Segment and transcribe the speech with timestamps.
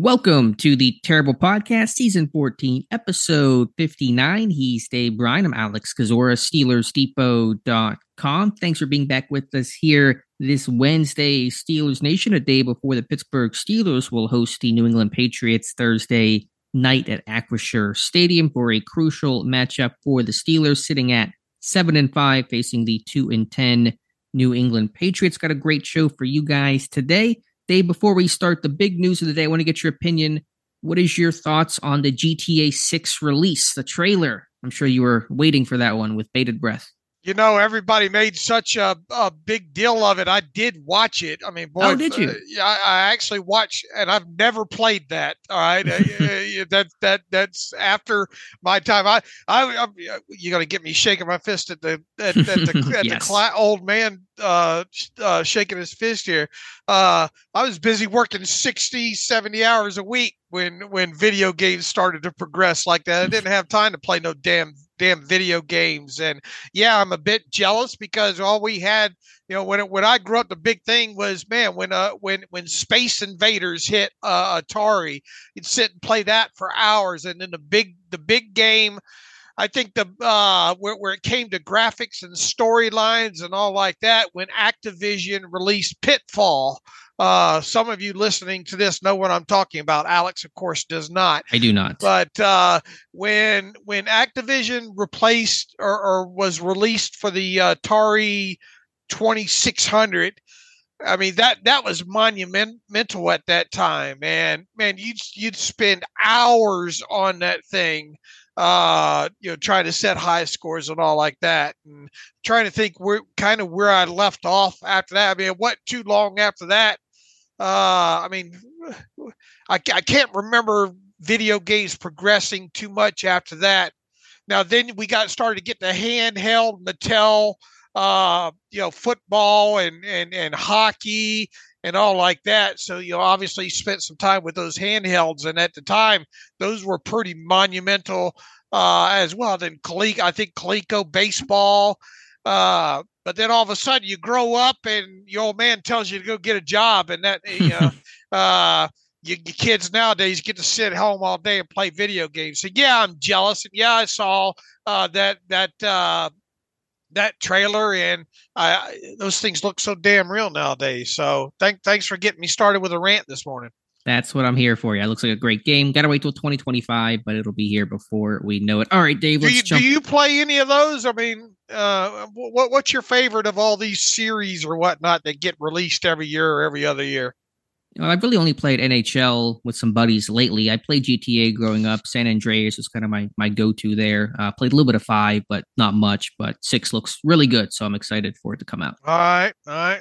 [0.00, 4.50] Welcome to the Terrible Podcast, Season 14, Episode 59.
[4.50, 5.44] He's Dave Bryan.
[5.44, 6.36] I'm Alex Kozora,
[7.16, 8.52] SteelersDepot.com.
[8.52, 13.02] Thanks for being back with us here this Wednesday, Steelers Nation, a day before the
[13.02, 18.78] Pittsburgh Steelers will host the New England Patriots Thursday night at Acrisure Stadium for a
[18.78, 23.98] crucial matchup for the Steelers, sitting at 7 and 5, facing the 2 and 10
[24.32, 25.38] New England Patriots.
[25.38, 27.42] Got a great show for you guys today.
[27.68, 29.92] Dave, before we start the big news of the day, I want to get your
[29.92, 30.40] opinion.
[30.80, 34.48] What is your thoughts on the GTA 6 release, the trailer?
[34.64, 36.90] I'm sure you were waiting for that one with bated breath
[37.28, 40.28] you know, everybody made such a, a big deal of it.
[40.28, 41.42] I did watch it.
[41.46, 42.30] I mean, boy, oh, did you?
[42.30, 45.36] Uh, yeah, I, I, actually watched, and I've never played that.
[45.50, 45.98] All right, uh,
[46.70, 48.28] that that that's after
[48.62, 49.06] my time.
[49.06, 49.88] I I
[50.30, 53.18] you're gonna get me shaking my fist at the at, at the at yes.
[53.18, 54.84] the cl- old man uh,
[55.18, 56.48] uh, shaking his fist here.
[56.88, 62.22] Uh, I was busy working 60, 70 hours a week when when video games started
[62.22, 63.24] to progress like that.
[63.24, 66.20] I didn't have time to play no damn damn video games.
[66.20, 66.40] And
[66.72, 69.14] yeah, I'm a bit jealous because all we had,
[69.48, 72.10] you know, when it, when I grew up, the big thing was man when uh
[72.20, 75.20] when when Space Invaders hit uh, Atari,
[75.54, 78.98] you'd sit and play that for hours, and then the big the big game.
[79.60, 83.98] I think the uh, where, where it came to graphics and storylines and all like
[84.00, 86.80] that, when Activision released Pitfall,
[87.18, 90.06] uh, some of you listening to this know what I'm talking about.
[90.06, 91.44] Alex, of course, does not.
[91.50, 91.98] I do not.
[91.98, 92.80] But uh,
[93.12, 98.58] when when Activision replaced or, or was released for the Atari
[99.08, 100.40] 2600,
[101.04, 107.02] I mean that that was monumental at that time, and man, you'd you'd spend hours
[107.10, 108.16] on that thing,
[108.56, 112.08] uh, you know, trying to set high scores and all like that, and
[112.44, 115.36] trying to think where kind of where I left off after that.
[115.36, 117.00] I mean, it wasn't too long after that
[117.60, 118.58] uh, I mean,
[119.68, 123.92] I, I can't remember video games progressing too much after that.
[124.46, 127.54] Now, then we got started to get the handheld Mattel,
[127.94, 131.50] uh, you know, football and, and, and hockey
[131.84, 132.80] and all like that.
[132.80, 135.44] So, you know, obviously spent some time with those handhelds.
[135.44, 136.24] And at the time,
[136.58, 138.34] those were pretty monumental
[138.72, 139.58] uh, as well.
[139.58, 141.98] Then Coleco, I think Coleco baseball,
[142.44, 146.10] uh, but then all of a sudden you grow up and your old man tells
[146.10, 147.92] you to go get a job, and that you know,
[148.32, 148.88] uh,
[149.22, 152.58] you, your kids nowadays get to sit home all day and play video games.
[152.58, 154.54] So yeah, I'm jealous, and yeah, I saw
[154.86, 156.30] uh, that that uh,
[157.12, 158.24] that trailer, and
[158.56, 161.14] I, those things look so damn real nowadays.
[161.14, 163.72] So thank thanks for getting me started with a rant this morning.
[164.08, 164.96] That's what I'm here for.
[164.96, 165.92] Yeah, it looks like a great game.
[165.92, 168.88] Got to wait till 2025, but it'll be here before we know it.
[168.90, 169.42] All right, Dave.
[169.42, 171.04] Do you, do you play any of those?
[171.04, 175.56] I mean, uh, what what's your favorite of all these series or whatnot that get
[175.60, 177.34] released every year or every other year?
[177.98, 180.70] Well, I've really only played NHL with some buddies lately.
[180.70, 182.06] I played GTA growing up.
[182.06, 184.34] San Andreas was kind of my my go to there.
[184.38, 186.32] Uh, played a little bit of five, but not much.
[186.38, 188.94] But six looks really good, so I'm excited for it to come out.
[189.04, 190.00] All right, all right.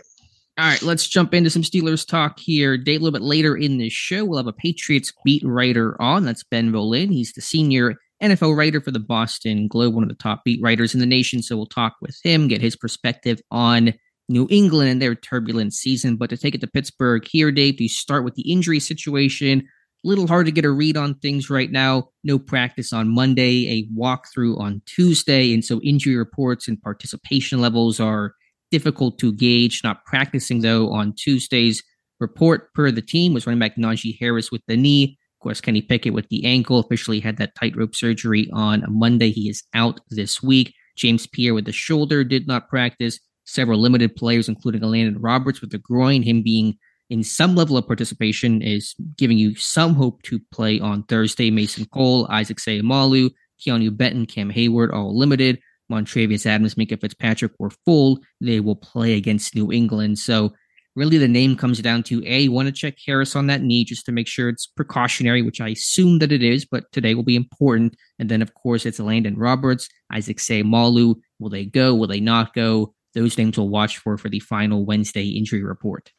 [0.59, 2.79] All right, let's jump into some Steelers talk here.
[2.79, 6.25] Day a little bit later in this show, we'll have a Patriots beat writer on.
[6.25, 7.11] That's Ben Volin.
[7.11, 10.95] He's the senior NFL writer for the Boston Globe, one of the top beat writers
[10.95, 11.43] in the nation.
[11.43, 13.93] So we'll talk with him, get his perspective on
[14.29, 16.15] New England and their turbulent season.
[16.15, 20.07] But to take it to Pittsburgh here, Dave, you start with the injury situation, a
[20.07, 22.09] little hard to get a read on things right now.
[22.23, 25.53] No practice on Monday, a walkthrough on Tuesday.
[25.53, 28.33] And so injury reports and participation levels are
[28.71, 29.81] difficult to gauge.
[29.83, 31.83] Not practicing, though, on Tuesday's
[32.19, 35.17] report per the team was running back Najee Harris with the knee.
[35.39, 39.29] Of course, Kenny Pickett with the ankle officially had that tightrope surgery on Monday.
[39.29, 40.73] He is out this week.
[40.95, 43.19] James Pierre with the shoulder did not practice.
[43.45, 46.75] Several limited players, including Landon Roberts with the groin, him being
[47.09, 51.51] in some level of participation, is giving you some hope to play on Thursday.
[51.51, 53.29] Mason Cole, Isaac Seumalo,
[53.61, 55.59] Keeanu Benton, Cam Heyward, all limited.
[55.91, 58.19] Montravius Adams, Minkah Fitzpatrick were full.
[58.41, 60.19] They will play against New England.
[60.19, 60.53] So
[60.95, 64.05] really the name comes down to A, want to check Harris on that knee just
[64.07, 67.35] to make sure it's precautionary, which I assume that it is, but today will be
[67.35, 67.95] important.
[68.17, 71.15] And then, of course, it's Landon Roberts, Isaac Seumalo.
[71.39, 71.93] Will they go?
[71.93, 72.95] Will they not go?
[73.13, 76.11] Those names we'll watch for for the final Wednesday injury report.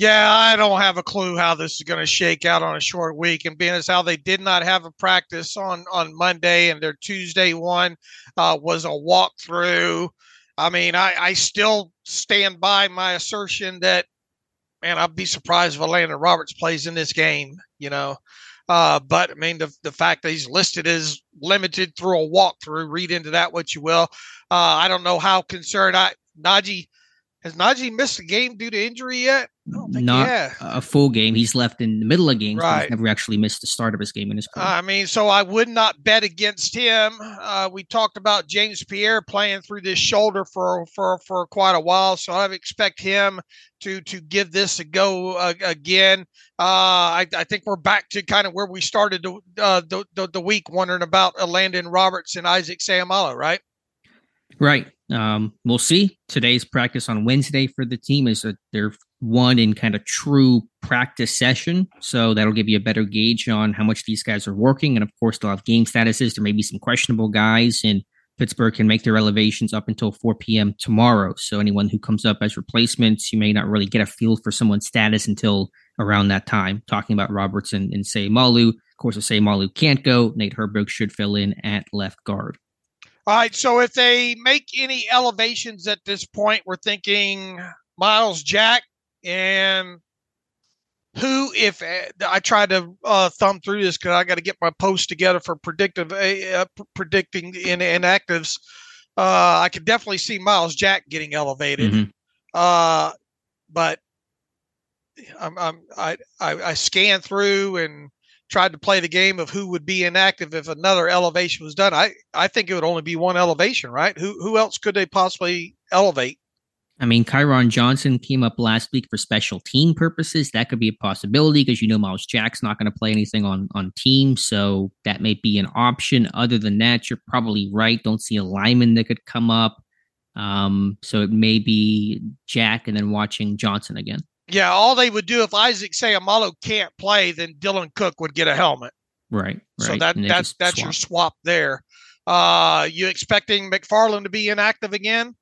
[0.00, 2.80] Yeah, I don't have a clue how this is going to shake out on a
[2.80, 3.44] short week.
[3.44, 6.94] And being as how they did not have a practice on on Monday and their
[6.94, 7.96] Tuesday one
[8.38, 10.08] uh, was a walkthrough.
[10.56, 14.06] I mean, I, I still stand by my assertion that,
[14.80, 17.58] man, I'd be surprised if Landon Roberts plays in this game.
[17.78, 18.16] You know,
[18.70, 22.90] uh, but I mean, the, the fact that he's listed as limited through a walkthrough,
[22.90, 24.08] read into that what you will.
[24.50, 26.88] Uh, I don't know how concerned I Najee
[27.42, 29.48] has Najee missed a game due to injury yet?
[29.66, 31.34] Not a full game.
[31.34, 32.60] He's left in the middle of games.
[32.60, 32.82] Right.
[32.82, 34.66] He's never actually missed the start of his game in his career.
[34.66, 37.12] I mean, so I would not bet against him.
[37.20, 41.80] Uh, we talked about James Pierre playing through this shoulder for for for quite a
[41.80, 43.40] while, so I expect him
[43.80, 46.26] to to give this a go uh, again.
[46.58, 50.04] Uh, I, I, think we're back to kind of where we started the, uh, the,
[50.12, 53.60] the, the week, wondering about Landon Roberts and Isaac Seumalo, right?
[54.58, 54.86] Right.
[55.10, 56.18] Um, we'll see.
[56.28, 60.62] Today's practice on Wednesday for the team is a, their one in kind of true
[60.82, 61.88] practice session.
[62.00, 64.96] So that'll give you a better gauge on how much these guys are working.
[64.96, 66.34] And of course, they'll have game statuses.
[66.34, 68.02] There may be some questionable guys, and
[68.38, 70.74] Pittsburgh can make their elevations up until 4 p.m.
[70.78, 71.34] tomorrow.
[71.36, 74.50] So anyone who comes up as replacements, you may not really get a feel for
[74.50, 76.82] someone's status until around that time.
[76.86, 78.68] Talking about Robertson and Seumalo.
[78.68, 82.56] Of course, if Malu can't go, Nate Herbig should fill in at left guard.
[83.30, 83.54] All right.
[83.54, 87.60] So if they make any elevations at this point, we're thinking
[87.96, 88.82] Myles Jack
[89.22, 89.98] and
[91.16, 94.56] who, if eh, I tried to uh, thumb through this because I got to get
[94.60, 96.64] my post together for predictive uh,
[96.96, 98.58] predicting in inactives.
[99.16, 101.92] Uh, I could definitely see Myles Jack getting elevated.
[101.92, 102.10] Mm-hmm.
[102.52, 103.12] Uh,
[103.72, 104.00] but
[105.38, 108.10] I'm, I'm I, I I scan through and
[108.50, 111.94] tried to play the game of who would be inactive if another elevation was done.
[111.94, 114.16] I, I think it would only be one elevation, right?
[114.18, 116.38] Who who else could they possibly elevate?
[117.02, 120.50] I mean, Kyron Johnson came up last week for special team purposes.
[120.50, 123.44] That could be a possibility because you know Myles Jack's not going to play anything
[123.44, 126.28] on on team, so that may be an option.
[126.34, 128.02] Other than that, you're probably right.
[128.02, 129.78] Don't see a lineman that could come up.
[130.36, 134.20] Um, so it may be Jack and then watching Johnson again.
[134.52, 138.48] Yeah, all they would do if Isaac Seumalo can't play, then Dylan Cook would get
[138.48, 138.92] a helmet.
[139.30, 139.44] Right.
[139.44, 139.62] right.
[139.78, 140.84] So that that's that's swap.
[140.84, 141.82] your swap there.
[142.26, 145.34] Uh, you expecting McFarland to be inactive again?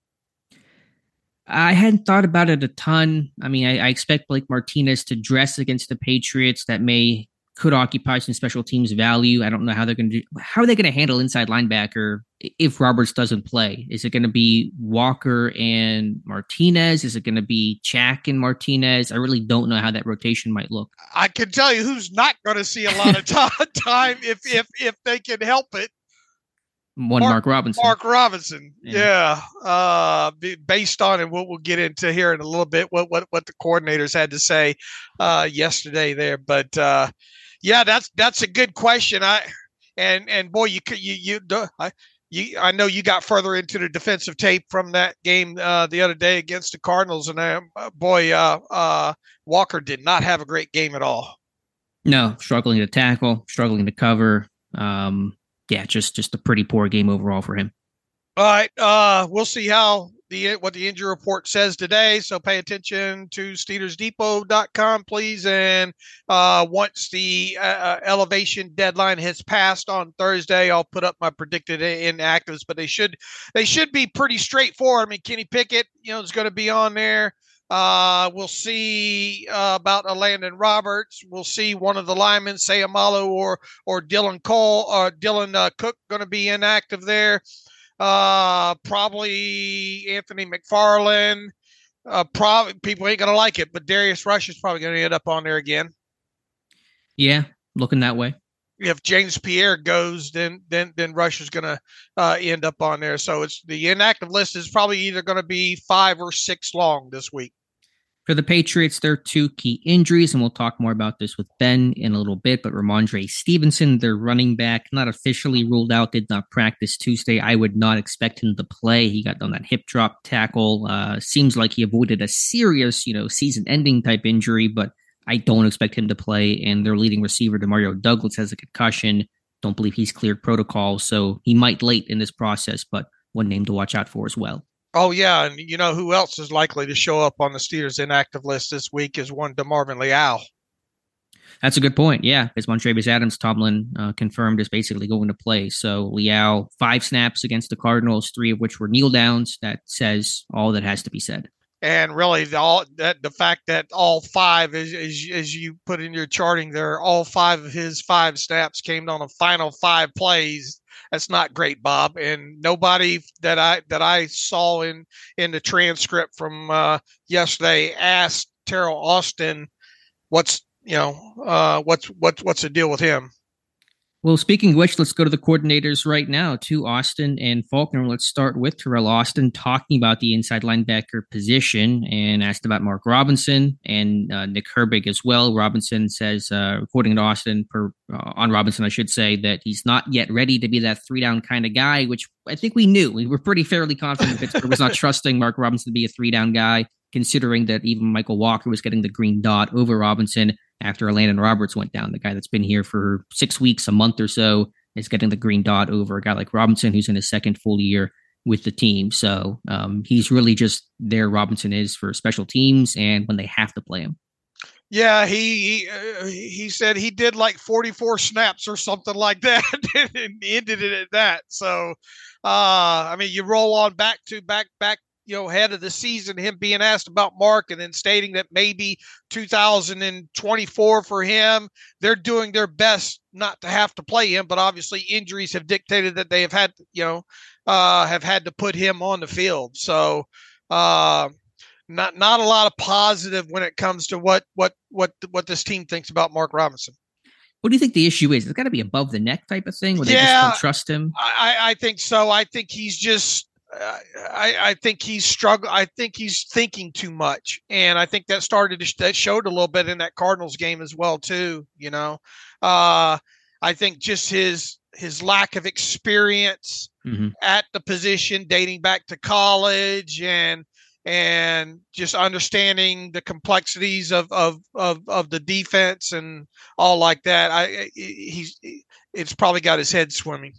[1.46, 3.30] I hadn't thought about it a ton.
[3.42, 6.66] I mean, I, I, expect Blake Martinez to dress against the Patriots.
[6.66, 7.26] That may
[7.58, 9.44] could occupy some special teams value.
[9.44, 10.26] I don't know how they're going to do.
[10.38, 13.84] How are they going to handle inside linebacker if Roberts doesn't play?
[13.90, 17.02] Is it going to be Walker and Martinez?
[17.02, 19.10] Is it going to be Jack and Martinez?
[19.10, 20.90] I really don't know how that rotation might look.
[21.14, 23.24] I can tell you who's not going to see a lot of
[23.74, 25.90] time if if if they can help it.
[26.94, 27.82] One Mark, Mark Robinson.
[27.84, 28.74] Mark Robinson.
[28.82, 29.40] Yeah.
[29.64, 29.68] yeah.
[29.68, 30.30] Uh,
[30.66, 33.46] based on and what we'll get into here in a little bit, what what what
[33.46, 34.76] the coordinators had to say
[35.18, 36.78] uh, yesterday there, but.
[36.78, 37.08] Uh,
[37.62, 39.22] yeah, that's that's a good question.
[39.22, 39.42] I
[39.96, 41.40] and and boy, you could you you
[41.78, 41.90] I,
[42.30, 46.02] you I know you got further into the defensive tape from that game uh, the
[46.02, 49.12] other day against the Cardinals, and uh, boy, uh, uh,
[49.46, 51.36] Walker did not have a great game at all.
[52.04, 54.46] No, struggling to tackle, struggling to cover.
[54.74, 55.36] Um,
[55.68, 57.72] yeah, just just a pretty poor game overall for him.
[58.36, 62.20] All right, uh, we'll see how the what the injury report says today.
[62.20, 65.46] So pay attention to SteelersDepot.com, please.
[65.46, 65.92] And
[66.28, 71.30] uh, once the uh, uh, elevation deadline has passed on Thursday, I'll put up my
[71.30, 72.60] predicted inactives.
[72.66, 73.16] But they should
[73.54, 75.08] they should be pretty straightforward.
[75.08, 77.34] I mean, Kenny Pickett, you know, is going to be on there.
[77.70, 81.22] Uh, we'll see uh, about a Landon Roberts.
[81.28, 85.96] We'll see one of the linemen, Seumalo or or Dylan Cole or Dylan uh, Cook,
[86.08, 87.42] going to be inactive there.
[87.98, 91.48] Uh, probably Anthony McFarland.
[92.06, 95.26] Uh, probably people ain't gonna like it, but Darius Rush is probably gonna end up
[95.26, 95.90] on there again.
[97.16, 98.34] Yeah, looking that way.
[98.78, 101.80] If James Pierre goes, then then then Rush is gonna
[102.16, 103.18] uh, end up on there.
[103.18, 107.32] So it's the inactive list is probably either gonna be five or six long this
[107.32, 107.52] week.
[108.28, 111.46] For the Patriots, there are two key injuries, and we'll talk more about this with
[111.58, 112.62] Ben in a little bit.
[112.62, 117.40] But Rhamondre Stevenson, their running back, not officially ruled out, did not practice Tuesday.
[117.40, 119.08] I would not expect him to play.
[119.08, 120.86] He got on that hip drop tackle.
[120.90, 124.90] Uh, seems like he avoided a serious, you know, season-ending type injury, but
[125.26, 126.62] I don't expect him to play.
[126.66, 129.24] And their leading receiver, Demario Douglas, has a concussion.
[129.62, 133.64] Don't believe he's cleared protocol, so he might late in this process, but one name
[133.64, 134.66] to watch out for as well.
[134.94, 138.02] Oh yeah, and you know who else is likely to show up on the Steelers
[138.02, 140.40] inactive list this week is one DeMarvin Leal.
[141.62, 142.24] That's a good point.
[142.24, 145.68] Yeah, because Montravius Adams Tomlin uh, confirmed is basically going to play.
[145.70, 149.58] So Leal five snaps against the Cardinals, three of which were kneel downs.
[149.60, 151.48] That says all that has to be said.
[151.80, 156.00] and really the all that the fact that all five as, as as you put
[156.00, 160.12] in your charting there all five of his five snaps came on the final five
[160.16, 165.04] plays that's not great bob and nobody that i that i saw in
[165.36, 166.98] in the transcript from uh
[167.28, 169.68] yesterday asked Teryl austin
[170.28, 173.30] what's you know uh what's what's what's the deal with him
[174.24, 178.04] well, speaking of which, let's go to the coordinators right now to Austin and Faulkner.
[178.04, 183.02] Let's start with Teryl Austin talking about the inside linebacker position and asked about Mark
[183.06, 185.54] Robinson and uh, Nick Herbig as well.
[185.54, 189.82] Robinson says, uh, according to Austin, per, uh, on Robinson, I should say, that he's
[189.86, 192.88] not yet ready to be that three down kind of guy, which I think we
[192.88, 193.12] knew.
[193.12, 196.32] We were pretty fairly confident Pittsburgh was not trusting Mark Robinson to be a three
[196.32, 201.12] down guy, considering that even Michael Walker was getting the green dot over Robinson after
[201.12, 202.12] Landon Roberts went down.
[202.12, 205.36] The guy that's been here for six weeks, a month or so, is getting the
[205.36, 208.12] green dot over a guy like Robinson, who's in his second full year
[208.44, 209.10] with the team.
[209.10, 211.28] So um, he's really just there.
[211.28, 214.18] Robinson is for special teams and when they have to play him.
[214.90, 219.62] Yeah, he he, uh, he said he did like 44 snaps or something like that,
[219.94, 221.42] and ended it at that.
[221.48, 221.90] So,
[222.42, 225.90] uh, I mean, you roll on back to back back you know, ahead of the
[225.90, 231.68] season, him being asked about Mark and then stating that maybe 2024 for him,
[232.00, 236.14] they're doing their best not to have to play him, but obviously injuries have dictated
[236.14, 237.22] that they have had, you know,
[237.66, 239.76] uh, have had to put him on the field.
[239.76, 240.24] So,
[240.70, 241.28] uh,
[241.90, 245.62] not not a lot of positive when it comes to what what what what this
[245.62, 246.94] team thinks about Mark Robinson.
[247.60, 248.44] What do you think the issue is?
[248.44, 250.60] It's got to be above the neck type of thing where they yeah, just don't
[250.60, 251.12] trust him.
[251.18, 252.30] I, I think so.
[252.30, 255.72] I think he's just I, I think he's struggling.
[255.72, 259.50] I think he's thinking too much, and I think that started to, that showed a
[259.50, 261.66] little bit in that Cardinals game as well too.
[261.76, 262.18] You know,
[262.62, 263.18] uh,
[263.60, 267.28] I think just his his lack of experience mm-hmm.
[267.42, 270.64] at the position, dating back to college, and
[271.04, 276.46] and just understanding the complexities of of of, of the defense and
[276.78, 277.50] all like that.
[277.50, 278.58] I he's
[279.12, 280.54] it's probably got his head swimming.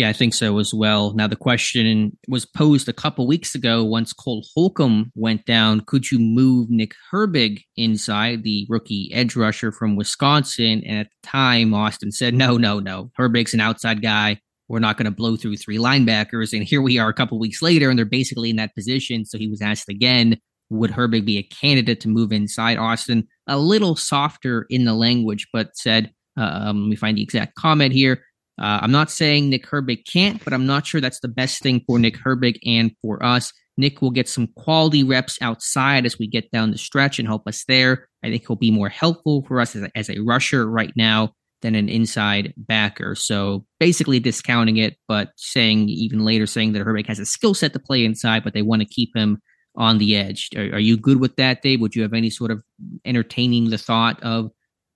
[0.00, 1.12] Yeah, I think so as well.
[1.12, 5.82] Now, the question was posed a couple weeks ago once Cole Holcomb went down.
[5.82, 10.82] Could you move Nick Herbig inside, the rookie edge rusher from Wisconsin?
[10.86, 13.10] And at the time, Austin said, no, no, no.
[13.18, 14.40] Herbig's an outside guy.
[14.68, 16.54] We're not going to blow through three linebackers.
[16.54, 19.26] And here we are a couple weeks later, and they're basically in that position.
[19.26, 20.38] So he was asked again,
[20.70, 23.28] would Herbig be a candidate to move inside Austin?
[23.48, 27.54] A little softer in the language, but said, uh, um, let me find the exact
[27.56, 28.22] comment here.
[28.60, 31.82] Uh, I'm not saying Nick Herbig can't, but I'm not sure that's the best thing
[31.86, 33.52] for Nick Herbig and for us.
[33.76, 37.48] Nick will get some quality reps outside as we get down the stretch and help
[37.48, 38.08] us there.
[38.22, 41.32] I think he'll be more helpful for us as a, as a rusher right now
[41.62, 43.14] than an inside backer.
[43.14, 47.72] So basically discounting it, but saying even later saying that Herbig has a skill set
[47.72, 49.40] to play inside, but they want to keep him
[49.76, 50.50] on the edge.
[50.56, 51.80] Are, are, you good with that, Dave?
[51.80, 52.62] Would you have any sort of
[53.04, 54.50] entertaining the thought of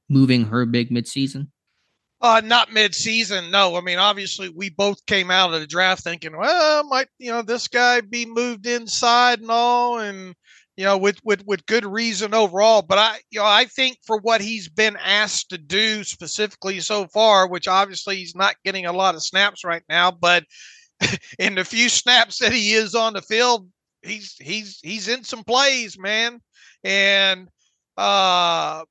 [0.09, 1.49] moving Herbig midseason?
[2.25, 3.51] Uh, not mid-season.
[3.51, 7.31] No, I mean obviously we both came out of the draft thinking, well, might you
[7.31, 10.35] know this guy be moved inside and all, and
[10.79, 12.81] you know with with with good reason overall.
[12.81, 17.07] But I you know I think for what he's been asked to do specifically so
[17.09, 20.45] far, which obviously he's not getting a lot of snaps right now, but
[21.39, 23.69] in the few snaps that he is on the field,
[24.01, 26.41] he's he's he's in some plays, man,
[26.85, 27.49] and
[27.99, 28.83] uh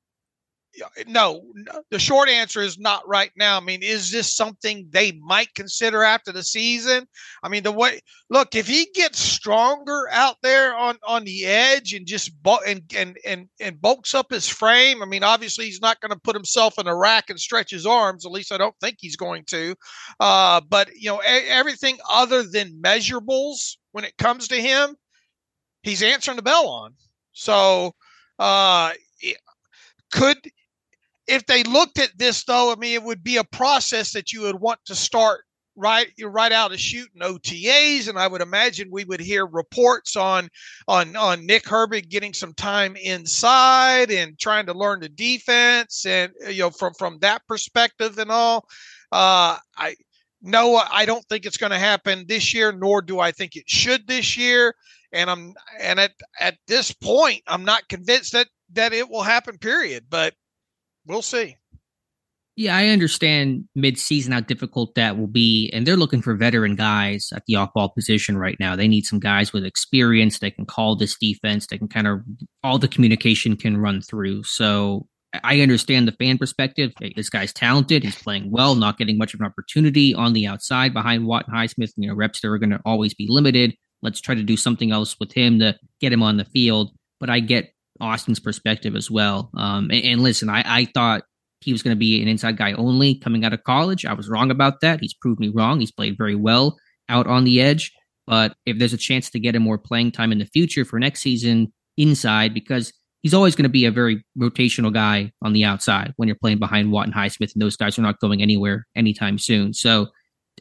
[1.06, 1.42] no,
[1.90, 3.56] the short answer is not right now.
[3.56, 7.06] I mean, is this something they might consider after the season?
[7.42, 8.00] I mean, the way
[8.30, 12.32] look, if he gets stronger out there on on the edge and just
[12.66, 16.20] and and and and bulks up his frame, I mean, obviously he's not going to
[16.20, 18.26] put himself in a rack and stretch his arms.
[18.26, 19.74] At least I don't think he's going to.
[20.20, 24.96] Uh, but you know, everything other than measurables when it comes to him,
[25.82, 26.94] he's answering the bell on.
[27.32, 27.94] So,
[28.38, 28.92] uh,
[30.12, 30.38] could
[31.26, 34.42] if they looked at this though, I mean, it would be a process that you
[34.42, 35.40] would want to start
[35.76, 40.48] right right out of shooting OTAs, and I would imagine we would hear reports on
[40.86, 46.32] on on Nick Herbig getting some time inside and trying to learn the defense, and
[46.48, 48.66] you know from from that perspective and all.
[49.12, 49.94] Uh, I
[50.42, 53.64] no, I don't think it's going to happen this year, nor do I think it
[53.66, 54.74] should this year.
[55.12, 59.58] And I'm and at at this point, I'm not convinced that that it will happen.
[59.58, 60.04] Period.
[60.10, 60.34] But
[61.06, 61.56] we'll see.
[62.56, 67.32] Yeah, I understand mid-season how difficult that will be, and they're looking for veteran guys
[67.34, 68.76] at the off-ball position right now.
[68.76, 70.38] They need some guys with experience.
[70.38, 71.66] They can call this defense.
[71.66, 72.20] They can kind of
[72.62, 74.44] all the communication can run through.
[74.44, 75.08] So
[75.42, 76.92] I understand the fan perspective.
[77.16, 78.04] This guy's talented.
[78.04, 81.56] He's playing well, not getting much of an opportunity on the outside behind Watt and
[81.56, 81.90] Highsmith.
[81.96, 83.74] You know, reps that are going to always be limited.
[84.04, 86.92] let's try to do something else with him to get him on the field.
[87.18, 89.50] But I get Austin's perspective as well.
[89.56, 91.22] Um, and, and listen, I, I thought
[91.60, 94.04] he was going to be an inside guy only coming out of college.
[94.04, 95.00] I was wrong about that.
[95.00, 95.80] He's proved me wrong.
[95.80, 96.76] He's played very well
[97.08, 97.92] out on the edge.
[98.26, 100.98] But if there's a chance to get him more playing time in the future for
[100.98, 105.64] next season inside, because he's always going to be a very rotational guy on the
[105.64, 108.86] outside when you're playing behind Watt and Highsmith, and those guys are not going anywhere
[108.94, 109.72] anytime soon.
[109.72, 110.08] So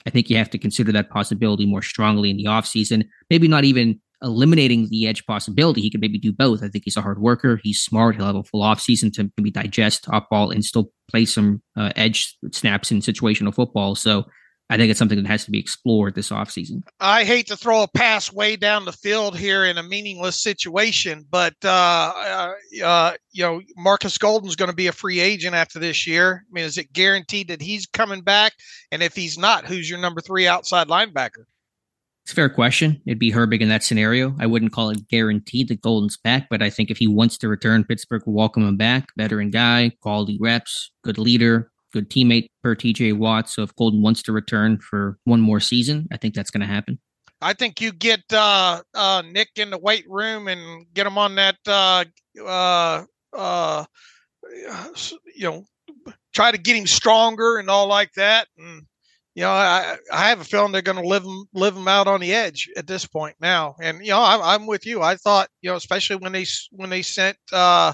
[0.05, 3.05] I think you have to consider that possibility more strongly in the offseason.
[3.29, 5.81] Maybe not even eliminating the edge possibility.
[5.81, 6.63] He could maybe do both.
[6.63, 7.59] I think he's a hard worker.
[7.61, 8.15] He's smart.
[8.15, 11.91] He'll have a full offseason to maybe digest off ball and still play some uh,
[11.95, 13.95] edge snaps in situational football.
[13.95, 14.25] So
[14.69, 16.83] I think it's something that has to be explored this offseason.
[16.99, 21.25] I hate to throw a pass way down the field here in a meaningless situation,
[21.29, 21.67] but uh,
[22.15, 22.53] uh,
[22.83, 26.45] uh, you know Markus Golden's going to be a free agent after this year.
[26.49, 28.53] I mean, is it guaranteed that he's coming back?
[28.91, 31.43] And if he's not, who's your number three outside linebacker?
[32.23, 33.01] It's a fair question.
[33.05, 34.33] It'd be Herbig in that scenario.
[34.39, 37.49] I wouldn't call it guaranteed that Golden's back, but I think if he wants to
[37.49, 39.09] return, Pittsburgh will welcome him back.
[39.17, 43.49] Veteran guy, quality reps, good leader, good teammate per TJ Watt.
[43.49, 46.67] So if Golden wants to return for one more season, I think that's going to
[46.67, 46.97] happen.
[47.41, 51.35] I think you get uh, uh, Nick in the weight room and get him on
[51.35, 52.05] that, uh,
[52.41, 53.03] uh,
[53.35, 53.85] uh
[55.35, 55.65] you know,
[56.33, 58.47] try to get him stronger and all like that.
[58.57, 58.83] And
[59.35, 62.07] you know, I, I have a feeling they're going to live them live them out
[62.07, 63.75] on the edge at this point now.
[63.81, 65.01] And you know, I'm, I'm with you.
[65.01, 67.93] I thought you know, especially when they when they sent uh,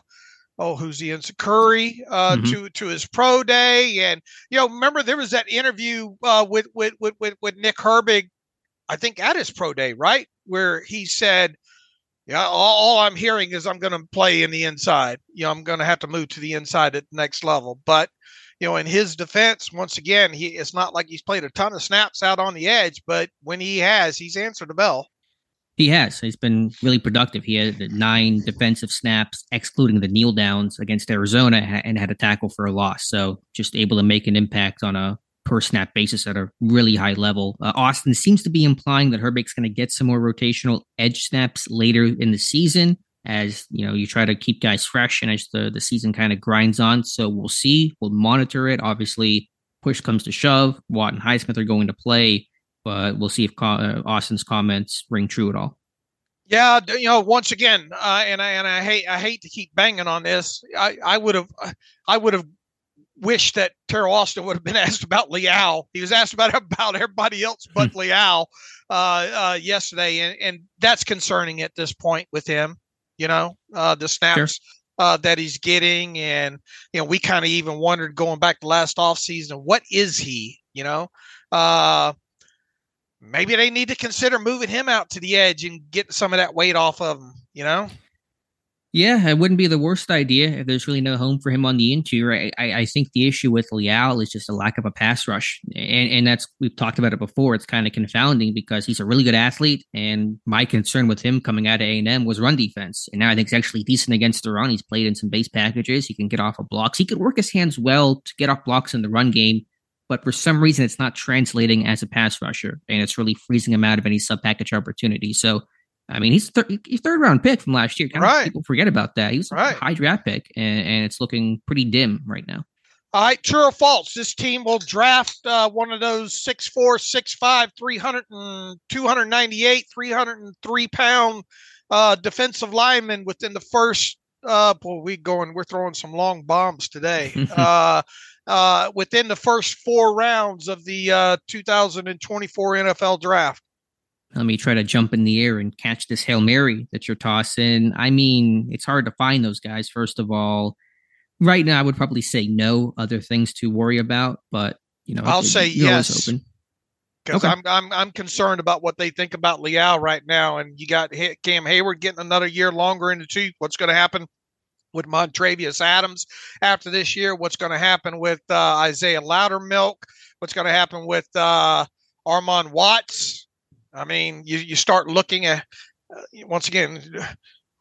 [0.57, 2.51] oh, who's the Aaron Curry uh, mm-hmm.
[2.51, 6.67] to to his pro day, and you know, remember there was that interview uh, with,
[6.73, 8.29] with with with with Nick Herbig,
[8.89, 11.55] I think at his pro day, right, where he said.
[12.27, 15.17] Yeah, all, all I'm hearing is I'm going to play in the inside.
[15.33, 17.79] You know, I'm going to have to move to the inside at the next level.
[17.87, 18.11] But
[18.59, 21.73] you know, in his defense, once again, he it's not like he's played a ton
[21.73, 25.07] of snaps out on the edge, but when he has, he's answered the bell.
[25.77, 26.19] He has.
[26.19, 27.45] He's been really productive.
[27.45, 32.49] He had nine defensive snaps, excluding the kneel downs against Arizona, and had a tackle
[32.49, 33.07] for a loss.
[33.07, 36.97] So just able to make an impact on a per snap basis at a really
[36.97, 37.55] high level.
[37.61, 41.23] Uh, Austin seems to be implying that Herbig's going to get some more rotational edge
[41.23, 45.31] snaps later in the season as you know you try to keep guys fresh and
[45.31, 47.03] as the, the season kind of grinds on.
[47.03, 47.95] So we'll see.
[47.99, 48.81] We'll monitor it.
[48.81, 49.49] Obviously
[49.81, 52.45] push comes to shove watt and highsmith are going to play
[52.83, 55.77] but we'll see if uh, austin's comments ring true at all.
[56.45, 59.73] Yeah you know once again uh, and i and i hate i hate to keep
[59.75, 60.63] banging on this.
[60.77, 61.49] I i would have
[62.07, 62.45] i would have
[63.21, 65.89] wished that Teryl Austin would have been asked about Leal.
[65.93, 67.93] He was asked about about everybody else but.
[67.95, 68.49] Leal
[68.89, 72.77] uh, uh, yesterday, and, and that's concerning at this point with him
[73.19, 75.05] you know, uh, the snaps sure.
[75.05, 76.17] uh, that he's getting.
[76.17, 76.57] And,
[76.93, 80.57] you know, we kind of even wondered going back to last offseason, what is he,
[80.73, 81.09] you know?
[81.51, 82.13] Uh,
[83.21, 86.37] maybe they need to consider moving him out to the edge and get some of
[86.37, 87.89] that weight off of him, you know?
[88.91, 91.77] Yeah, it wouldn't be the worst idea if there's really no home for him on
[91.77, 92.33] the interior.
[92.33, 95.27] I, I, I think the issue with Leal is just a lack of a pass
[95.27, 97.53] rush, and and that's we've talked about it before.
[97.53, 101.39] It's kind of confounding because he's a really good athlete, and my concern with him
[101.39, 103.83] coming out of A and M was run defense, and now I think he's actually
[103.83, 104.71] decent against the run.
[104.71, 106.07] He's played in some base packages.
[106.07, 106.97] He can get off of blocks.
[106.97, 109.67] He could work his hands well to get off blocks in the run game,
[110.07, 113.71] but for some reason it's not translating as a pass rusher, and it's really freezing
[113.71, 115.31] him out of any sub package opportunity.
[115.31, 115.61] So
[116.09, 118.09] I mean, he's, thir- he's third round pick from last year.
[118.09, 118.45] Kind right.
[118.45, 119.31] people forget about that.
[119.31, 119.75] He was right.
[119.75, 122.63] a high draft pick, and, and it's looking pretty dim right now.
[123.11, 124.13] All right, true or false?
[124.13, 131.43] This team will draft uh, one of those 6'4, 6'5, 300 and 298, 303 pound
[131.89, 134.17] uh, defensive linemen within the first.
[134.43, 135.55] Uh, boy, we going.
[135.55, 137.33] We're throwing some long bombs today.
[137.57, 138.03] uh,
[138.45, 143.63] uh, within the first four rounds of the uh, 2024 NFL draft.
[144.35, 147.15] Let me try to jump in the air and catch this Hail Mary that you're
[147.15, 147.93] tossing.
[147.95, 150.77] I mean, it's hard to find those guys, first of all.
[151.39, 155.23] Right now, I would probably say no, other things to worry about, but you know,
[155.25, 156.29] I'll say yes.
[157.25, 157.47] Because okay.
[157.47, 161.11] I'm, I'm I'm concerned about what they think about Leal right now, and you got
[161.11, 163.53] Cam Heyward getting another year longer in the tooth.
[163.57, 164.27] What's going to happen
[164.93, 166.25] with Montravius Adams
[166.61, 167.33] after this year?
[167.35, 169.95] What's going to happen with uh, Isaiah Loudermilk?
[170.39, 171.85] What's going to happen with uh,
[172.27, 173.47] Armon Watts?
[173.93, 175.65] I mean, you, you start looking at
[176.15, 177.01] uh, once again,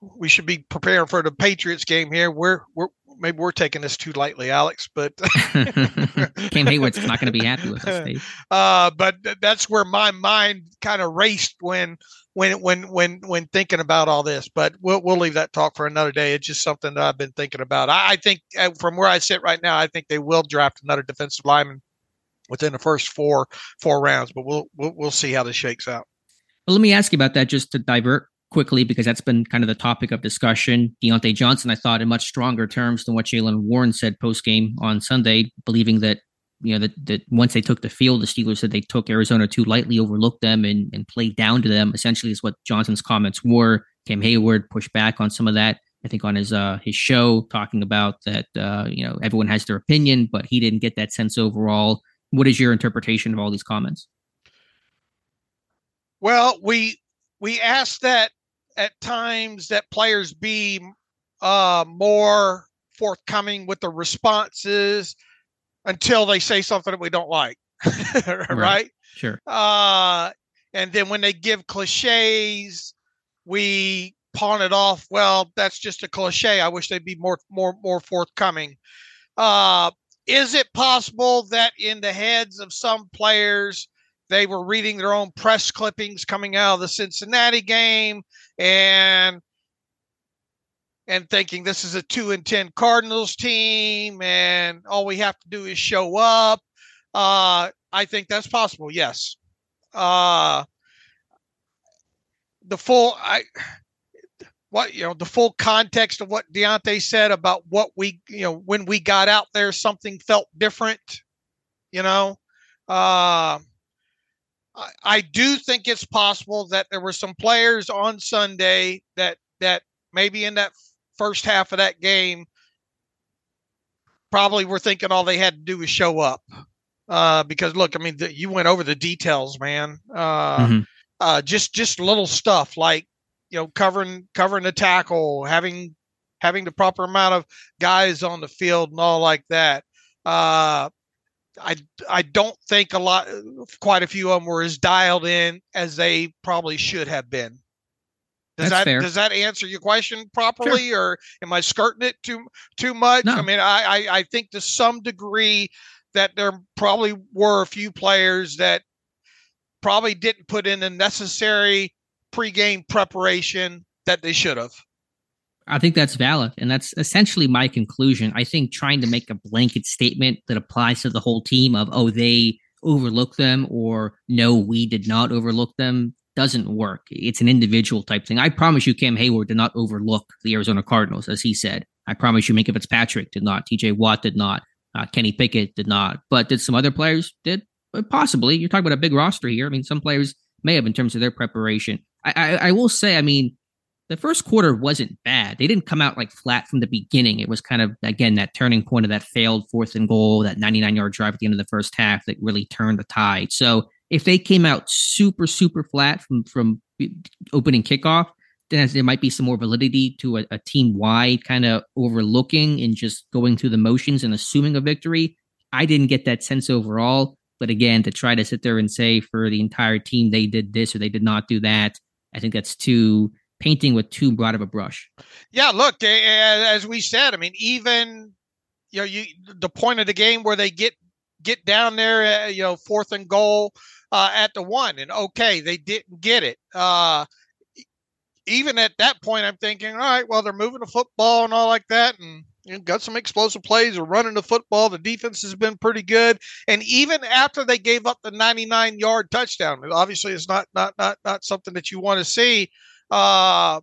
[0.00, 2.30] we should be preparing for the Patriots game here.
[2.30, 5.16] We're we're maybe we're taking this too lightly, Alex, but
[5.52, 8.24] Cam Heyward's not going to be happy with us, Dave.
[8.50, 11.96] Uh, but that's where my mind kind of raced when
[12.34, 14.48] when when when when thinking about all this.
[14.48, 16.34] But we'll we'll leave that talk for another day.
[16.34, 17.88] It's just something that I've been thinking about.
[17.88, 20.80] I, I think uh, from where I sit right now, I think they will draft
[20.82, 21.82] another defensive lineman
[22.48, 23.46] within the first four
[23.80, 24.32] four rounds.
[24.32, 26.06] But we'll we'll, we'll see how this shakes out.
[26.66, 29.64] Well, let me ask you about that just to divert quickly because that's been kind
[29.64, 30.96] of the topic of discussion.
[31.02, 34.76] Diontae Johnson, I thought, in much stronger terms than what Jaylen Warren said post game
[34.80, 36.18] on Sunday, believing that
[36.60, 39.46] you know that, that once they took the field, the Steelers said they took Arizona
[39.46, 41.92] too lightly, overlooked them, and and played down to them.
[41.94, 43.84] Essentially, is what Johnson's comments were.
[44.06, 45.78] Cam Heyward pushed back on some of that.
[46.04, 49.64] I think on his uh, his show talking about that uh, you know everyone has
[49.64, 52.02] their opinion, but he didn't get that sense overall.
[52.30, 54.06] What is your interpretation of all these comments?
[56.20, 56.98] Well, we
[57.40, 58.32] we ask that
[58.76, 60.80] at times that players be
[61.40, 62.64] uh, more
[62.96, 65.14] forthcoming with the responses
[65.84, 67.56] until they say something that we don't like,
[68.26, 68.50] right?
[68.50, 68.90] right?
[69.14, 69.40] Sure.
[69.46, 70.30] Uh,
[70.74, 72.94] and then when they give cliches,
[73.44, 75.06] we pawn it off.
[75.10, 76.60] Well, that's just a cliche.
[76.60, 78.76] I wish they'd be more more more forthcoming.
[79.36, 79.90] Uh,
[80.28, 83.88] is it possible that in the heads of some players
[84.28, 88.22] they were reading their own press clippings coming out of the Cincinnati game
[88.58, 89.40] and
[91.06, 95.48] and thinking this is a 2 and 10 Cardinals team and all we have to
[95.48, 96.60] do is show up.
[97.14, 98.92] Uh, I think that's possible.
[98.92, 99.36] Yes.
[99.94, 100.64] Uh,
[102.66, 103.44] the full I
[104.70, 108.56] what you know the full context of what Diontae said about what we you know
[108.56, 111.22] when we got out there something felt different
[111.92, 112.38] you know?
[112.88, 113.58] Uh,
[114.74, 119.82] I, I do think it's possible that there were some players on Sunday that that
[120.12, 120.72] maybe in that
[121.16, 122.46] first half of that game
[124.30, 126.42] probably were thinking all they had to do was show up.
[127.08, 129.98] Uh, because look I mean the, you went over the details man.
[130.14, 130.80] Uh, mm-hmm.
[131.20, 133.06] uh, just just little stuff like
[133.50, 135.94] you know covering covering the tackle, having
[136.40, 137.46] having the proper amount of
[137.80, 139.84] guys on the field and all like that.
[140.24, 140.90] Uh,
[141.60, 141.76] I
[142.08, 143.28] I don't think a lot,
[143.80, 147.58] quite a few of them were as dialed in as they probably should have been.
[148.56, 149.00] Does That's that fair.
[149.00, 151.00] does that answer your question properly, sure.
[151.00, 153.24] or am I skirting it too too much?
[153.24, 153.34] No.
[153.34, 155.68] I mean, I, I I think to some degree
[156.14, 158.82] that there probably were a few players that
[159.80, 161.94] probably didn't put in the necessary
[162.32, 164.72] pregame preparation that they should have.
[165.66, 166.52] I think that's valid.
[166.56, 168.32] And that's essentially my conclusion.
[168.34, 171.88] I think trying to make a blanket statement that applies to the whole team of,
[171.92, 177.04] oh, they overlook them or no, we did not overlook them doesn't work.
[177.10, 178.38] It's an individual type thing.
[178.38, 181.84] I promise you, Cam Heyward did not overlook the Arizona Cardinals, as he said.
[182.06, 183.66] I promise you, Minkah Fitzpatrick did not.
[183.66, 184.62] TJ Watt did not.
[184.96, 186.20] Uh, Kenny Pickett did not.
[186.30, 187.34] But did some other players?
[187.42, 187.62] Did
[188.08, 188.56] possibly.
[188.56, 189.66] You're talking about a big roster here.
[189.66, 191.98] I mean, some players may have in terms of their preparation.
[192.24, 193.56] I, I, will say, I mean,
[194.08, 195.58] the first quarter wasn't bad.
[195.58, 197.40] They didn't come out like flat from the beginning.
[197.40, 200.58] It was kind of again that turning point of that failed fourth and goal, that
[200.58, 203.52] 99 yard drive at the end of the first half that really turned the tide.
[203.52, 206.80] So if they came out super super flat from from
[207.52, 208.26] opening kickoff,
[208.70, 212.80] then there might be some more validity to a, a team wide kind of overlooking
[212.80, 215.36] and just going through the motions and assuming a victory.
[215.72, 217.36] I didn't get that sense overall.
[217.60, 220.72] But again, to try to sit there and say for the entire team they did
[220.72, 221.98] this or they did not do that,
[222.34, 225.10] I think that's too painting with too broad of a brush.
[225.50, 228.32] Yeah, look, as we said, I mean, even
[228.90, 229.24] you know, you
[229.56, 230.94] the point of the game where they get
[231.42, 233.72] get down there, uh, you know, fourth and goal
[234.12, 236.58] uh, at the one, and okay, they didn't get it.
[236.74, 237.24] Uh,
[238.46, 241.68] even at that point, I'm thinking, all right, well, they're moving the football and all
[241.68, 243.94] like that, and you know, got some explosive plays.
[243.94, 244.88] They're running the football.
[244.88, 249.30] The defense has been pretty good, and even after they gave up the 99 yard
[249.30, 252.70] touchdown, obviously it's not not not not something that you want to see.
[253.10, 253.80] Uh,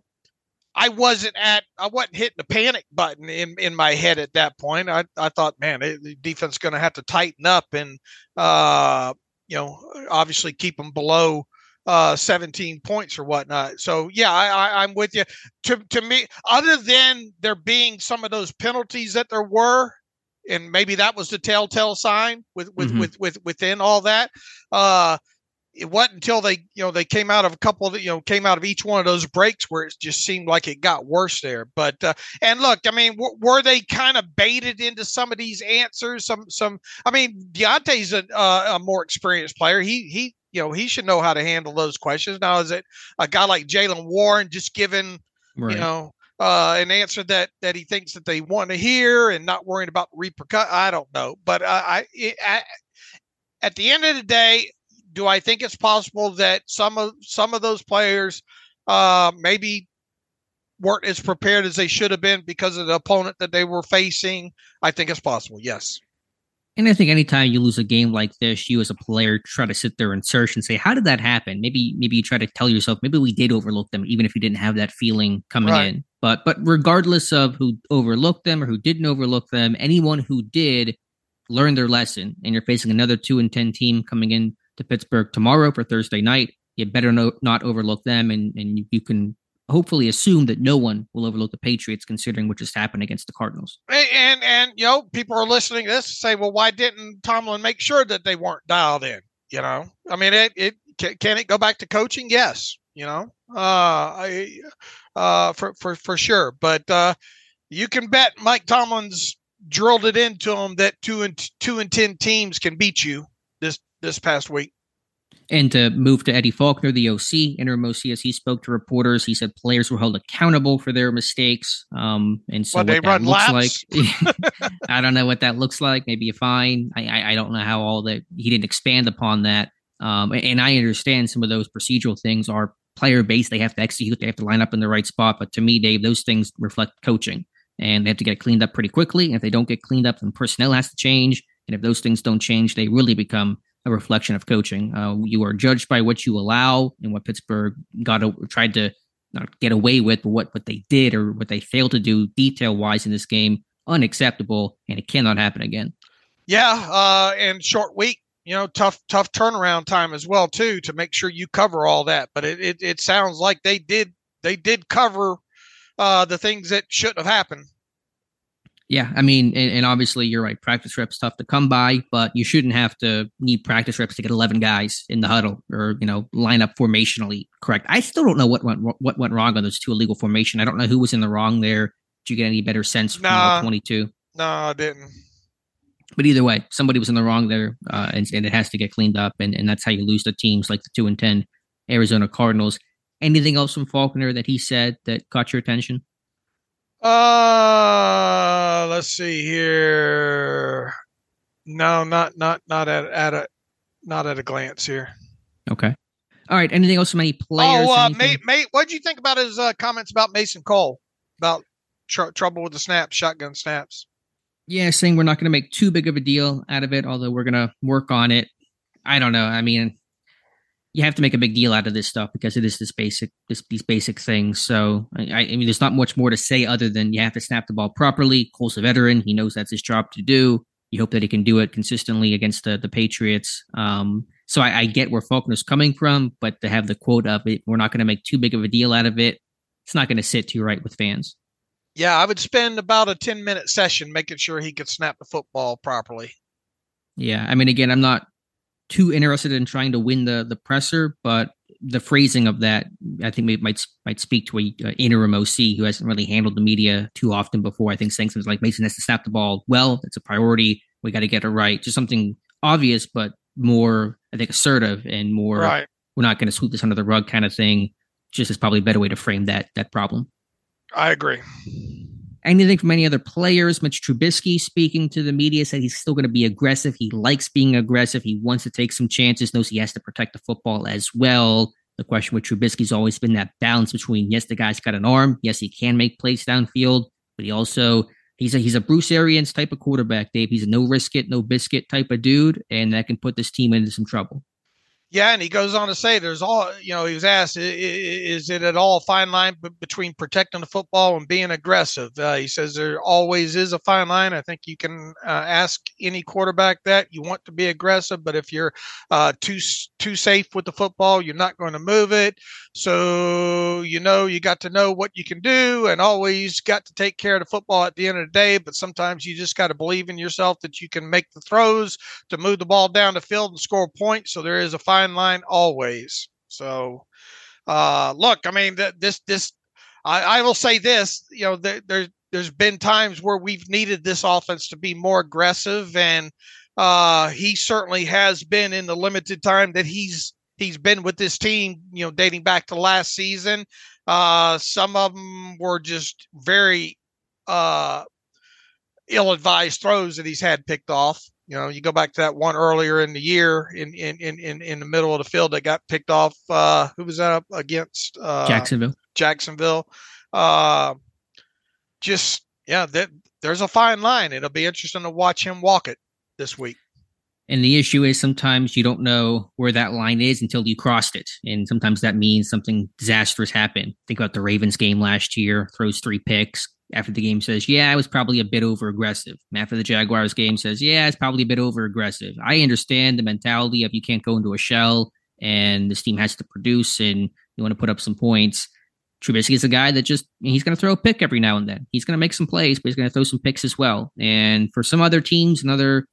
[0.76, 4.58] I wasn't at I wasn't hitting the panic button in, in my head at that
[4.58, 4.88] point.
[4.88, 7.98] I, I thought, man, the defense is going to have to tighten up and
[8.36, 9.14] uh,
[9.48, 9.78] you know
[10.10, 11.46] obviously keep them below
[11.86, 13.78] uh, 17 points or whatnot.
[13.80, 15.24] So yeah, I, I, am with you.
[15.64, 19.92] To to me, other than there being some of those penalties that there were,
[20.48, 23.00] and maybe that was the telltale sign with with mm-hmm.
[23.00, 24.30] with, with within all that.
[24.72, 25.18] Uh,
[25.76, 28.20] it wasn't until they you know they came out of a couple of you know
[28.22, 31.06] came out of each one of those breaks where it just seemed like it got
[31.06, 35.04] worse there but uh, and look i mean w- were they kind of baited into
[35.04, 39.80] some of these answers some some i mean Diontae's a, uh, a more experienced player
[39.80, 42.40] he he you know, he should know how to handle those questions.
[42.40, 42.84] Now, is it
[43.18, 45.20] a guy like Jaylen Warren just giving,
[45.56, 45.74] right.
[45.74, 49.46] you know, uh, an answer that that he thinks that they want to hear and
[49.46, 50.72] not worrying about the repercussions?
[50.72, 52.06] I don't know, but uh, I,
[52.42, 52.62] I,
[53.62, 54.70] at the end of the day,
[55.12, 58.42] do I think it's possible that some of some of those players
[58.86, 59.88] uh, maybe
[60.80, 63.82] weren't as prepared as they should have been because of the opponent that they were
[63.82, 64.52] facing?
[64.82, 65.58] I think it's possible.
[65.60, 66.00] Yes.
[66.76, 69.64] And I think anytime you lose a game like this, you as a player try
[69.64, 72.36] to sit there and search and say, "How did that happen?" Maybe, maybe you try
[72.36, 75.42] to tell yourself, maybe we did overlook them, even if you didn't have that feeling
[75.48, 75.94] coming right.
[75.94, 76.04] in.
[76.20, 80.96] But, but regardless of who overlooked them or who didn't overlook them, anyone who did
[81.48, 82.36] learn their lesson.
[82.44, 86.20] And you're facing another two and ten team coming in to Pittsburgh tomorrow for Thursday
[86.20, 86.54] night.
[86.76, 89.34] You better no, not overlook them, and and you, you can
[89.68, 93.32] hopefully assume that no one will overlook the Patriots, considering what just happened against the
[93.32, 93.78] Cardinals.
[93.88, 97.80] And and you know, people are listening to this say, well, why didn't Tomlin make
[97.80, 99.20] sure that they weren't dialed in?
[99.50, 102.30] You know, I mean, it it can, can it go back to coaching?
[102.30, 104.60] Yes, you know, uh, I
[105.14, 106.52] uh, for for for sure.
[106.60, 107.14] But uh,
[107.70, 109.36] you can bet Mike Tomlin's
[109.68, 113.26] drilled it into them that two and two and ten teams can beat you
[113.60, 114.72] this this past week.
[115.50, 119.24] And to move to Eddie Faulkner, the OC, interim OC, as he spoke to reporters,
[119.24, 121.86] he said players were held accountable for their mistakes.
[121.96, 123.84] Um, and so what that looks laps.
[123.92, 126.04] like, I don't know what that looks like.
[126.06, 126.90] Maybe a fine.
[126.96, 129.70] I, I, I don't know how all that he didn't expand upon that.
[130.00, 133.50] Um, and I understand some of those procedural things are player based.
[133.50, 134.18] They have to execute.
[134.18, 135.36] They have to line up in the right spot.
[135.38, 137.44] But to me, Dave, those things reflect coaching,
[137.78, 139.26] and they have to get cleaned up pretty quickly.
[139.26, 141.42] And if they don't get cleaned up, then personnel has to change.
[141.68, 144.94] And if those things don't change, they really become a reflection of coaching.
[144.94, 148.90] Uh, you are judged by what you allow and what Pittsburgh got tried to
[149.32, 152.26] not get away with, but what what they did or what they failed to do
[152.28, 155.92] detail wise in this game unacceptable, and it cannot happen again.
[156.46, 160.92] Yeah, uh, and short week, you know, tough tough turnaround time as well too to
[160.92, 162.30] make sure you cover all that.
[162.34, 165.36] But it it, it sounds like they did they did cover
[165.98, 167.66] uh, the things that shouldn't have happened.
[168.88, 170.60] Yeah, I mean, and, and, obviously you're right.
[170.62, 174.22] Practice reps tough to come by, but you shouldn't have to need practice reps to
[174.22, 177.86] get 11 guys in the huddle or you know line up formationally correct.
[177.88, 180.60] I still don't know what went what went wrong on those two illegal formation.
[180.60, 181.94] I don't know who was in the wrong there.
[182.24, 184.08] Did you get any better sense from nah, 22?
[184.36, 185.10] No, I didn't.
[186.16, 188.78] But either way, somebody was in the wrong there, uh, and, and it has to
[188.78, 191.18] get cleaned up, and, and that's how you lose the teams like the two and
[191.18, 191.44] ten
[191.90, 192.78] Arizona Cardinals.
[193.20, 196.04] Anything else from Faulkner that he said that caught your attention?
[197.06, 200.92] Uh, let's see here.
[201.64, 203.46] No, not not not at at a
[204.02, 205.10] not at a glance here.
[205.70, 205.94] Okay.
[206.48, 206.72] All right.
[206.72, 207.86] Anything else from any players?
[207.88, 211.00] Oh, uh, mate, mate, what did you think about his uh, comments about Mason Cole
[211.38, 211.64] about
[212.08, 214.06] tr- trouble with the snaps, shotgun snaps?
[214.68, 217.06] Yeah, saying we're not going to make too big of a deal out of it,
[217.06, 218.48] although we're going to work on it.
[219.04, 219.44] I don't know.
[219.44, 219.98] I mean,
[220.96, 222.90] you have to make a big deal out of this stuff because it is this
[222.90, 224.64] basic this, these basic things.
[224.64, 227.40] So I, I, mean, there's not much more to say other than you have to
[227.40, 228.50] snap the ball properly.
[228.56, 230.64] Cole's a veteran; he knows that's his job to do.
[230.90, 233.62] You hope that he can do it consistently against the the Patriots.
[233.74, 237.42] Um, so I, I, get where Faulkner's coming from, but to have the quote of
[237.44, 239.38] it, we're not going to make too big of a deal out of it.
[239.84, 241.36] It's not going to sit too right with fans.
[241.94, 245.26] Yeah, I would spend about a ten minute session making sure he could snap the
[245.26, 246.32] football properly.
[247.16, 248.26] Yeah, I mean, again, I'm not
[248.88, 252.86] too interested in trying to win the the presser, but the phrasing of that,
[253.22, 257.10] I think, might might speak to a, interim OC who hasn't really handled the media
[257.14, 257.92] too often before.
[257.92, 260.00] I think saying things like Mason has to snap the ball well.
[260.04, 260.82] It's a priority.
[261.02, 261.82] We got to get it right.
[261.82, 265.58] Just something obvious, but more, I think, assertive and more.
[265.58, 265.86] Right.
[266.16, 267.90] We're not going to sweep this under the rug kind of thing.
[268.32, 270.30] Just is probably a better way to frame that that problem.
[270.94, 271.40] I agree.
[272.46, 273.82] Anything from any other players?
[273.82, 276.94] Mitch Trubisky speaking to the media said he's still going to be aggressive.
[276.96, 278.22] He likes being aggressive.
[278.22, 281.72] He wants to take some chances, knows he has to protect the football as well.
[281.98, 285.38] The question with Trubisky's always been that balance between yes, the guy's got an arm,
[285.42, 287.06] yes, he can make plays downfield,
[287.36, 288.04] but he also
[288.36, 290.50] he's a he's a Bruce Arians type of quarterback, Dave.
[290.50, 293.50] He's a no risk it, no biscuit type of dude, and that can put this
[293.50, 294.44] team into some trouble.
[295.10, 298.50] Yeah, and he goes on to say, "There's all you know." He was asked, "Is
[298.50, 302.48] it at all a fine line between protecting the football and being aggressive?" Uh, he
[302.48, 304.32] says there always is a fine line.
[304.32, 308.34] I think you can uh, ask any quarterback that you want to be aggressive, but
[308.34, 308.72] if you're
[309.12, 309.60] uh, too
[310.00, 312.36] too safe with the football, you're not going to move it.
[312.74, 316.94] So you know you got to know what you can do, and always got to
[316.94, 318.58] take care of the football at the end of the day.
[318.58, 321.96] But sometimes you just got to believe in yourself that you can make the throws
[322.30, 324.32] to move the ball down the field and score points.
[324.32, 326.28] So there is a fine fine line always.
[326.48, 327.04] So,
[327.66, 329.52] uh, look, I mean, th- this, this,
[330.04, 334.04] I, I, will say this, you know, there, there, there's been times where we've needed
[334.04, 336.30] this offense to be more aggressive, and
[336.76, 341.38] uh, he certainly has been in the limited time that he's he's been with this
[341.38, 341.80] team.
[341.92, 343.64] You know, dating back to last season,
[344.06, 346.96] uh, some of them were just very
[347.46, 348.04] uh,
[349.08, 351.22] ill-advised throws that he's had picked off.
[351.48, 354.62] You know, you go back to that one earlier in the year in in in
[354.62, 356.36] in the middle of the field that got picked off.
[356.50, 358.18] Uh, who was that up against?
[358.20, 358.94] Uh, Jacksonville.
[359.14, 359.86] Jacksonville.
[360.32, 360.94] Uh,
[362.00, 363.10] just yeah, that
[363.42, 364.32] there's a fine line.
[364.32, 365.98] It'll be interesting to watch him walk it.
[366.38, 366.76] this week.
[367.48, 371.14] And the issue is sometimes you don't know where that line is until you crossed
[371.14, 371.30] it.
[371.44, 373.94] And sometimes that means something disastrous happened.
[374.08, 376.66] Think about the Ravens game last year, throws three picks.
[376.92, 379.36] After the game says, Yeah, I was probably a bit over aggressive.
[379.54, 382.34] After the Jaguars game says, Yeah, it's probably a bit over aggressive.
[382.44, 386.36] I understand the mentality of you can't go into a shell and this team has
[386.36, 388.68] to produce and you want to put up some points.
[389.22, 391.68] Trubisky is a guy that just he's going to throw a pick every now and
[391.68, 391.86] then.
[391.90, 394.12] He's going to make some plays, but he's going to throw some picks as well.
[394.20, 396.06] And for some other teams and other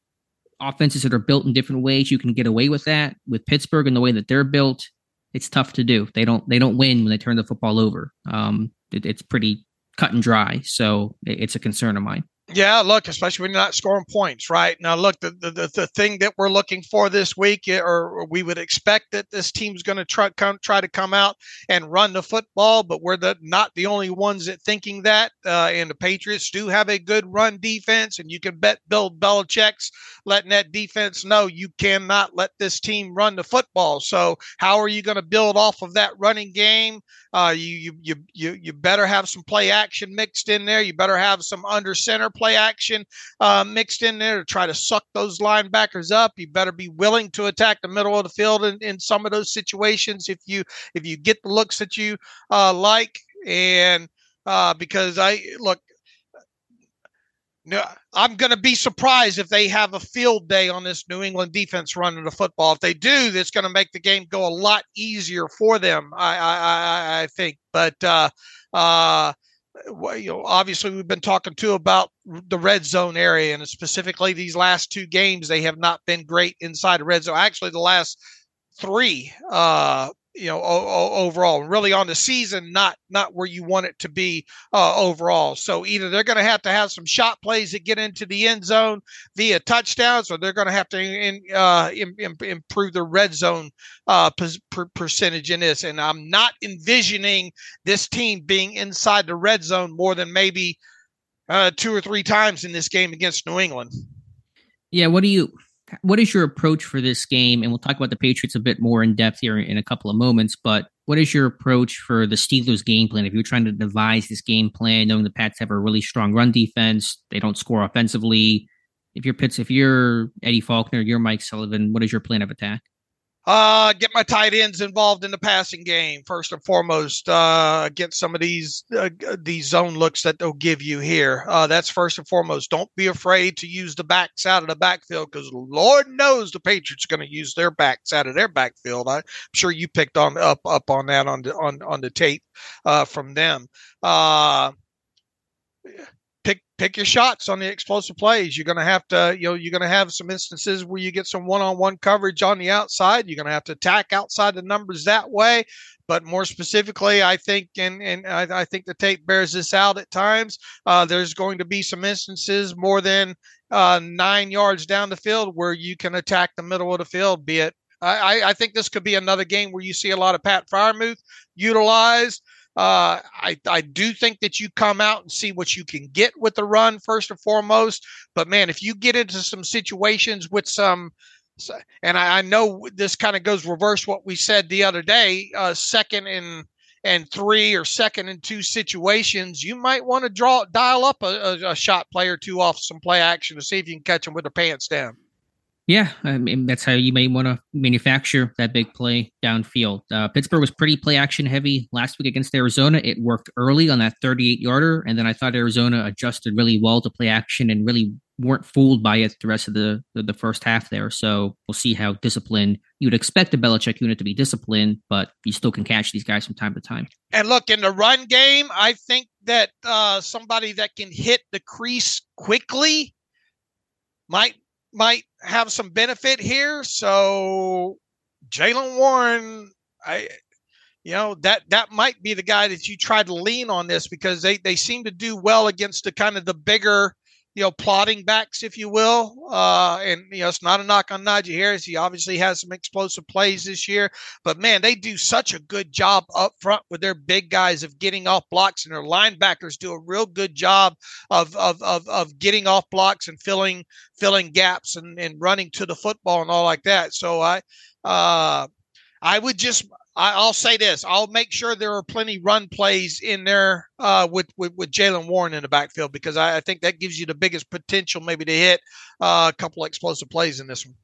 [0.61, 3.17] offenses that are built in different ways, you can get away with that.
[3.27, 4.87] With Pittsburgh and the way that they're built,
[5.33, 6.07] it's tough to do.
[6.13, 8.13] They don't they don't win when they turn the football over.
[8.31, 9.65] Um, it, it's pretty
[9.97, 10.61] cut and dry.
[10.63, 12.23] So it's a concern of mine.
[12.49, 14.75] Yeah, look, especially when you're not scoring points, right?
[14.81, 18.43] Now, look, the, the, the thing that we're looking for this week, eh, or we
[18.43, 21.37] would expect that this team's going to try come try to come out
[21.69, 25.31] and run the football, but we're the not the only ones that thinking that.
[25.45, 29.09] Uh, and the Patriots do have a good run defense, and you can bet Bill
[29.09, 29.89] Belichick's
[30.25, 34.01] letting that defense know you cannot let this team run the football.
[34.01, 36.99] So, how are you going to build off of that running game?
[37.31, 40.81] Uh, you, you you you you better have some play action mixed in there.
[40.81, 43.05] You better have some under center play action
[43.39, 46.33] uh, mixed in there to try to suck those linebackers up.
[46.37, 49.31] You better be willing to attack the middle of the field in, in some of
[49.31, 52.17] those situations if you if you get the looks that you
[52.51, 53.19] uh, like.
[53.45, 54.07] And
[54.45, 55.79] uh, because I look,
[57.65, 57.81] no,
[58.13, 61.53] I'm going to be surprised if they have a field day on this New England
[61.53, 62.73] defense running the football.
[62.73, 66.11] If they do, that's going to make the game go a lot easier for them.
[66.15, 68.29] I I, I, I think, but uh,
[68.73, 69.33] uh,
[69.85, 74.55] you know, obviously we've been talking too about the red zone area, and specifically these
[74.55, 77.37] last two games, they have not been great inside the red zone.
[77.37, 78.19] Actually, the last
[78.79, 83.97] three uh, you know overall really on the season not not where you want it
[83.99, 85.55] to be uh, overall.
[85.55, 88.47] So either they're going to have to have some shot plays that get into the
[88.47, 89.01] end zone
[89.37, 93.33] via touchdowns or they're going to have to in, uh, in, in, improve the red
[93.33, 93.69] zone
[94.07, 94.31] uh,
[94.71, 95.83] per- percentage in this.
[95.83, 97.51] And i'm not envisioning
[97.85, 100.77] this team being inside the red zone more than maybe
[101.49, 103.91] uh, two or three times in this game against new england.
[104.91, 105.53] Yeah what do you
[106.01, 107.61] what is your approach for this game?
[107.61, 110.09] And we'll talk about the Patriots a bit more in depth here in a couple
[110.09, 110.55] of moments.
[110.55, 113.25] But what is your approach for the Steelers' game plan?
[113.25, 116.33] If you're trying to devise this game plan, knowing the Pats have a really strong
[116.33, 118.67] run defense, they don't score offensively.
[119.15, 122.49] If you're Pitts, if you're Eddie Faulkner, you're Mike Sullivan, what is your plan of
[122.49, 122.81] attack?
[123.45, 127.27] Uh, get my tight ends involved in the passing game first and foremost.
[127.27, 131.43] Uh, get some of these uh, these zone looks that they'll give you here.
[131.47, 132.69] Uh, that's first and foremost.
[132.69, 136.59] Don't be afraid to use the backs out of the backfield because Lord knows the
[136.61, 139.09] Patriots are going to use their backs out of their backfield.
[139.09, 142.43] I'm sure you picked on up up on that on the on on the tape
[142.85, 143.67] uh, from them.
[144.01, 144.71] Uh,
[146.43, 148.57] pick pick your shots on the explosive plays.
[148.57, 151.11] You're going to have to, you know, you're going to have some instances where you
[151.11, 153.27] get some one-on-one coverage on the outside.
[153.27, 155.63] You're going to have to attack outside the numbers that way.
[156.07, 159.97] But more specifically, I think, and and I, I think the tape bears this out
[159.97, 160.57] at times.
[160.85, 163.35] Uh, there's going to be some instances more than
[163.71, 167.45] uh, nine yards down the field where you can attack the middle of the field.
[167.45, 170.35] Be it, I, I think this could be another game where you see a lot
[170.35, 171.21] of Pat Freiermuth
[171.55, 172.41] utilized.
[172.75, 176.33] Uh, I, I do think that you come out and see what you can get
[176.39, 178.05] with the run first and foremost.
[178.33, 181.11] But man, if you get into some situations with some,
[182.01, 185.51] and I, I know this kind of goes reverse what we said the other day,
[185.55, 186.65] uh, second and
[187.05, 191.25] and three or second and two situations, you might want to draw dial up a,
[191.25, 194.03] a, a shot play or two off some play action to see if you can
[194.03, 195.17] catch them with their pants down.
[195.85, 200.01] Yeah, I mean that's how you may want to manufacture that big play downfield.
[200.11, 203.01] Uh, Pittsburgh was pretty play action heavy last week against Arizona.
[203.03, 207.01] It worked early on that 38 yarder, and then I thought Arizona adjusted really well
[207.01, 210.33] to play action and really weren't fooled by it the rest of the, the, the
[210.33, 211.09] first half there.
[211.09, 215.31] So we'll see how disciplined you would expect the Belichick unit to be disciplined, but
[215.45, 217.07] you still can catch these guys from time to time.
[217.31, 221.59] And look in the run game, I think that uh, somebody that can hit the
[221.59, 223.13] crease quickly
[224.29, 224.55] might
[224.93, 226.83] might have some benefit here.
[226.83, 227.97] So
[228.49, 229.71] Jaylen Warren,
[230.05, 230.29] I
[231.03, 234.07] you know that that might be the guy that you try to lean on this
[234.07, 237.15] because they they seem to do well against the kind of the bigger
[237.55, 239.35] you know, plotting backs, if you will.
[239.51, 241.83] Uh, and, you know, it's not a knock on Najee Harris.
[241.83, 244.09] He obviously has some explosive plays this year,
[244.43, 247.99] but man, they do such a good job up front with their big guys of
[247.99, 250.95] getting off blocks, and their linebackers do a real good job
[251.29, 253.85] of, of, of, of getting off blocks and filling,
[254.17, 257.13] filling gaps and, and running to the football and all like that.
[257.13, 257.61] So I,
[258.03, 258.67] uh,
[259.21, 259.85] I would just,
[260.15, 264.27] I, will say this: I'll make sure there are plenty run plays in there uh,
[264.31, 267.25] with with, with Jaylen Warren in the backfield because I, I, think that gives you
[267.25, 268.81] the biggest potential maybe to hit
[269.19, 270.95] uh, a couple explosive plays in this one.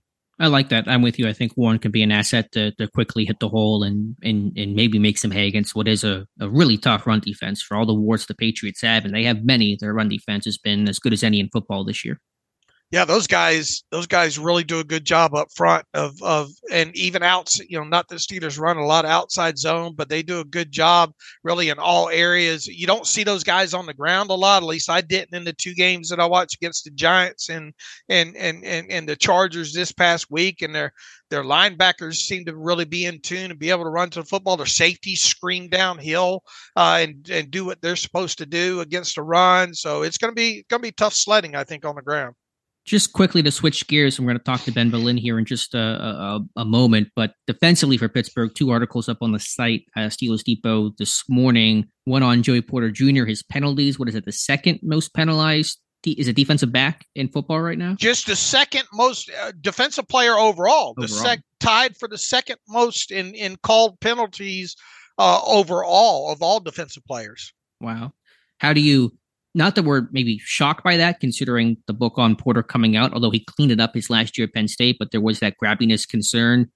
[0.42, 0.88] I like that.
[0.88, 1.28] I'm with you.
[1.28, 4.58] I think Warren can be an asset to, to quickly hit the hole and, and
[4.58, 7.76] and maybe make some hay against what is a, a really tough run defense for
[7.76, 9.78] all the warts the Patriots have, and they have many.
[9.80, 12.20] Their run defense has been as good as any in football this year
[12.92, 16.96] yeah, those guys, those guys really do a good job up front of of and
[16.96, 17.54] even out.
[17.70, 20.46] You know, not that Steelers run a lot of outside zone, but they do a
[20.46, 21.12] good job
[21.44, 22.66] really in all areas.
[22.66, 24.64] You don't see those guys on the ground a lot.
[24.64, 27.74] At least I didn't in the two games that I watched against the Giants and
[28.10, 30.64] and and and, and the Chargers this past week.
[30.64, 30.92] And their
[31.30, 34.26] their linebackers seem to really be in tune and be able to run to the
[34.26, 34.58] football.
[34.58, 36.42] Their safeties scream downhill
[36.76, 39.76] uh, and and do what they're supposed to do against a run.
[39.76, 42.34] So it's going to be going to be tough sledding, I think, on the ground
[42.86, 45.76] just quickly to switch gears, I'm going to talk to Ben Volin here in just
[45.76, 47.10] a, a, a, moment.
[47.16, 51.86] But defensively for Pittsburgh, two articles up on the site, uh, Steelers Depot this morning.
[52.06, 54.00] One on Joey Porter Jr., his penalties.
[54.00, 55.80] What is it, the second most penalized?
[56.06, 57.94] Is a defensive back in football right now?
[57.96, 60.94] Just the second most uh, defensive player overall.
[60.96, 64.78] The sec tied for the second most in in called penalties
[65.18, 67.54] uh, overall of all defensive players.
[67.82, 68.14] Wow.
[68.60, 69.12] How do you
[69.56, 73.32] not that we're maybe shocked by that, considering the book on Porter coming out, although
[73.32, 76.08] he cleaned it up his last year at Penn State, but there was that grabbiness
[76.08, 76.70] concern.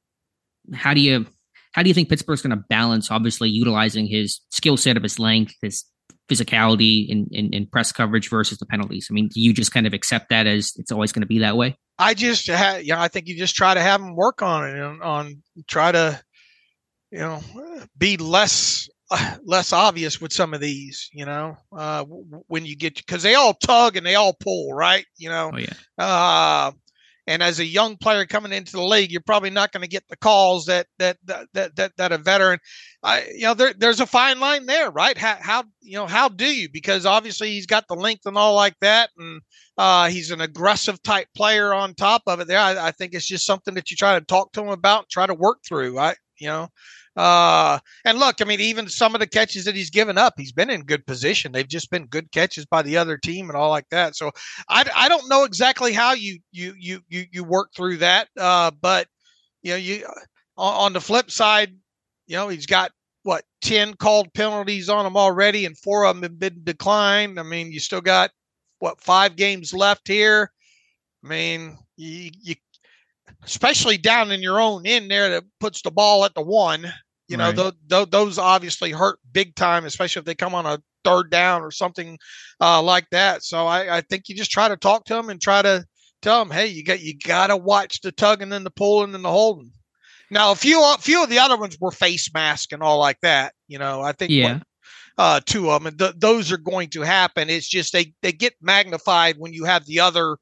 [0.73, 1.27] How do you
[1.73, 5.19] how do you think Pittsburgh's going to balance obviously utilizing his skill set of his
[5.19, 5.83] length, his
[6.29, 9.07] physicality in, in, in, press coverage versus the penalties?
[9.09, 11.39] I mean, do you just kind of accept that as it's always going to be
[11.39, 11.75] that way?
[11.97, 14.77] I just, ha- yeah, I think you just try to have him work on it
[14.77, 16.21] and on try to,
[17.11, 17.41] you know,
[17.97, 18.87] be less
[19.43, 23.53] less obvious with some of these, you know, uh, when you get because they all
[23.53, 25.05] tug and they all pull, right?
[25.17, 25.73] You know, oh, yeah.
[25.97, 26.71] Uh,
[27.25, 30.03] and as a young player coming into the league, you're probably not going to get
[30.09, 32.59] the calls that that that that that a veteran.
[33.01, 35.17] I, you know, there, there's a fine line there, right?
[35.17, 36.67] How, how you know how do you?
[36.69, 39.41] Because obviously he's got the length and all like that, and
[39.77, 42.47] uh, he's an aggressive type player on top of it.
[42.47, 45.09] There, I, I think it's just something that you try to talk to him about,
[45.09, 45.97] try to work through.
[45.97, 46.67] I, you know,
[47.15, 50.51] uh, and look, I mean, even some of the catches that he's given up, he's
[50.51, 51.51] been in good position.
[51.51, 54.15] They've just been good catches by the other team and all like that.
[54.15, 54.31] So
[54.67, 58.29] I, I don't know exactly how you you you you you work through that.
[58.37, 59.07] Uh, but
[59.61, 60.05] you know, you
[60.57, 61.75] on, on the flip side,
[62.25, 62.91] you know, he's got
[63.21, 67.39] what 10 called penalties on him already and four of them have been declined.
[67.39, 68.31] I mean, you still got
[68.79, 70.51] what five games left here.
[71.23, 72.55] I mean, you, you
[73.45, 76.91] especially down in your own end there that puts the ball at the one.
[77.27, 77.55] You know, right.
[77.55, 81.61] th- th- those obviously hurt big time, especially if they come on a third down
[81.61, 82.17] or something
[82.61, 83.43] uh, like that.
[83.43, 85.85] So I, I, think you just try to talk to them and try to
[86.21, 89.23] tell them, hey, you got you got to watch the tugging and the pulling and
[89.23, 89.71] the holding.
[90.31, 93.19] Now, a few a few of the other ones were face mask and all like
[93.21, 93.53] that.
[93.67, 94.55] You know, I think yeah.
[94.55, 94.63] What,
[95.15, 97.49] uh, two of them, and th- those are going to happen.
[97.49, 100.37] It's just they they get magnified when you have the other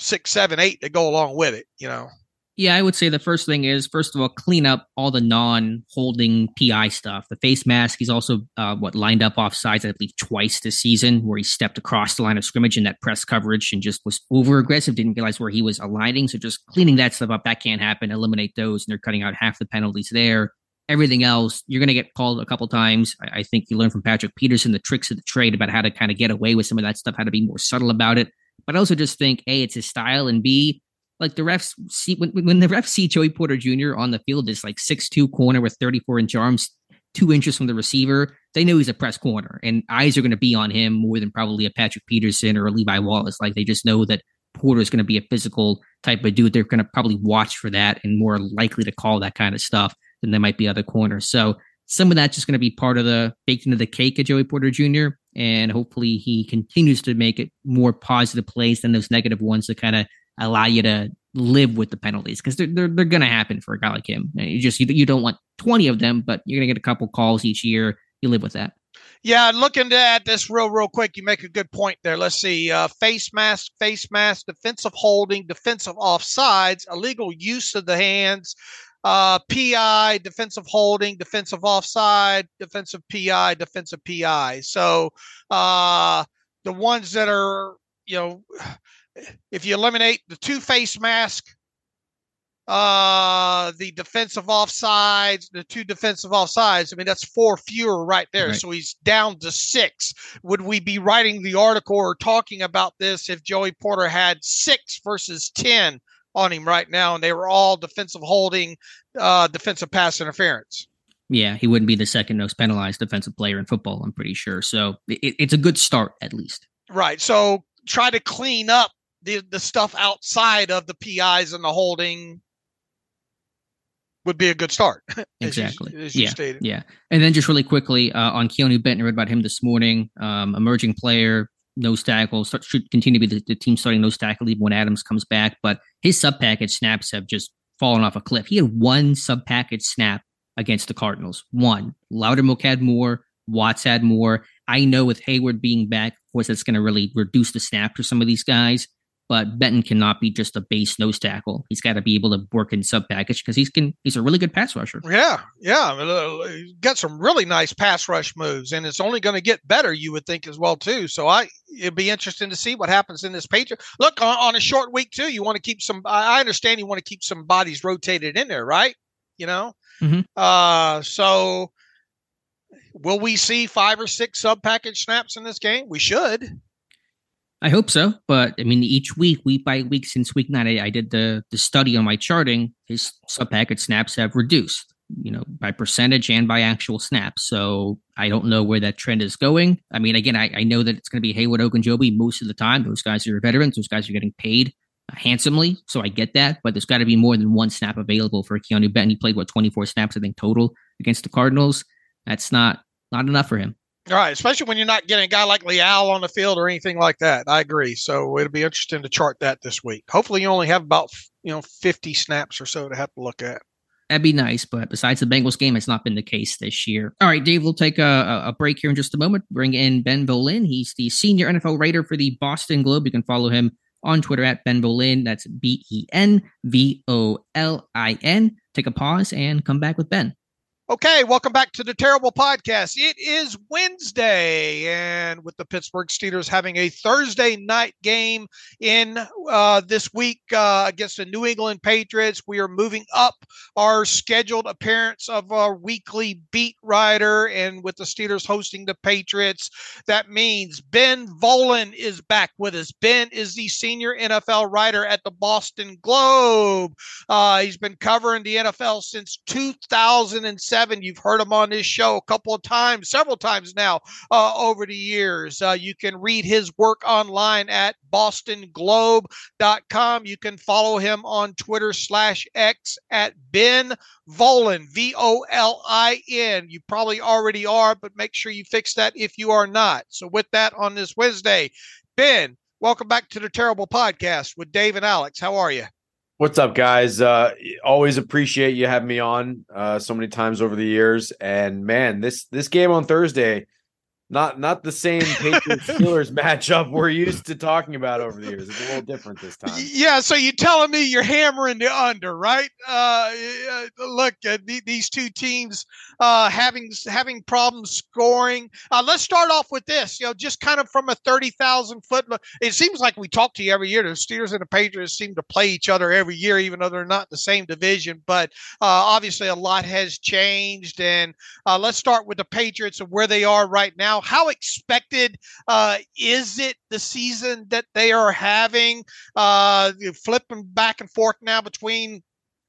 [0.00, 2.08] six, seven, eight that go along with it, you know.
[2.56, 5.22] Yeah, I would say the first thing is first of all clean up all the
[5.22, 7.24] non-holding PI stuff.
[7.30, 7.98] The face mask.
[7.98, 11.42] He's also uh, what lined up off sides, I believe, twice this season, where he
[11.42, 14.94] stepped across the line of scrimmage in that press coverage and just was over aggressive.
[14.94, 16.28] Didn't realize where he was aligning.
[16.28, 17.44] So just cleaning that stuff up.
[17.44, 18.10] That can't happen.
[18.10, 20.52] Eliminate those, and they're cutting out half the penalties there.
[20.86, 23.16] Everything else, you're going to get called a couple times.
[23.22, 25.80] I, I think you learn from Patrick Peterson the tricks of the trade about how
[25.80, 27.88] to kind of get away with some of that stuff, how to be more subtle
[27.88, 28.30] about it.
[28.66, 30.82] But I also just think, A, it's his style, and B,
[31.18, 33.94] like the refs see when, when the refs see Joey Porter Jr.
[33.94, 36.70] on the field, this like six two corner with 34 inch arms,
[37.14, 39.60] two inches from the receiver, they know he's a press corner.
[39.62, 42.66] And eyes are going to be on him more than probably a Patrick Peterson or
[42.66, 43.38] a Levi Wallace.
[43.40, 44.22] Like they just know that
[44.54, 46.52] Porter is going to be a physical type of dude.
[46.52, 49.60] They're going to probably watch for that and more likely to call that kind of
[49.60, 51.28] stuff than there might be other corners.
[51.28, 51.56] So
[51.90, 54.24] some of that's just going to be part of the baked into the cake of
[54.24, 55.08] Joey Porter Jr.
[55.34, 59.74] And hopefully he continues to make it more positive plays than those negative ones to
[59.74, 60.06] kind of
[60.38, 63.74] allow you to live with the penalties because they're, they're, they're going to happen for
[63.74, 64.30] a guy like him.
[64.34, 66.82] You just, you, you don't want 20 of them, but you're going to get a
[66.82, 67.98] couple calls each year.
[68.22, 68.74] You live with that.
[69.24, 72.16] Yeah, looking at this real, real quick, you make a good point there.
[72.16, 72.70] Let's see.
[72.70, 78.54] Uh, face mask, face mask, defensive holding, defensive offsides, illegal use of the hands,
[79.04, 84.60] uh, PI, defensive holding, defensive offside, defensive PI, defensive PI.
[84.60, 85.10] So
[85.50, 86.24] uh,
[86.64, 87.74] the ones that are,
[88.06, 88.44] you know,
[89.50, 91.44] if you eliminate the two face mask,
[92.68, 98.48] uh, the defensive offsides, the two defensive offsides, I mean, that's four fewer right there.
[98.48, 98.56] Right.
[98.56, 100.14] So he's down to six.
[100.44, 105.00] Would we be writing the article or talking about this if Joey Porter had six
[105.02, 106.00] versus 10?
[106.34, 108.76] On him right now, and they were all defensive holding,
[109.18, 110.86] uh, defensive pass interference.
[111.28, 114.02] Yeah, he wouldn't be the second most penalized defensive player in football.
[114.04, 114.62] I'm pretty sure.
[114.62, 116.66] So it, it's a good start, at least.
[116.90, 117.20] Right.
[117.20, 118.90] So try to clean up
[119.22, 122.40] the the stuff outside of the PIs and the holding
[124.24, 125.02] would be a good start.
[125.40, 125.92] exactly.
[125.96, 126.30] As you, yeah.
[126.30, 126.64] stated.
[126.64, 126.82] Yeah.
[127.10, 130.10] And then just really quickly uh, on Keeanu Benton, read about him this morning.
[130.20, 134.48] Um, emerging player, nose tackle, should continue to be the, the team starting nose tackle
[134.48, 135.56] even when Adams comes back.
[135.62, 138.46] But his sub package snaps have just fallen off a cliff.
[138.46, 140.22] He had one sub package snap
[140.56, 141.44] against the Cardinals.
[141.50, 141.94] One.
[142.12, 143.22] Loudermilk had more.
[143.48, 144.44] Watts had more.
[144.68, 147.94] I know with Heyward being back, of course, that's going to really reduce the snaps
[147.96, 148.86] for some of these guys.
[149.30, 151.64] But Benton cannot be just a base nose tackle.
[151.68, 154.22] He's got to be able to work in sub package because he's can he's a
[154.22, 155.00] really good pass rusher.
[155.08, 159.40] Yeah, yeah, he's got some really nice pass rush moves, and it's only going to
[159.40, 161.06] get better, you would think as well too.
[161.06, 161.46] So I,
[161.78, 163.80] it'd be interesting to see what happens in this Patriot.
[164.00, 165.32] Look on, on a short week too.
[165.32, 166.02] You want to keep some.
[166.06, 168.96] I understand you want to keep some bodies rotated in there, right?
[169.38, 170.22] You know, mm-hmm.
[170.36, 171.70] uh, so
[172.94, 175.84] will we see five or six sub package snaps in this game?
[175.88, 176.60] We should.
[177.62, 180.84] I hope so, but I mean, each week, week by week, since week nine, I,
[180.84, 182.74] I did the the study on my charting.
[182.86, 187.46] His sub package snaps have reduced, you know, by percentage and by actual snaps.
[187.46, 189.78] So I don't know where that trend is going.
[189.92, 192.48] I mean, again, I, I know that it's going to be Heyward Ogunjobi most of
[192.48, 192.82] the time.
[192.84, 193.76] Those guys are veterans.
[193.76, 194.72] Those guys are getting paid
[195.12, 196.60] handsomely, so I get that.
[196.64, 199.10] But there's got to be more than one snap available for Keeanu Benton.
[199.10, 201.84] He played what 24 snaps, I think, total against the Cardinals.
[202.24, 202.80] That's not
[203.12, 203.76] not enough for him.
[204.10, 206.68] All right, especially when you're not getting a guy like Leal on the field or
[206.68, 207.44] anything like that.
[207.46, 207.94] I agree.
[207.94, 210.04] So it'll be interesting to chart that this week.
[210.10, 211.10] Hopefully, you only have about
[211.44, 213.62] you know 50 snaps or so to have to look at.
[214.08, 217.14] That'd be nice, but besides the Bengals game, it's not been the case this year.
[217.20, 219.44] All right, Dave, we'll take a, a break here in just a moment.
[219.52, 220.66] Bring in Ben Volin.
[220.66, 223.06] He's the senior NFL writer for the Boston Globe.
[223.06, 223.70] You can follow him
[224.02, 225.24] on Twitter at Ben Volin.
[225.24, 228.56] That's B E N V O L I N.
[228.74, 230.34] Take a pause and come back with Ben.
[230.90, 232.94] Okay, welcome back to the Terrible Podcast.
[232.96, 238.48] It is Wednesday, and with the Pittsburgh Steelers having a Thursday night game
[238.80, 239.16] in
[239.48, 243.36] uh, this week uh, against the New England Patriots, we are moving up
[243.76, 247.46] our scheduled appearance of our weekly beat writer.
[247.46, 249.70] And with the Steelers hosting the Patriots,
[250.08, 252.90] that means Ben Volin is back with us.
[252.90, 256.94] Ben is the senior NFL writer at the Boston Globe.
[257.28, 261.02] Uh, he's been covering the NFL since 2007 seven.
[261.02, 264.00] You've heard him on this show a couple of times, several times now
[264.30, 265.60] uh, over the years.
[265.60, 270.24] Uh, you can read his work online at bostonglobe.com.
[270.24, 273.92] You can follow him on Twitter slash X at Ben
[274.30, 276.68] Volin, V O L I N.
[276.70, 280.06] You probably already are, but make sure you fix that if you are not.
[280.08, 281.72] So, with that on this Wednesday,
[282.16, 285.38] Ben, welcome back to the Terrible Podcast with Dave and Alex.
[285.38, 285.84] How are you?
[286.40, 287.20] What's up, guys?
[287.20, 287.52] Uh,
[287.84, 291.32] always appreciate you having me on uh, so many times over the years.
[291.32, 293.66] And man, this this game on Thursday,
[294.30, 298.68] not not the same Patriots Steelers matchup we're used to talking about over the years.
[298.68, 299.74] It's a little different this time.
[299.76, 302.70] Yeah, so you're telling me you're hammering the under, right?
[302.86, 303.32] Uh,
[303.98, 305.84] look, uh, these two teams
[306.20, 308.70] uh, having having problems scoring.
[308.90, 310.20] Uh, let's start off with this.
[310.20, 312.28] You know, just kind of from a thirty thousand foot.
[312.28, 314.04] Look, it seems like we talk to you every year.
[314.04, 317.04] The Steelers and the Patriots seem to play each other every year, even though they're
[317.04, 318.22] not in the same division.
[318.26, 321.00] But uh, obviously, a lot has changed.
[321.00, 321.34] And
[321.66, 325.36] uh, let's start with the Patriots and where they are right now how expected
[325.68, 329.04] uh, is it the season that they are having?
[329.36, 329.92] Uh,
[330.24, 332.22] flipping back and forth now between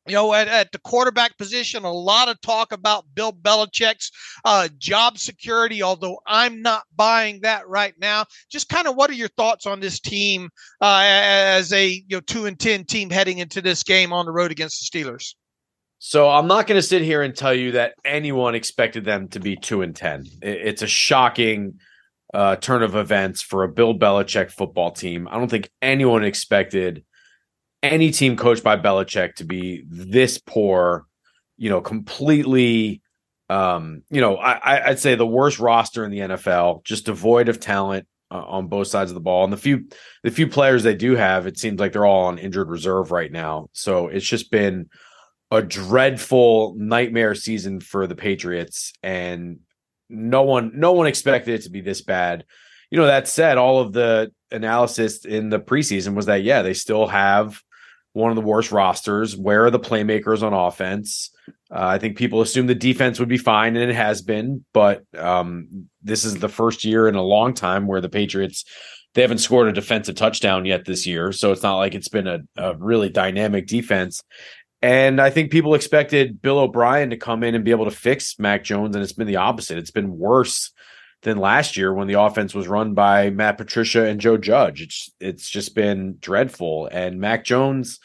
[0.08, 4.12] you know, at, at the quarterback position, a lot of talk about Bill Belichick's
[4.44, 8.26] uh, job security, although I'm not buying that right now.
[8.50, 10.50] Just kind of what are your thoughts on this team
[10.82, 14.32] uh, as a you know two and ten team heading into this game on the
[14.32, 15.36] road against the Steelers?
[16.04, 19.40] So I'm not going to sit here and tell you that anyone expected them to
[19.40, 20.26] be two and ten.
[20.42, 21.76] It's a shocking
[22.34, 25.28] uh, turn of events for a Bill Belichick football team.
[25.30, 27.06] I don't think anyone expected
[27.84, 31.06] any team coached by Belichick to be this poor.
[31.58, 33.04] You know, completely.
[33.52, 37.60] Um, you know, I, I'd say the worst roster in the NFL, just devoid of
[37.60, 39.44] talent uh, on both sides of the ball.
[39.44, 39.88] And the few
[40.24, 43.32] the few players they do have, it seems like they're all on injured reserve right
[43.32, 43.68] now.
[43.74, 44.90] So it's just been
[45.52, 49.60] a dreadful nightmare season for the Patriots, and
[50.10, 52.46] no one no one expected it to be this bad.
[52.90, 56.74] You know, that said, all of the analysis in the preseason was that yeah, they
[56.74, 57.62] still have
[58.14, 59.36] one of the worst rosters.
[59.36, 61.32] Where are the playmakers on offense?
[61.70, 64.66] Uh, I think people assume the defense would be fine, and it has been.
[64.74, 68.66] But um, this is the first year in a long time where the Patriots
[69.14, 72.28] they haven't scored a defensive touchdown yet this year, so it's not like it's been
[72.28, 74.22] a, a really dynamic defense.
[74.82, 78.40] And I think people expected Bill O'Brien to come in and be able to fix
[78.40, 79.78] Mac Jones, and it's been the opposite.
[79.78, 80.72] It's been worse
[81.22, 84.82] than last year when the offense was run by Matt Patricia and Joe Judge.
[84.82, 86.90] It's it's just been dreadful.
[86.92, 88.00] And Mac Jones,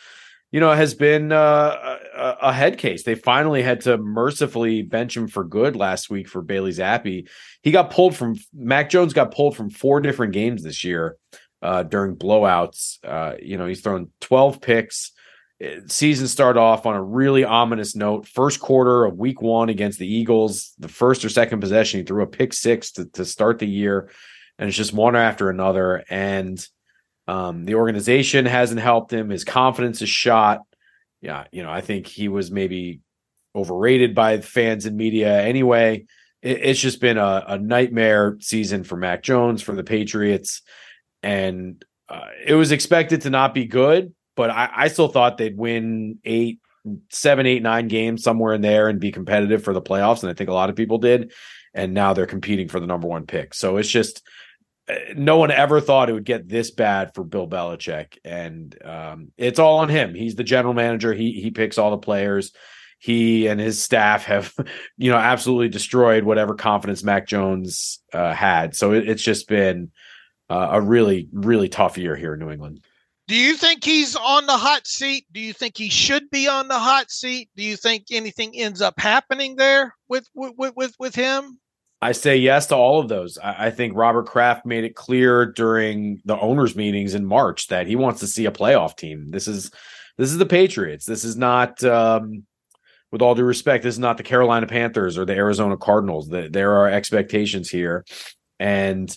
[0.53, 3.05] you know, has been uh, a, a, head case.
[3.05, 7.27] They finally had to mercifully bench him for good last week for Bailey Zappe.
[7.63, 11.17] He got pulled from Mac Jones got pulled from four different games this year
[11.63, 12.99] uh, during blowouts.
[13.03, 15.13] Uh, you know, he's thrown 12 picks
[15.87, 18.27] season start off on a really ominous note.
[18.27, 22.23] First quarter of week one against the Eagles, the first or second possession, he threw
[22.23, 24.11] a pick six to, to start the year,
[24.59, 26.05] and it's just one after another.
[26.11, 26.65] And
[27.27, 29.31] um, the organization hasn't helped him.
[29.31, 30.61] His confidence is shot.
[31.23, 33.01] Yeah, you know, I think he was maybe
[33.55, 36.05] overrated by fans and media anyway.
[36.43, 40.61] It, it's just been a, a, nightmare season for Mac Jones, for the Patriots.
[41.23, 45.57] And uh, it was expected to not be good, but I, I still thought they'd
[45.57, 46.61] win eight,
[47.11, 50.23] seven, eight, nine games somewhere in there and be competitive for the playoffs.
[50.23, 51.33] And I think a lot of people did.
[51.75, 53.55] And now they're competing for the number one pick.
[53.55, 54.23] So it's just
[54.89, 59.33] eh, no one ever thought it would get this bad for Bill Belichick, and um,
[59.37, 60.15] it's all on him.
[60.15, 61.13] He's the general manager.
[61.13, 62.53] He he picks all the players.
[62.99, 64.55] He and his staff have,
[64.97, 68.75] you know, absolutely destroyed whatever confidence Mac Jones uh, had.
[68.75, 69.91] So it, it's just been
[70.49, 72.86] uh, a really really tough year here in New England.
[73.29, 75.27] Do you think he's on the hot seat?
[75.33, 77.49] Do you think he should be on the hot seat?
[77.57, 81.59] Do you think anything ends up happening there with with with, with him?
[82.03, 83.39] I say yes to all of those.
[83.39, 87.87] I, I, think Robert Kraft made it clear during the owners' meetings in March that
[87.87, 89.31] he wants to see a playoff team.
[89.31, 89.71] This is
[90.19, 91.07] this is the Patriots.
[91.07, 92.45] This is not, um,
[93.11, 96.29] with all due respect, this is not the Carolina Panthers or the Arizona Cardinals.
[96.29, 98.05] There are expectations here,
[98.61, 99.17] and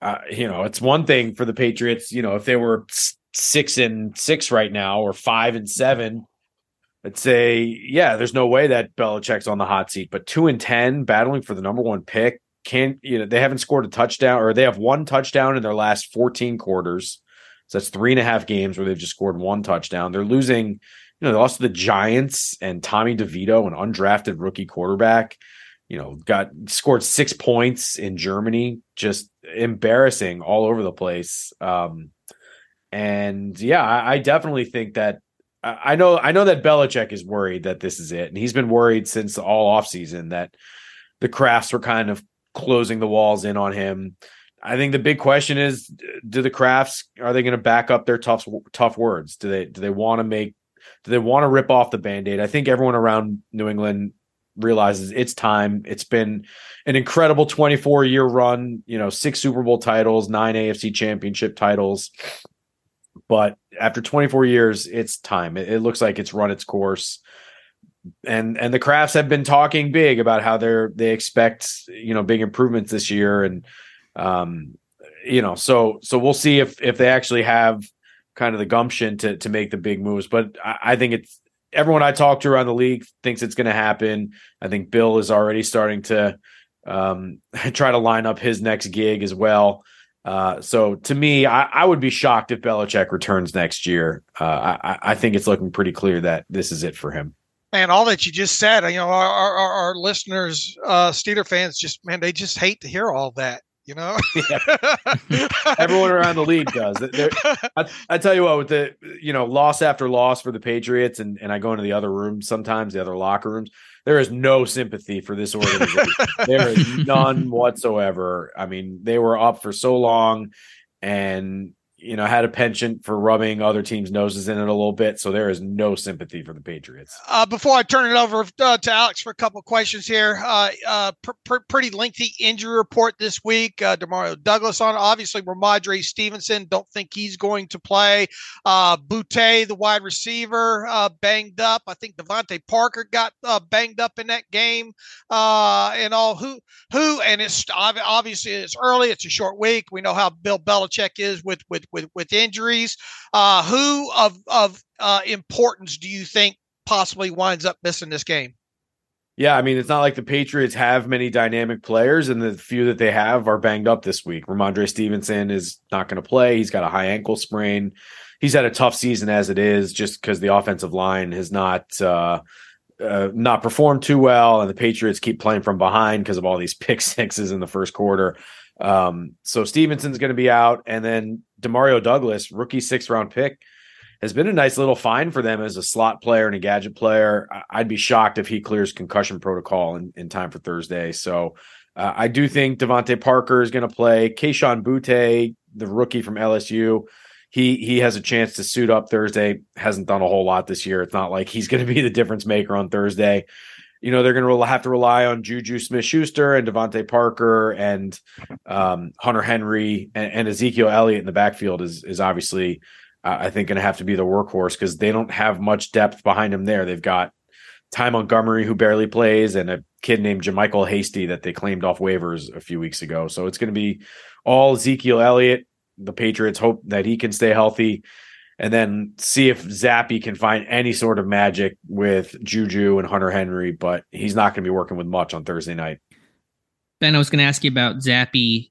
[0.00, 2.12] uh, you know it's one thing for the Patriots.
[2.12, 2.86] You know if they were
[3.34, 6.26] six and six right now or five and seven,
[7.04, 10.10] I'd say, yeah, there's no way that Belichick's on the hot seat.
[10.10, 13.58] But two and ten, battling for the number one pick, can't you know they haven't
[13.58, 17.20] scored a touchdown or they have one touchdown in their last 14 quarters.
[17.66, 20.12] So that's three and a half games where they've just scored one touchdown.
[20.12, 20.78] They're losing, you
[21.20, 25.36] know, they lost to the Giants and Tommy DeVito, an undrafted rookie quarterback.
[25.88, 31.52] You know, got scored six points in Germany, just embarrassing all over the place.
[31.60, 32.10] Um,
[32.92, 35.20] and yeah, I, I definitely think that
[35.64, 38.68] I know I know that Belichick is worried that this is it, and he's been
[38.68, 40.54] worried since all offseason that
[41.20, 42.22] the Krafts were kind of
[42.52, 44.16] closing the walls in on him.
[44.62, 45.86] I think the big question is:
[46.28, 49.36] Do the Krafts are they going to back up their tough tough words?
[49.36, 50.54] Do they do they want to make
[51.04, 52.40] do they want to rip off the band-aid?
[52.40, 54.12] I think everyone around New England
[54.56, 55.82] realizes it's time.
[55.86, 56.44] It's been
[56.86, 62.10] an incredible 24 year run, you know, six Super Bowl titles, nine AFC championship titles.
[63.32, 65.56] But after 24 years, it's time.
[65.56, 67.20] It, it looks like it's run its course.
[68.26, 72.22] And and the Krafts have been talking big about how they're they expect you know
[72.22, 73.64] big improvements this year, and
[74.16, 74.76] um,
[75.24, 77.82] you know so so we'll see if if they actually have
[78.36, 80.26] kind of the gumption to to make the big moves.
[80.26, 81.40] But I, I think it's
[81.72, 84.32] everyone I talked to around the league thinks it's going to happen.
[84.60, 86.38] I think Bill is already starting to
[86.86, 87.40] um,
[87.72, 89.84] try to line up his next gig as well.
[90.24, 94.22] Uh, so to me, I, I, would be shocked if Belichick returns next year.
[94.40, 97.34] Uh, I, I, think it's looking pretty clear that this is it for him.
[97.72, 101.76] And all that you just said, you know, our, our, our listeners, uh, Steeler fans,
[101.76, 103.62] just man, they just hate to hear all that.
[103.84, 104.16] You know,
[104.48, 105.48] yeah.
[105.78, 106.96] everyone around the league does.
[107.76, 111.18] I, I, tell you what, with the you know loss after loss for the Patriots,
[111.18, 113.72] and and I go into the other rooms sometimes, the other locker rooms
[114.04, 116.04] there is no sympathy for this organization.
[116.46, 118.52] there is none whatsoever.
[118.56, 120.52] I mean, they were up for so long
[121.00, 124.92] and you know, had a penchant for rubbing other teams' noses in it a little
[124.92, 125.20] bit.
[125.20, 127.16] So there is no sympathy for the Patriots.
[127.28, 130.70] Uh, before I turn it over uh, to Alex for a couple questions here, uh,
[130.86, 133.80] uh pr- pr- pretty lengthy injury report this week.
[133.80, 136.66] Uh, Demario Douglas on, obviously, Rhamondre Stevenson.
[136.68, 138.26] Don't think he's going to play.
[138.64, 140.86] Uh, Boutte, the wide receiver,
[141.20, 141.82] banged up.
[141.86, 143.32] I think DeVante Parker got
[143.70, 144.92] banged up in that game.
[145.30, 146.58] and all who
[146.92, 149.10] who and it's obviously it's early.
[149.10, 149.86] It's a short week.
[149.92, 152.96] We know how Bill Belichick is with with with with injuries.
[153.32, 158.54] Uh, who of of uh, importance do you think possibly winds up missing this game?
[159.36, 162.84] Yeah, I mean, it's not like the Patriots have many dynamic players, and the few
[162.86, 164.46] that they have are banged up this week.
[164.46, 166.58] Rhamondre Stevenson is not going to play.
[166.58, 167.92] He's got a high ankle sprain.
[168.40, 171.98] He's had a tough season as it is, just because the offensive line has not
[172.02, 172.40] uh,
[173.02, 176.58] uh, not performed too well, and the Patriots keep playing from behind because of all
[176.58, 178.36] these pick sixes in the first quarter.
[178.82, 183.60] Um, so Stevenson's going to be out, and then Demario Douglas, rookie sixth round pick,
[184.20, 186.96] has been a nice little find for them as a slot player and a gadget
[186.96, 187.48] player.
[187.70, 191.12] I'd be shocked if he clears concussion protocol in, in time for Thursday.
[191.12, 191.54] So
[191.96, 194.30] uh, I do think DeVante Parker is going to play.
[194.30, 197.04] Kayshon Boutte, the rookie from LSU,
[197.50, 199.60] he he has a chance to suit up Thursday.
[199.76, 201.02] Hasn't done a whole lot this year.
[201.02, 203.44] It's not like he's going to be the difference maker on Thursday.
[204.02, 208.18] You know they're going to have to rely on Juju Smith-Schuster and DeVante Parker and
[208.66, 212.80] um, Hunter Henry and, and, Ezekiel Elliott in the backfield is is obviously
[213.24, 215.92] uh, I think going to have to be the workhorse because they don't have much
[215.92, 216.84] depth behind him there.
[216.84, 217.32] They've got
[217.92, 221.98] Ty Montgomery who barely plays and a kid named JaMycal Hasty that they claimed off
[221.98, 223.28] waivers a few weeks ago.
[223.28, 224.02] So it's going to be
[224.44, 225.66] all Ezekiel Elliott
[225.98, 228.02] the Patriots hope that he can stay healthy
[228.58, 233.30] and then see if Zappe can find any sort of magic with Juju and Hunter
[233.30, 235.98] Henry, but he's not going to be working with much on Thursday night.
[237.00, 238.70] Ben, I was going to ask you about Zappe.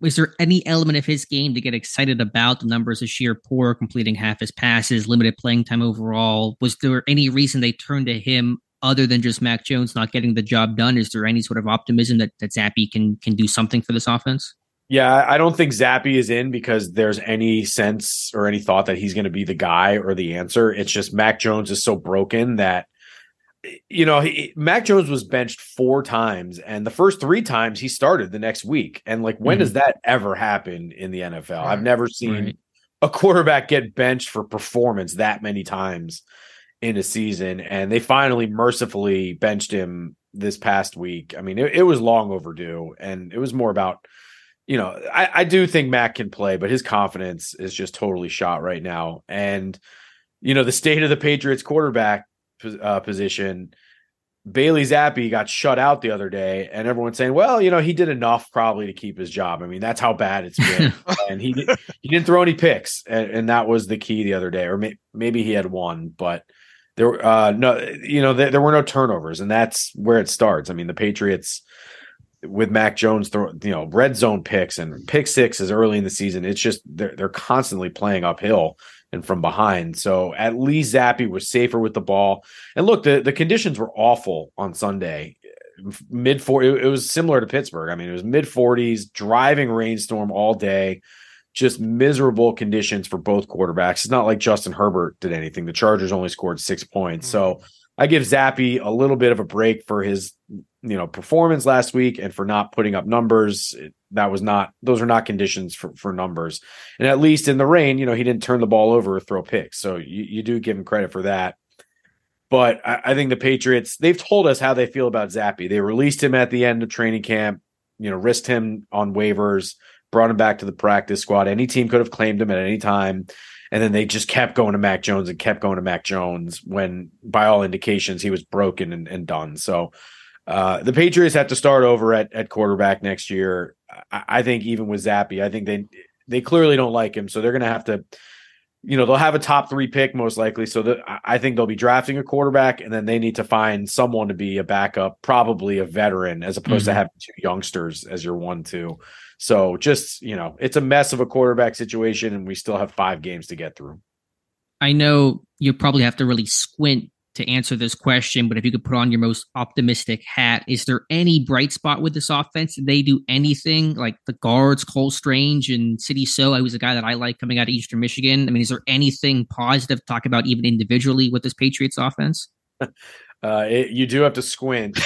[0.00, 2.60] Was there any element of his game to get excited about?
[2.60, 6.56] The numbers this year poor, completing half his passes, limited playing time overall.
[6.60, 10.34] Was there any reason they turned to him other than just Mac Jones not getting
[10.34, 10.96] the job done?
[10.96, 14.06] Is there any sort of optimism that, that Zappe can can do something for this
[14.06, 14.54] offense?
[14.88, 18.96] Yeah, I don't think Zappe is in because there's any sense or any thought that
[18.96, 20.72] he's going to be the guy or the answer.
[20.72, 22.86] It's just Mac Jones is so broken that
[23.88, 27.88] you know, he, Mac Jones was benched four times, and the first three times he
[27.88, 29.02] started the next week.
[29.04, 29.60] And like, when mm-hmm.
[29.60, 31.62] does that ever happen in the NFL?
[31.62, 31.72] Right.
[31.72, 32.58] I've never seen right.
[33.02, 36.22] a quarterback get benched for performance that many times
[36.80, 37.60] in a season.
[37.60, 41.34] And they finally mercifully benched him this past week.
[41.36, 44.06] I mean, it, it was long overdue, and it was more about
[44.68, 48.28] you know, I, I do think Mac can play, but his confidence is just totally
[48.28, 49.24] shot right now.
[49.26, 49.76] And,
[50.42, 52.26] you know, the state of the Patriots quarterback
[52.82, 53.72] uh, position,
[54.50, 57.94] Bailey Zappe got shut out the other day, and everyone's saying, well, you know, he
[57.94, 59.62] did enough probably to keep his job.
[59.62, 60.92] I mean, that's how bad it's been.
[61.30, 61.54] and he
[62.02, 64.64] he didn't throw any picks, and, and, that was the key the other day.
[64.64, 66.44] Or may, maybe he had one, but
[66.96, 70.68] there uh no you know there, there were no turnovers, and that's where it starts.
[70.68, 71.62] I mean, the Patriots–
[72.46, 76.10] with Mac Jones throw you know red zone picks and pick sixes early in the
[76.10, 76.44] season.
[76.44, 78.78] It's just they're they're constantly playing uphill
[79.12, 79.96] and from behind.
[79.96, 82.44] So at least Zappe was safer with the ball.
[82.76, 85.36] And look, the the conditions were awful on Sunday.
[86.10, 87.90] Mid four, it, it was similar to Pittsburgh.
[87.90, 91.00] I mean, it was mid forties, driving rainstorm all day,
[91.54, 94.04] just miserable conditions for both quarterbacks.
[94.04, 95.66] It's not like Justin Herbert did anything.
[95.66, 97.60] The Chargers only scored six points, mm-hmm.
[97.60, 97.62] so
[97.96, 100.32] I give Zappe a little bit of a break for his
[100.82, 103.74] you know performance last week and for not putting up numbers
[104.12, 106.60] that was not those are not conditions for, for numbers.
[106.98, 109.20] And at least in the rain you know he didn't turn the ball over or
[109.20, 109.80] throw picks.
[109.80, 111.56] So you, you do give him credit for that.
[112.50, 115.68] But I, I, think the patriots they've told us how they feel about zappe.
[115.68, 117.60] They released him at the end of training camp
[117.98, 119.74] you know risked him on waivers
[120.10, 121.48] brought him back to the practice squad.
[121.48, 123.26] Any team could have claimed him at any time.
[123.70, 126.62] And then they just kept going to Mac Jones and kept going to Mac Jones
[126.64, 129.56] when, by all indications, he was broken and, and done.
[129.58, 129.92] So
[130.48, 133.76] uh, the Patriots have to start over at, at quarterback next year.
[134.10, 135.84] I, I, think even with Zappe, I think they
[136.26, 138.02] they clearly don't like him, so they're going to have to,
[138.82, 140.64] you know, they'll have a top three pick most likely.
[140.64, 143.90] So that I think they'll be drafting a quarterback, and then they need to find
[143.90, 146.92] someone to be a backup, probably a veteran, as opposed mm-hmm.
[146.92, 148.98] to having two youngsters as your one two.
[149.36, 152.92] So just you know, it's a mess of a quarterback situation, and we still have
[152.92, 154.00] five games to get through.
[154.80, 158.70] I know you probably have to really squint to answer this question, but if you
[158.70, 162.74] could put on your most optimistic hat, is there any bright spot with this offense?
[162.76, 166.52] Did they do anything like the guards, Cole Strange and Sidy Sow?
[166.52, 168.48] I was a guy that I like coming out of Eastern Michigan.
[168.48, 172.48] I mean, is there anything positive to talk about even individually with this Patriots offense?
[173.40, 174.98] Uh, it, you do have to squint.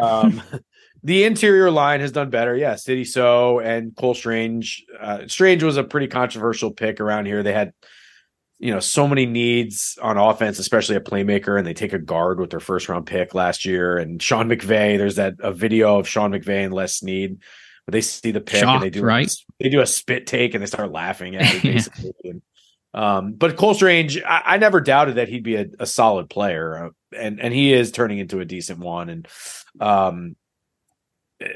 [0.00, 0.40] um,
[1.02, 2.56] the interior line has done better.
[2.56, 4.86] Yeah, Sidy Sow and Cole Strange.
[4.98, 7.42] Uh, Strange was a pretty controversial pick around here.
[7.42, 7.74] They had
[8.58, 12.40] you know, so many needs on offense, especially a playmaker, and they take a guard
[12.40, 13.98] with their first round pick last year.
[13.98, 17.38] And Sean McVay, there's that a video of Sean McVay and Les Snead,
[17.86, 19.32] but they see the pick Shocked, and they do right.
[19.60, 22.12] They do a spit take and they start laughing at it basically.
[22.24, 22.42] and,
[22.94, 26.86] um, but Cole Strange, I, I, never doubted that he'd be a, a solid player,
[26.86, 29.08] uh, and and he is turning into a decent one.
[29.08, 29.28] And
[29.78, 30.36] um,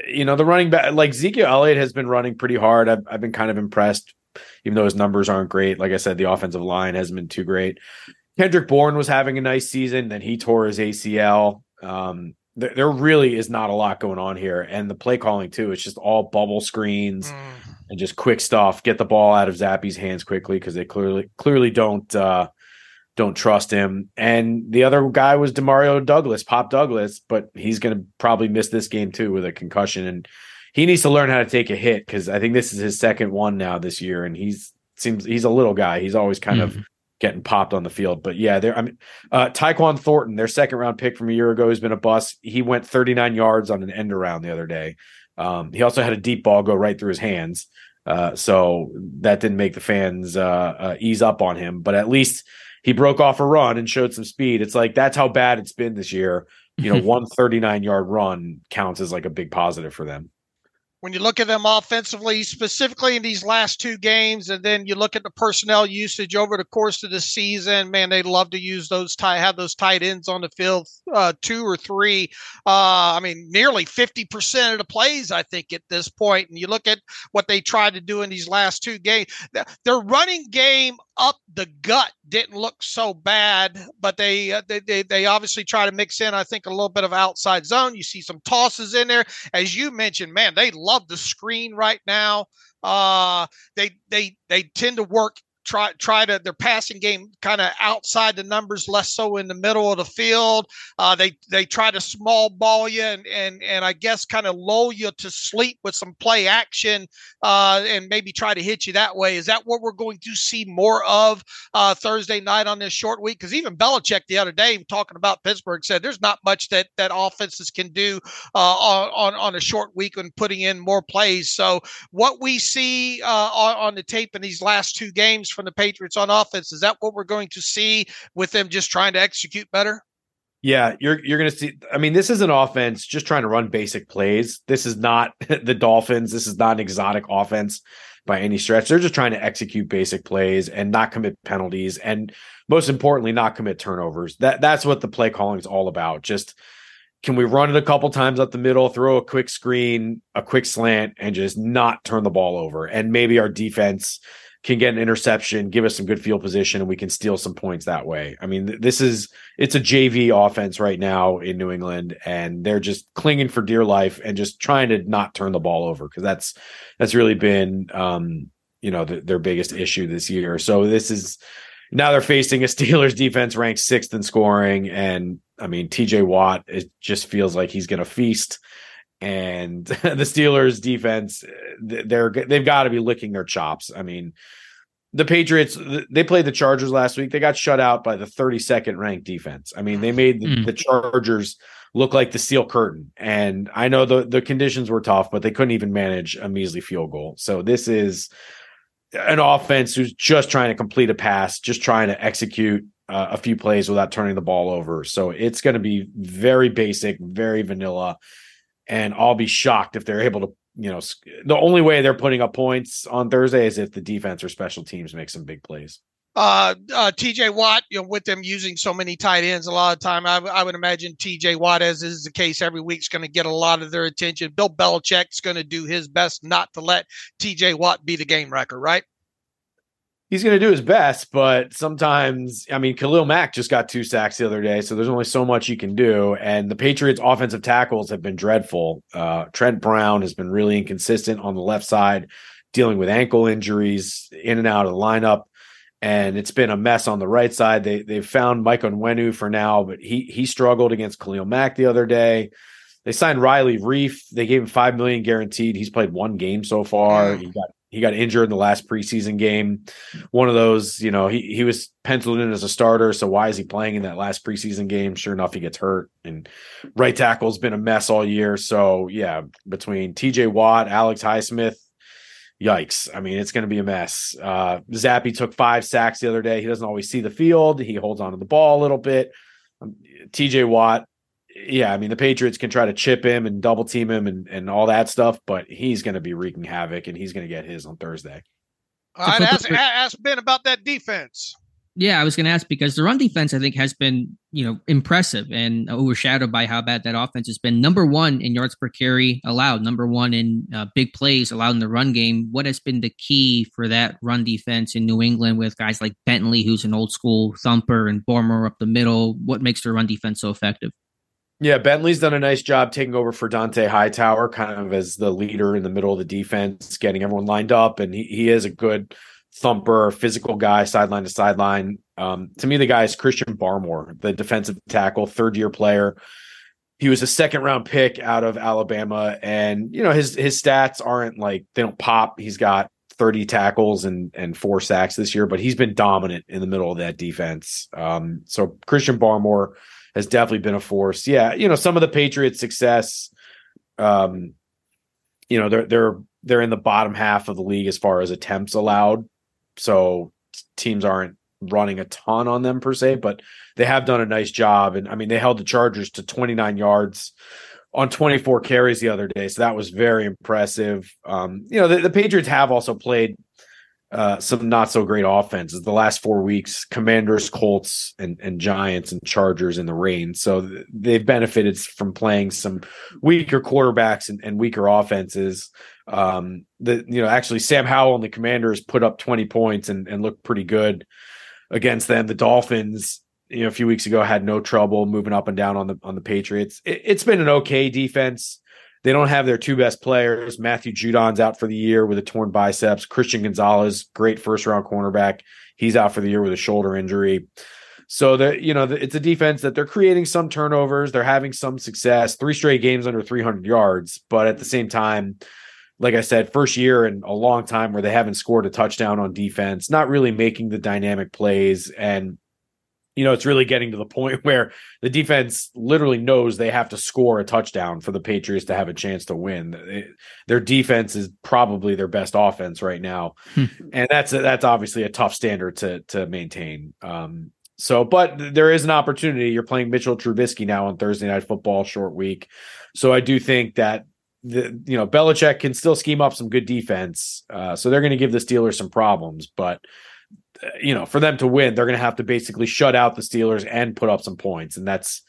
[0.07, 2.87] you know, the running back like Ezekiel Elliott has been running pretty hard.
[2.87, 4.13] I've I've been kind of impressed
[4.65, 5.79] even though his numbers aren't great.
[5.79, 7.79] Like I said, the offensive line hasn't been too great.
[8.37, 11.61] Kendrick Bourne was having a nice season, then he tore his ACL.
[11.81, 15.51] Um, there, there, really is not a lot going on here, and the play calling
[15.51, 15.71] too.
[15.71, 17.53] It's just all bubble screens mm.
[17.89, 18.83] and just quick stuff.
[18.83, 22.49] Get the ball out of Zappe's hands quickly because they clearly clearly don't uh,
[23.15, 24.09] don't trust him.
[24.17, 28.69] And the other guy was Demario Douglas, Pop Douglas, but he's going to probably miss
[28.69, 30.07] this game too with a concussion.
[30.07, 30.27] And
[30.73, 32.99] he needs to learn how to take a hit because I think this is his
[32.99, 35.99] second one now this year, and he's seems he's a little guy.
[35.99, 36.79] He's always kind mm-hmm.
[36.79, 36.85] of
[37.19, 38.23] getting popped on the field.
[38.23, 38.77] But yeah, there.
[38.77, 38.97] I mean,
[39.31, 42.39] uh, Tyquan Thornton, their second round pick from a year ago, has been a bust.
[42.41, 44.95] He went 39 yards on an end around the other day.
[45.37, 47.67] Um, he also had a deep ball go right through his hands.
[48.05, 50.41] Uh, so that didn't make the fans uh,
[50.77, 52.45] uh, ease up on him, but at least
[52.83, 54.61] he broke off a run and showed some speed.
[54.61, 56.47] It's like that's how bad it's been this year.
[56.77, 60.31] You know, one 39 yard run counts as like a big positive for them
[61.03, 64.95] when you look at them offensively, specifically in these last two games, and then you
[64.95, 68.57] look at the personnel usage over the course of the season, man, they love to
[68.57, 72.29] use those tight, have those tight ends on the field, uh, two or three.
[72.65, 76.47] Uh, I mean, nearly 50% of the plays, I think, at this point.
[76.47, 76.99] And you look at
[77.33, 79.27] what they tried to do in these last two games,
[79.83, 85.03] their running game up the gut didn't look so bad, but they, uh, they, they
[85.03, 87.95] they obviously try to mix in, I think, a little bit of outside zone.
[87.95, 90.33] You see some tosses in there, as you mentioned.
[90.33, 92.45] Man, they love the screen right now.
[92.81, 97.71] Uh, they they they tend to work try try to their passing game kind of
[97.79, 100.67] outside the numbers, less so in the middle of the field.
[100.99, 104.55] Uh, they they try to small ball you and and and I guess kind of
[104.55, 107.07] lull you to sleep with some play action
[107.41, 109.37] uh, and maybe try to hit you that way.
[109.37, 111.43] Is that what we're going to see more of
[111.73, 113.39] uh, Thursday night on this short week?
[113.39, 117.11] Because even Belichick the other day talking about Pittsburgh said there's not much that that
[117.13, 118.19] offenses can do
[118.55, 121.51] uh, on, on on a short week when putting in more plays.
[121.51, 125.65] So what we see uh, on, on the tape in these last two games from
[125.65, 126.73] the Patriots on offense.
[126.73, 130.03] Is that what we're going to see with them just trying to execute better?
[130.61, 131.77] Yeah, you're you're going to see.
[131.91, 134.61] I mean, this is an offense just trying to run basic plays.
[134.67, 136.31] This is not the Dolphins.
[136.31, 137.81] This is not an exotic offense
[138.25, 138.87] by any stretch.
[138.87, 142.33] They're just trying to execute basic plays and not commit penalties, and
[142.69, 144.37] most importantly, not commit turnovers.
[144.37, 146.21] That that's what the play calling is all about.
[146.21, 146.55] Just
[147.23, 150.41] can we run it a couple times up the middle, throw a quick screen, a
[150.41, 152.85] quick slant, and just not turn the ball over?
[152.85, 154.19] And maybe our defense
[154.63, 157.53] can get an interception, give us some good field position, and we can steal some
[157.53, 158.37] points that way.
[158.39, 162.79] I mean, this is it's a JV offense right now in New England, and they're
[162.79, 166.23] just clinging for dear life and just trying to not turn the ball over because
[166.23, 166.55] that's
[166.97, 168.49] that's really been um,
[168.81, 170.57] you know the, their biggest issue this year.
[170.57, 171.39] So this is
[171.91, 176.63] now they're facing a Steelers defense ranked sixth in scoring, and I mean TJ Watt
[176.67, 178.59] it just feels like he's going to feast
[179.23, 181.45] and the Steelers defense
[181.81, 183.89] they're they've got to be licking their chops.
[183.95, 184.33] I mean,
[185.13, 185.77] the Patriots
[186.11, 187.31] they played the Chargers last week.
[187.31, 189.73] They got shut out by the 32nd ranked defense.
[189.75, 190.65] I mean, they made the, mm.
[190.65, 191.57] the Chargers
[191.93, 193.11] look like the steel curtain.
[193.15, 196.81] And I know the the conditions were tough, but they couldn't even manage a measly
[196.81, 197.35] field goal.
[197.37, 198.29] So this is
[199.13, 203.37] an offense who's just trying to complete a pass, just trying to execute uh, a
[203.37, 205.03] few plays without turning the ball over.
[205.03, 208.17] So it's going to be very basic, very vanilla
[208.87, 210.53] and I'll be shocked if they're able to.
[210.75, 211.01] You know,
[211.45, 214.83] the only way they're putting up points on Thursday is if the defense or special
[214.83, 215.99] teams make some big plays.
[216.35, 219.95] Uh, uh, TJ Watt, you know, with them using so many tight ends a lot
[219.95, 223.07] of time, I, I would imagine TJ Watt, as is the case every week, is
[223.07, 224.51] going to get a lot of their attention.
[224.51, 227.05] Bill Belichick's going to do his best not to let
[227.39, 229.03] TJ Watt be the game wrecker, right?
[230.33, 234.03] He's going to do his best, but sometimes, I mean, Khalil Mack just got two
[234.03, 236.33] sacks the other day, so there's only so much you can do.
[236.33, 239.03] And the Patriots' offensive tackles have been dreadful.
[239.13, 242.31] Uh, Trent Brown has been really inconsistent on the left side,
[242.71, 245.43] dealing with ankle injuries in and out of the lineup.
[246.01, 247.83] And it's been a mess on the right side.
[247.83, 251.85] They they found Mike Onwenu for now, but he he struggled against Khalil Mack the
[251.85, 252.49] other day.
[253.05, 254.27] They signed Riley Reiff.
[254.31, 255.75] They gave him five million guaranteed.
[255.75, 257.35] He's played one game so far.
[257.35, 259.85] He got he got injured in the last preseason game.
[260.31, 263.13] One of those, you know, he he was penciled in as a starter.
[263.13, 265.13] So why is he playing in that last preseason game?
[265.13, 266.09] Sure enough, he gets hurt.
[266.25, 266.49] And
[266.95, 268.57] right tackle's been a mess all year.
[268.57, 271.75] So yeah, between TJ Watt, Alex Highsmith,
[272.59, 273.09] yikes.
[273.13, 274.35] I mean, it's going to be a mess.
[274.41, 276.61] Uh, Zappe took five sacks the other day.
[276.61, 277.79] He doesn't always see the field.
[277.79, 279.31] He holds on to the ball a little bit.
[280.31, 281.05] TJ Watt,
[281.55, 284.47] yeah, I mean the Patriots can try to chip him and double team him and,
[284.47, 287.53] and all that stuff, but he's going to be wreaking havoc and he's going to
[287.53, 288.41] get his on Thursday.
[289.15, 291.55] All right, ask, ask Ben about that defense.
[291.95, 294.65] Yeah, I was going to ask because the run defense I think has been you
[294.65, 297.81] know impressive and overshadowed by how bad that offense has been.
[297.81, 301.79] Number one in yards per carry allowed, number one in uh, big plays allowed in
[301.79, 302.47] the run game.
[302.51, 306.13] What has been the key for that run defense in New England with guys like
[306.25, 309.35] Bentley, who's an old school thumper, and Barmore up the middle?
[309.45, 310.89] What makes their run defense so effective?
[311.59, 315.31] Yeah, Bentley's done a nice job taking over for Dont'a Hightower, kind of as the
[315.31, 317.99] leader in the middle of the defense, getting everyone lined up.
[317.99, 319.15] And he, he is a good
[319.55, 321.99] thumper, physical guy, sideline to sideline.
[322.17, 326.17] Um, to me, the guy is Christian Barmore, the defensive tackle, third year player.
[326.99, 331.05] He was a second round pick out of Alabama, and you know his his stats
[331.05, 332.39] aren't like they don't pop.
[332.39, 336.61] He's got 30 tackles and and four sacks this year, but he's been dominant in
[336.61, 337.89] the middle of that defense.
[337.95, 339.73] Um, so Christian Barmore
[340.15, 341.27] has definitely been a force.
[341.27, 343.29] Yeah, you know, some of the Patriots' success,
[343.97, 344.53] um,
[345.49, 348.31] you know, they're they're they're in the bottom half of the league as far as
[348.31, 349.27] attempts allowed.
[349.77, 350.31] So
[350.75, 353.41] teams aren't running a ton on them per se, but
[353.75, 354.95] they have done a nice job.
[354.95, 357.33] And I mean, they held the Chargers to 29 yards
[357.93, 359.47] on 24 carries the other day.
[359.47, 361.15] So that was very impressive.
[361.25, 363.35] Um, you know, the, the Patriots have also played
[364.13, 365.81] uh, some not so great offenses.
[365.81, 370.35] The last four weeks commanders colts and, and giants and chargers in the rain.
[370.35, 372.81] So th- they've benefited from playing some
[373.21, 375.71] weaker quarterbacks and, and weaker offenses.
[376.07, 380.07] Um, the you know actually sam howell and the commanders put up 20 points and,
[380.07, 381.07] and looked pretty good
[381.71, 382.27] against them.
[382.27, 385.75] The dolphins you know a few weeks ago had no trouble moving up and down
[385.75, 386.81] on the on the patriots.
[386.85, 388.59] It, it's been an okay defense
[389.03, 390.59] they don't have their two best players.
[390.59, 393.05] Matthew Judon's out for the year with a torn biceps.
[393.05, 395.41] Christian Gonzalez, great first round cornerback,
[395.75, 397.47] he's out for the year with a shoulder injury.
[398.07, 401.79] So that you know, it's a defense that they're creating some turnovers, they're having some
[401.79, 402.35] success.
[402.35, 405.37] Three straight games under 300 yards, but at the same time,
[405.99, 409.19] like I said, first year in a long time where they haven't scored a touchdown
[409.19, 412.37] on defense, not really making the dynamic plays and
[413.15, 416.89] you know, it's really getting to the point where the defense literally knows they have
[416.89, 419.73] to score a touchdown for the Patriots to have a chance to win.
[419.73, 420.07] It,
[420.47, 423.65] their defense is probably their best offense right now, hmm.
[423.91, 426.93] and that's that's obviously a tough standard to to maintain.
[427.01, 429.49] Um, so, but there is an opportunity.
[429.49, 432.47] You're playing Mitchell Trubisky now on Thursday Night Football, short week.
[432.95, 434.05] So I do think that
[434.43, 437.43] the you know Belichick can still scheme up some good defense.
[437.49, 439.81] Uh, so they're going to give the Steelers some problems, but
[440.81, 443.21] you know, for them to win, they're going to have to basically shut out the
[443.21, 445.21] Steelers and put up some points, and that's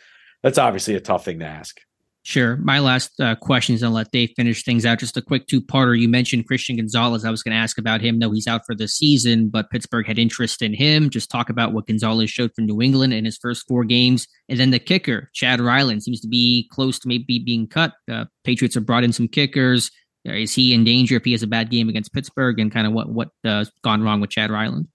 [0.42, 1.80] that's obviously a tough thing to ask.
[2.26, 2.56] Sure.
[2.56, 4.98] My last uh, question is I'll let Dave finish things out.
[4.98, 5.98] Just a quick two parter.
[5.98, 7.22] You mentioned Christian Gonzalez.
[7.22, 10.06] I was going to ask about him, though he's out for the season, but Pittsburgh
[10.06, 11.10] had interest in him.
[11.10, 14.26] Just talk about what Gonzalez showed for New England in his first four games.
[14.48, 17.92] And then the kicker, Chad Ryland, seems to be close to maybe being cut.
[18.10, 19.90] Uh, Patriots have brought in some kickers.
[20.26, 22.58] Uh, is he in danger if he has a bad game against Pittsburgh?
[22.58, 24.88] And kind of what what uh, gone wrong with Chad Ryland?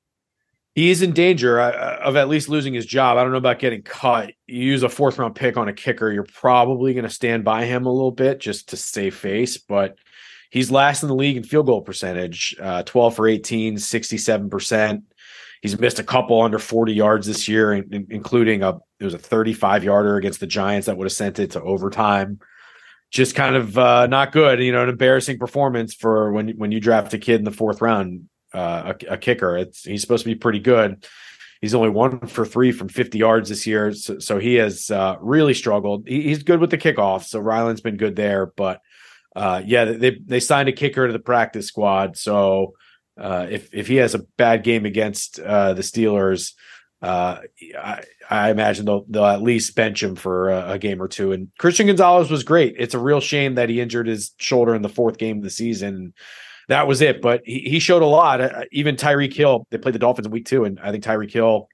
[0.76, 3.18] He's in danger uh, of at least losing his job.
[3.18, 4.32] I don't know about getting cut.
[4.48, 7.66] You use a fourth round pick on a kicker, you're probably going to stand by
[7.66, 9.58] him a little bit just to save face.
[9.58, 9.98] But
[10.50, 15.04] he's last in the league in field goal percentage uh, 12 for 18, 67%.
[15.62, 19.84] He's missed a couple under 40 yards this year, including a it was a 35
[19.84, 22.40] yarder against the Giants that would have sent it to overtime.
[23.12, 26.80] Just kind of uh, not good, you know, an embarrassing performance for when when you
[26.80, 29.58] draft a kid in the fourth round uh, a, a, kicker.
[29.58, 31.06] It's he's supposed to be pretty good.
[31.62, 35.18] He's only one for three from 50 yards this year, so, so he has uh,
[35.20, 36.08] really struggled.
[36.08, 38.46] He, he's good with the kickoff, so Ryland's been good there.
[38.46, 38.82] But
[39.36, 42.74] uh, yeah, they they signed a kicker to the practice squad, so
[43.20, 46.54] uh, if if he has a bad game against uh, the Steelers,
[47.02, 47.42] I,
[48.30, 51.34] I, imagine they'll they'll at least bench him for a, a, game or two.
[51.34, 52.76] And Christian Gonzalez was great.
[52.80, 55.50] It's a real shame that he injured his shoulder in the fourth game of the
[55.50, 56.14] season
[56.70, 57.22] that was it.
[57.22, 58.40] But he, he showed a lot.
[58.40, 61.32] Uh, even Tyreek Hill, they played the Dolphins in week two, and I think Tyreek
[61.32, 61.68] Hill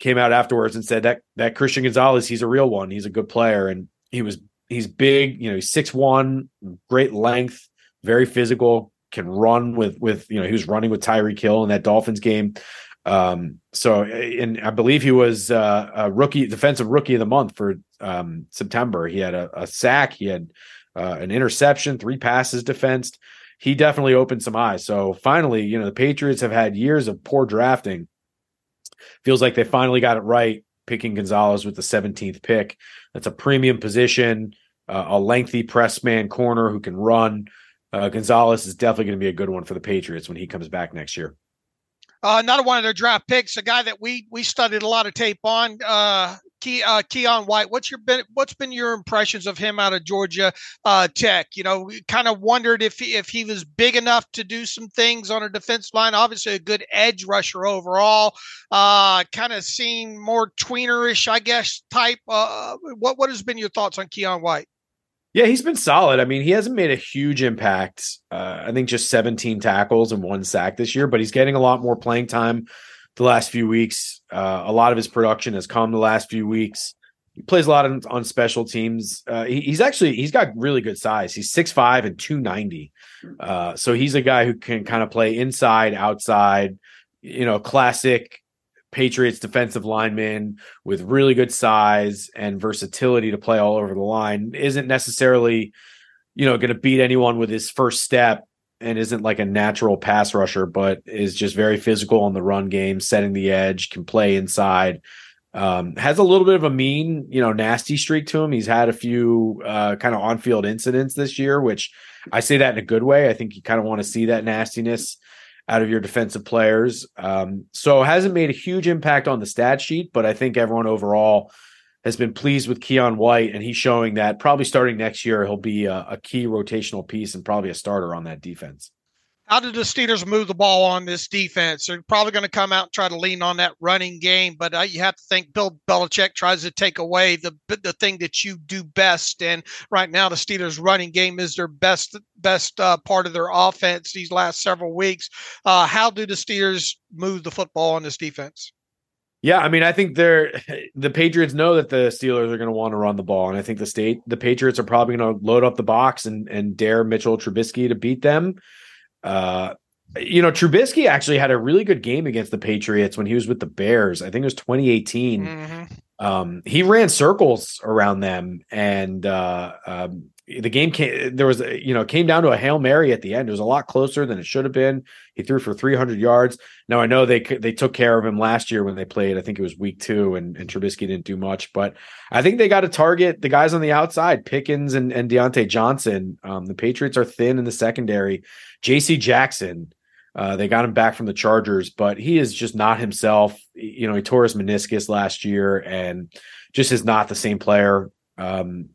[0.00, 2.90] came out afterwards and said that that Christian Gonzalez, he's a real one.
[2.90, 5.40] He's a good player, and he was he's big.
[5.40, 6.48] You know, he's six one,
[6.88, 7.68] great length,
[8.02, 11.68] very physical, can run with with you know he was running with Tyreek Hill in
[11.68, 12.54] that Dolphins game.
[13.04, 17.56] Um, so and I believe he was uh, a rookie defensive rookie of the month
[17.56, 19.08] for um, September.
[19.08, 20.50] He had a, a sack, he had
[20.94, 23.18] uh, an interception, three passes defensed
[23.62, 24.84] he definitely opened some eyes.
[24.84, 28.08] So finally, you know, the Patriots have had years of poor drafting.
[29.24, 32.76] Feels like they finally got it right picking Gonzalez with the 17th pick.
[33.14, 34.54] That's a premium position,
[34.88, 37.46] uh, a lengthy press man corner who can run.
[37.92, 40.48] Uh, Gonzalez is definitely going to be a good one for the Patriots when he
[40.48, 41.36] comes back next year.
[42.20, 45.06] Uh, another one of their draft picks, a guy that we we studied a lot
[45.06, 45.78] of tape on,
[46.62, 47.72] Key, uh, Keion White.
[47.72, 50.52] What's your been what's been your impressions of him out of Georgia
[50.84, 51.48] uh, Tech?
[51.56, 54.64] You know, we kind of wondered if he, if he was big enough to do
[54.64, 56.14] some things on a defense line.
[56.14, 58.36] Obviously, a good edge rusher overall.
[58.70, 62.20] Uh, kind of seen more tweenerish, I guess, type.
[62.28, 64.68] Uh, what what has been your thoughts on Keion White?
[65.34, 66.20] Yeah, he's been solid.
[66.20, 68.18] I mean, he hasn't made a huge impact.
[68.30, 71.60] Uh, I think just 17 tackles and one sack this year, but he's getting a
[71.60, 72.66] lot more playing time
[73.16, 74.20] the last few weeks.
[74.30, 76.94] Uh, a lot of his production has come the last few weeks.
[77.32, 79.22] He plays a lot on, on special teams.
[79.26, 81.34] Uh, he, he's actually he's got really good size.
[81.34, 82.92] He's 6'5 and 290.
[83.40, 86.78] Uh, so he's a guy who can kind of play inside, outside,
[87.22, 88.42] you know, classic
[88.90, 94.52] Patriots defensive lineman with really good size and versatility to play all over the line
[94.54, 95.72] isn't necessarily,
[96.34, 98.46] you know, going to beat anyone with his first step
[98.82, 102.68] and isn't like a natural pass rusher, but is just very physical on the run
[102.68, 105.00] game, setting the edge, can play inside.
[105.54, 108.52] Um, has a little bit of a mean, you know, nasty streak to him.
[108.52, 111.92] He's had a few uh, kind of on-field incidents this year, which
[112.32, 113.28] I say that in a good way.
[113.28, 115.18] I think you kind of want to see that nastiness
[115.68, 117.06] out of your defensive players.
[117.16, 120.86] Um, so hasn't made a huge impact on the stat sheet, but I think everyone
[120.86, 121.52] overall
[122.04, 125.56] has been pleased with Keion White, and he's showing that probably starting next year he'll
[125.56, 128.90] be a, a key rotational piece and probably a starter on that defense.
[129.46, 131.86] How did the Steelers move the ball on this defense?
[131.86, 134.72] They're probably going to come out and try to lean on that running game, but
[134.72, 138.44] uh, you have to think Bill Belichick tries to take away the the thing that
[138.44, 139.42] you do best.
[139.42, 143.48] And right now, the Steelers' running game is their best best uh, part of their
[143.52, 145.28] offense these last several weeks.
[145.66, 148.72] Uh, how do the Steelers move the football on this defense?
[149.42, 150.52] Yeah, I mean, I think they're
[150.94, 153.58] the Patriots know that the Steelers are going to want to run the ball, and
[153.58, 156.48] I think the state the Patriots are probably going to load up the box and
[156.48, 158.54] and dare Mitchell Trubisky to beat them.
[159.22, 159.74] Uh,
[160.16, 163.48] you know, Trubisky actually had a really good game against the Patriots when he was
[163.48, 164.22] with the Bears.
[164.22, 165.46] I think it was 2018.
[165.46, 165.94] Mm-hmm.
[166.18, 171.94] Um, he ran circles around them, and uh, um, the game came there was you
[171.94, 173.48] know came down to a hail mary at the end.
[173.48, 175.04] It was a lot closer than it should have been.
[175.34, 176.58] He threw for 300 yards.
[176.88, 179.40] Now i know they they took care of him last year when they played i
[179.40, 181.96] think it was week two and, and Trubisky didn't do much but
[182.30, 183.40] i think they got to target.
[183.40, 187.58] The guys on the outside pickens and, and Diontae johnson um, the patriots are thin
[187.58, 188.42] in the secondary.
[188.82, 189.92] Jc jackson
[190.34, 194.06] uh, they got him back from the chargers but he is just not himself you
[194.08, 196.32] know he tore his meniscus last year and
[196.72, 198.90] just is not the same player um,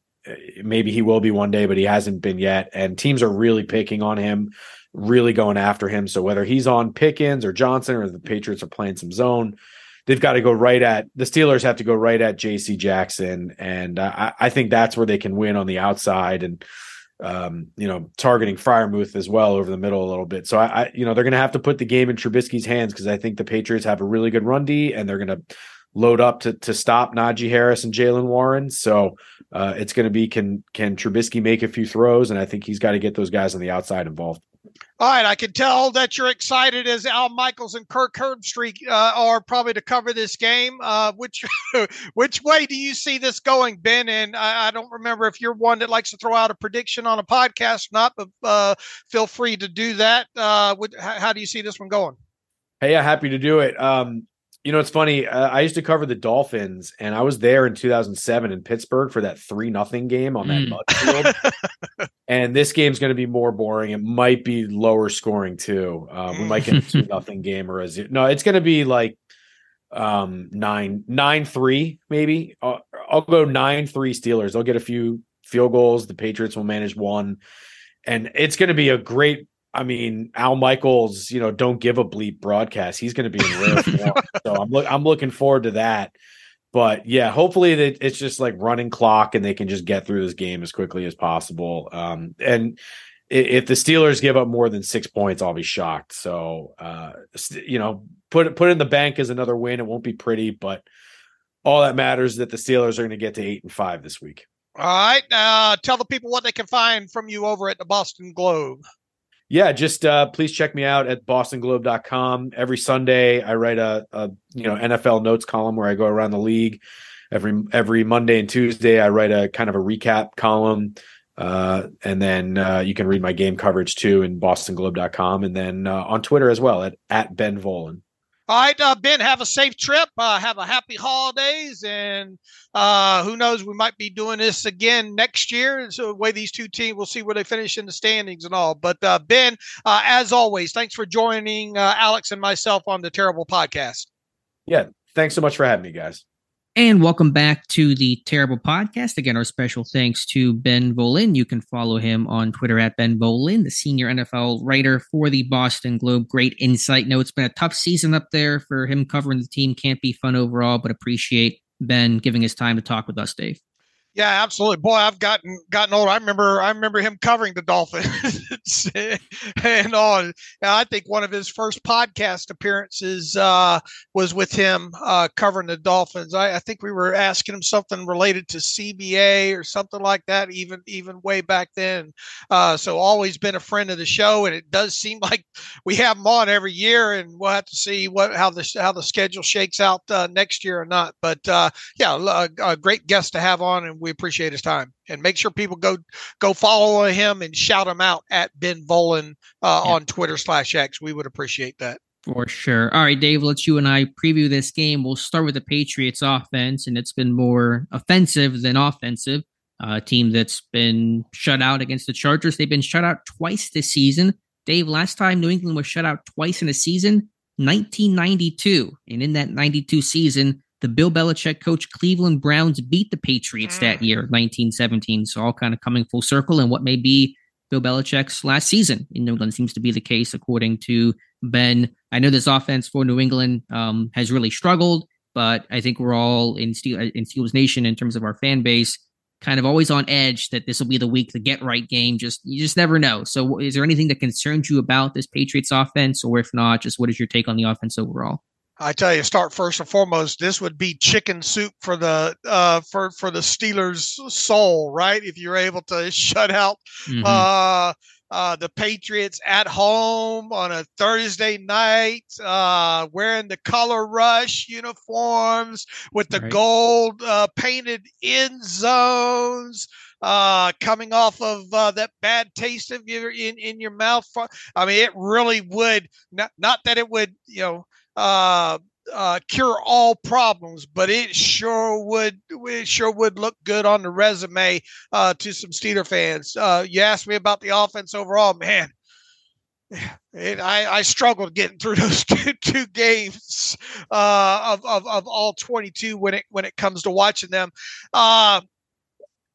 [0.63, 2.69] maybe he will be one day, but he hasn't been yet.
[2.73, 4.51] And teams are really picking on him,
[4.93, 6.07] really going after him.
[6.07, 9.57] So whether he's on Pickens or Johnson or the Patriots are playing some zone,
[10.05, 12.77] they've got to go right at the Steelers have to go right at J.C.
[12.77, 16.63] Jackson, and I, I think that's where they can win on the outside and.
[17.19, 20.45] Um, you know, targeting Freiermuth as well over the middle a little bit.
[20.45, 22.65] So I, I you know, they're going to have to put the game in Trubisky's
[22.65, 25.27] hands because I think the Patriots have a really good run D and they're going
[25.29, 25.41] to
[25.97, 28.69] load up to to stop Najee Harris and Jaylen Warren.
[28.69, 29.15] So
[29.51, 32.63] uh, it's going to be can can Trubisky make a few throws, and I think
[32.63, 34.41] he's got to get those guys on the outside involved.
[34.99, 39.11] All right, I can tell that you're excited as Al Michaels and Kirk Herbstreit uh,
[39.15, 40.79] are probably to cover this game.
[40.81, 41.43] Uh, which
[42.13, 44.09] which way do you see this going, Ben?
[44.09, 47.05] And I, I, don't remember if you're one that likes to throw out a prediction
[47.05, 48.75] on a podcast, not, but uh,
[49.09, 50.27] feel free to do that.
[50.35, 52.15] Uh, how, do you see this one going?
[52.81, 53.79] Hey, yeah, happy to do it.
[53.81, 54.27] Um,
[54.67, 55.25] you know, it's funny.
[55.25, 59.13] Uh, I used to cover the Dolphins, and I was there in 2007 in Pittsburgh
[59.13, 60.67] for that three nothing game on that mm.
[60.67, 62.09] mud field.
[62.27, 63.91] and this game's going to be more boring.
[63.91, 66.09] It might be lower scoring too.
[66.11, 68.09] Uh, we might get a two nothing game or a zero.
[68.11, 69.17] No, it's going to be like
[69.89, 72.57] um nine nine three maybe.
[72.61, 74.51] I'll, I'll go nine three Steelers.
[74.51, 76.07] They'll get a few field goals.
[76.07, 77.37] The Patriots will manage one,
[78.05, 79.47] and it's going to be a great
[79.77, 82.99] I mean, Al Michaels, you know, don't give a bleep broadcast.
[82.99, 84.13] He's going to be in rare form.
[84.45, 86.15] So I'm look, I'm looking forward to that.
[86.73, 90.23] But yeah, hopefully that it's just like running clock and they can just get through
[90.23, 91.89] this game as quickly as possible.
[91.91, 92.79] Um, and
[93.29, 96.13] if the Steelers give up more than six points, I'll be shocked.
[96.13, 97.13] So, uh,
[97.51, 99.79] you know, put it put in the bank as another win.
[99.79, 100.83] It won't be pretty, but
[101.63, 104.01] all that matters is that the Steelers are going to get to eight and five
[104.01, 104.45] this week.
[104.77, 105.23] All right.
[105.31, 108.81] Uh, tell the people what they can find from you over at the Boston Globe
[109.49, 112.51] yeah, just uh, please check me out at bostonglobe.com.
[112.55, 116.31] Every Sunday, I write a, a, you know NFL notes column where I go around
[116.31, 116.81] the league.
[117.31, 120.95] Every every Monday and Tuesday, I write a kind of a recap column,
[121.37, 125.87] uh, and then uh, you can read my game coverage too in bostonglobe.com, and then
[125.87, 128.01] uh, on Twitter as well at at Ben Volin.
[128.49, 130.07] All right, uh, Ben, have a safe trip.
[130.17, 131.83] Uh, have a happy holidays.
[131.83, 132.39] And
[132.73, 135.91] uh, who knows, we might be doing this again next year.
[135.91, 138.53] So, the way these two teams, we'll see where they finish in the standings and
[138.53, 138.73] all.
[138.73, 143.09] But, uh, Ben, uh, as always, thanks for joining uh, Alex and myself on the
[143.09, 144.07] Terrible Podcast.
[144.65, 144.85] Yeah.
[145.13, 146.23] Thanks so much for having me, guys.
[146.77, 149.17] And welcome back to the Terrible Podcast.
[149.17, 151.35] Again, our special thanks to Ben Volin.
[151.35, 155.41] You can follow him on Twitter at Ben Volin, the senior NFL writer for the
[155.41, 156.27] Boston Globe.
[156.27, 157.07] Great insight.
[157.07, 159.73] No, it's been a tough season up there for him covering the team.
[159.73, 163.59] Can't be fun overall, but appreciate Ben giving his time to talk with us, Dave.
[164.17, 164.77] Yeah, absolutely.
[164.77, 166.09] Boy, I've gotten gotten old.
[166.09, 168.89] I remember I remember him covering the Dolphins
[169.63, 170.33] and.
[170.63, 173.79] I think one of his first podcast appearances uh,
[174.15, 176.33] was with him uh, covering the Dolphins.
[176.33, 180.51] I, I, think we were asking him something related to CBA or something like that,
[180.51, 182.11] even even way back then.
[182.49, 185.45] Uh, so always been a friend of the show, and it does seem like
[185.85, 188.91] we have him on every year, and we'll have to see what how the how
[188.91, 191.13] the schedule shakes out uh, next year or not.
[191.21, 191.69] But uh,
[191.99, 194.93] yeah, a, a, great guest to have on, and we appreciate his time.
[195.09, 195.97] And make sure people go
[196.39, 199.91] go follow him and shout him out at Ben Volin uh, yeah.
[199.91, 201.01] on Twitter slash X.
[201.01, 201.99] We would appreciate that.
[202.23, 202.93] For sure.
[202.93, 205.03] All right, Dave, let's you and I preview this game.
[205.03, 209.43] We'll start with the Patriots offense, and it's been more offensive than offensive.
[209.81, 212.57] A uh, team that's been shut out against the Chargers.
[212.57, 214.33] They've been shut out twice this season.
[214.65, 218.91] Dave, last time New England was shut out twice in a season, 1992.
[219.07, 223.99] And in that 92 season, the Bill Belichick coach Cleveland Browns beat the Patriots that
[223.99, 224.03] mm.
[224.03, 225.25] year, 1917.
[225.25, 226.59] So all kind of coming full circle.
[226.59, 227.35] And what may be
[227.69, 231.13] Bill Belichick's last season in New England seems to be the case, according to
[231.43, 231.89] Ben.
[232.11, 236.13] I know this offense for New England um, has really struggled, but I think we're
[236.13, 238.97] all in Steel in Steelers Nation in terms of our fan base,
[239.41, 242.17] kind of always on edge that this will be the week the get right game.
[242.17, 243.23] Just you just never know.
[243.23, 246.99] So, is there anything that concerns you about this Patriots offense, or if not, just
[246.99, 248.43] what is your take on the offense overall?
[248.79, 250.39] I tell you, start first and foremost.
[250.39, 255.23] This would be chicken soup for the uh, for for the Steelers' soul, right?
[255.23, 256.77] If you're able to shut out
[257.07, 257.23] mm-hmm.
[257.25, 257.93] uh,
[258.29, 265.85] uh, the Patriots at home on a Thursday night, uh, wearing the color rush uniforms
[266.13, 266.51] with the right.
[266.51, 269.87] gold uh, painted end zones,
[270.21, 274.27] uh, coming off of uh, that bad taste of your in, in your mouth.
[274.75, 277.85] I mean, it really would not not that it would, you know.
[278.17, 278.79] Uh,
[279.13, 284.09] uh, cure all problems, but it sure would it sure would look good on the
[284.09, 284.81] resume
[285.11, 286.57] uh, to some Steeler fans.
[286.57, 288.91] Uh, you asked me about the offense overall, man.
[290.33, 293.75] It, I, I struggled getting through those two, two games
[294.11, 297.71] uh, of, of, of all 22 when it when it comes to watching them.
[298.13, 298.61] Uh,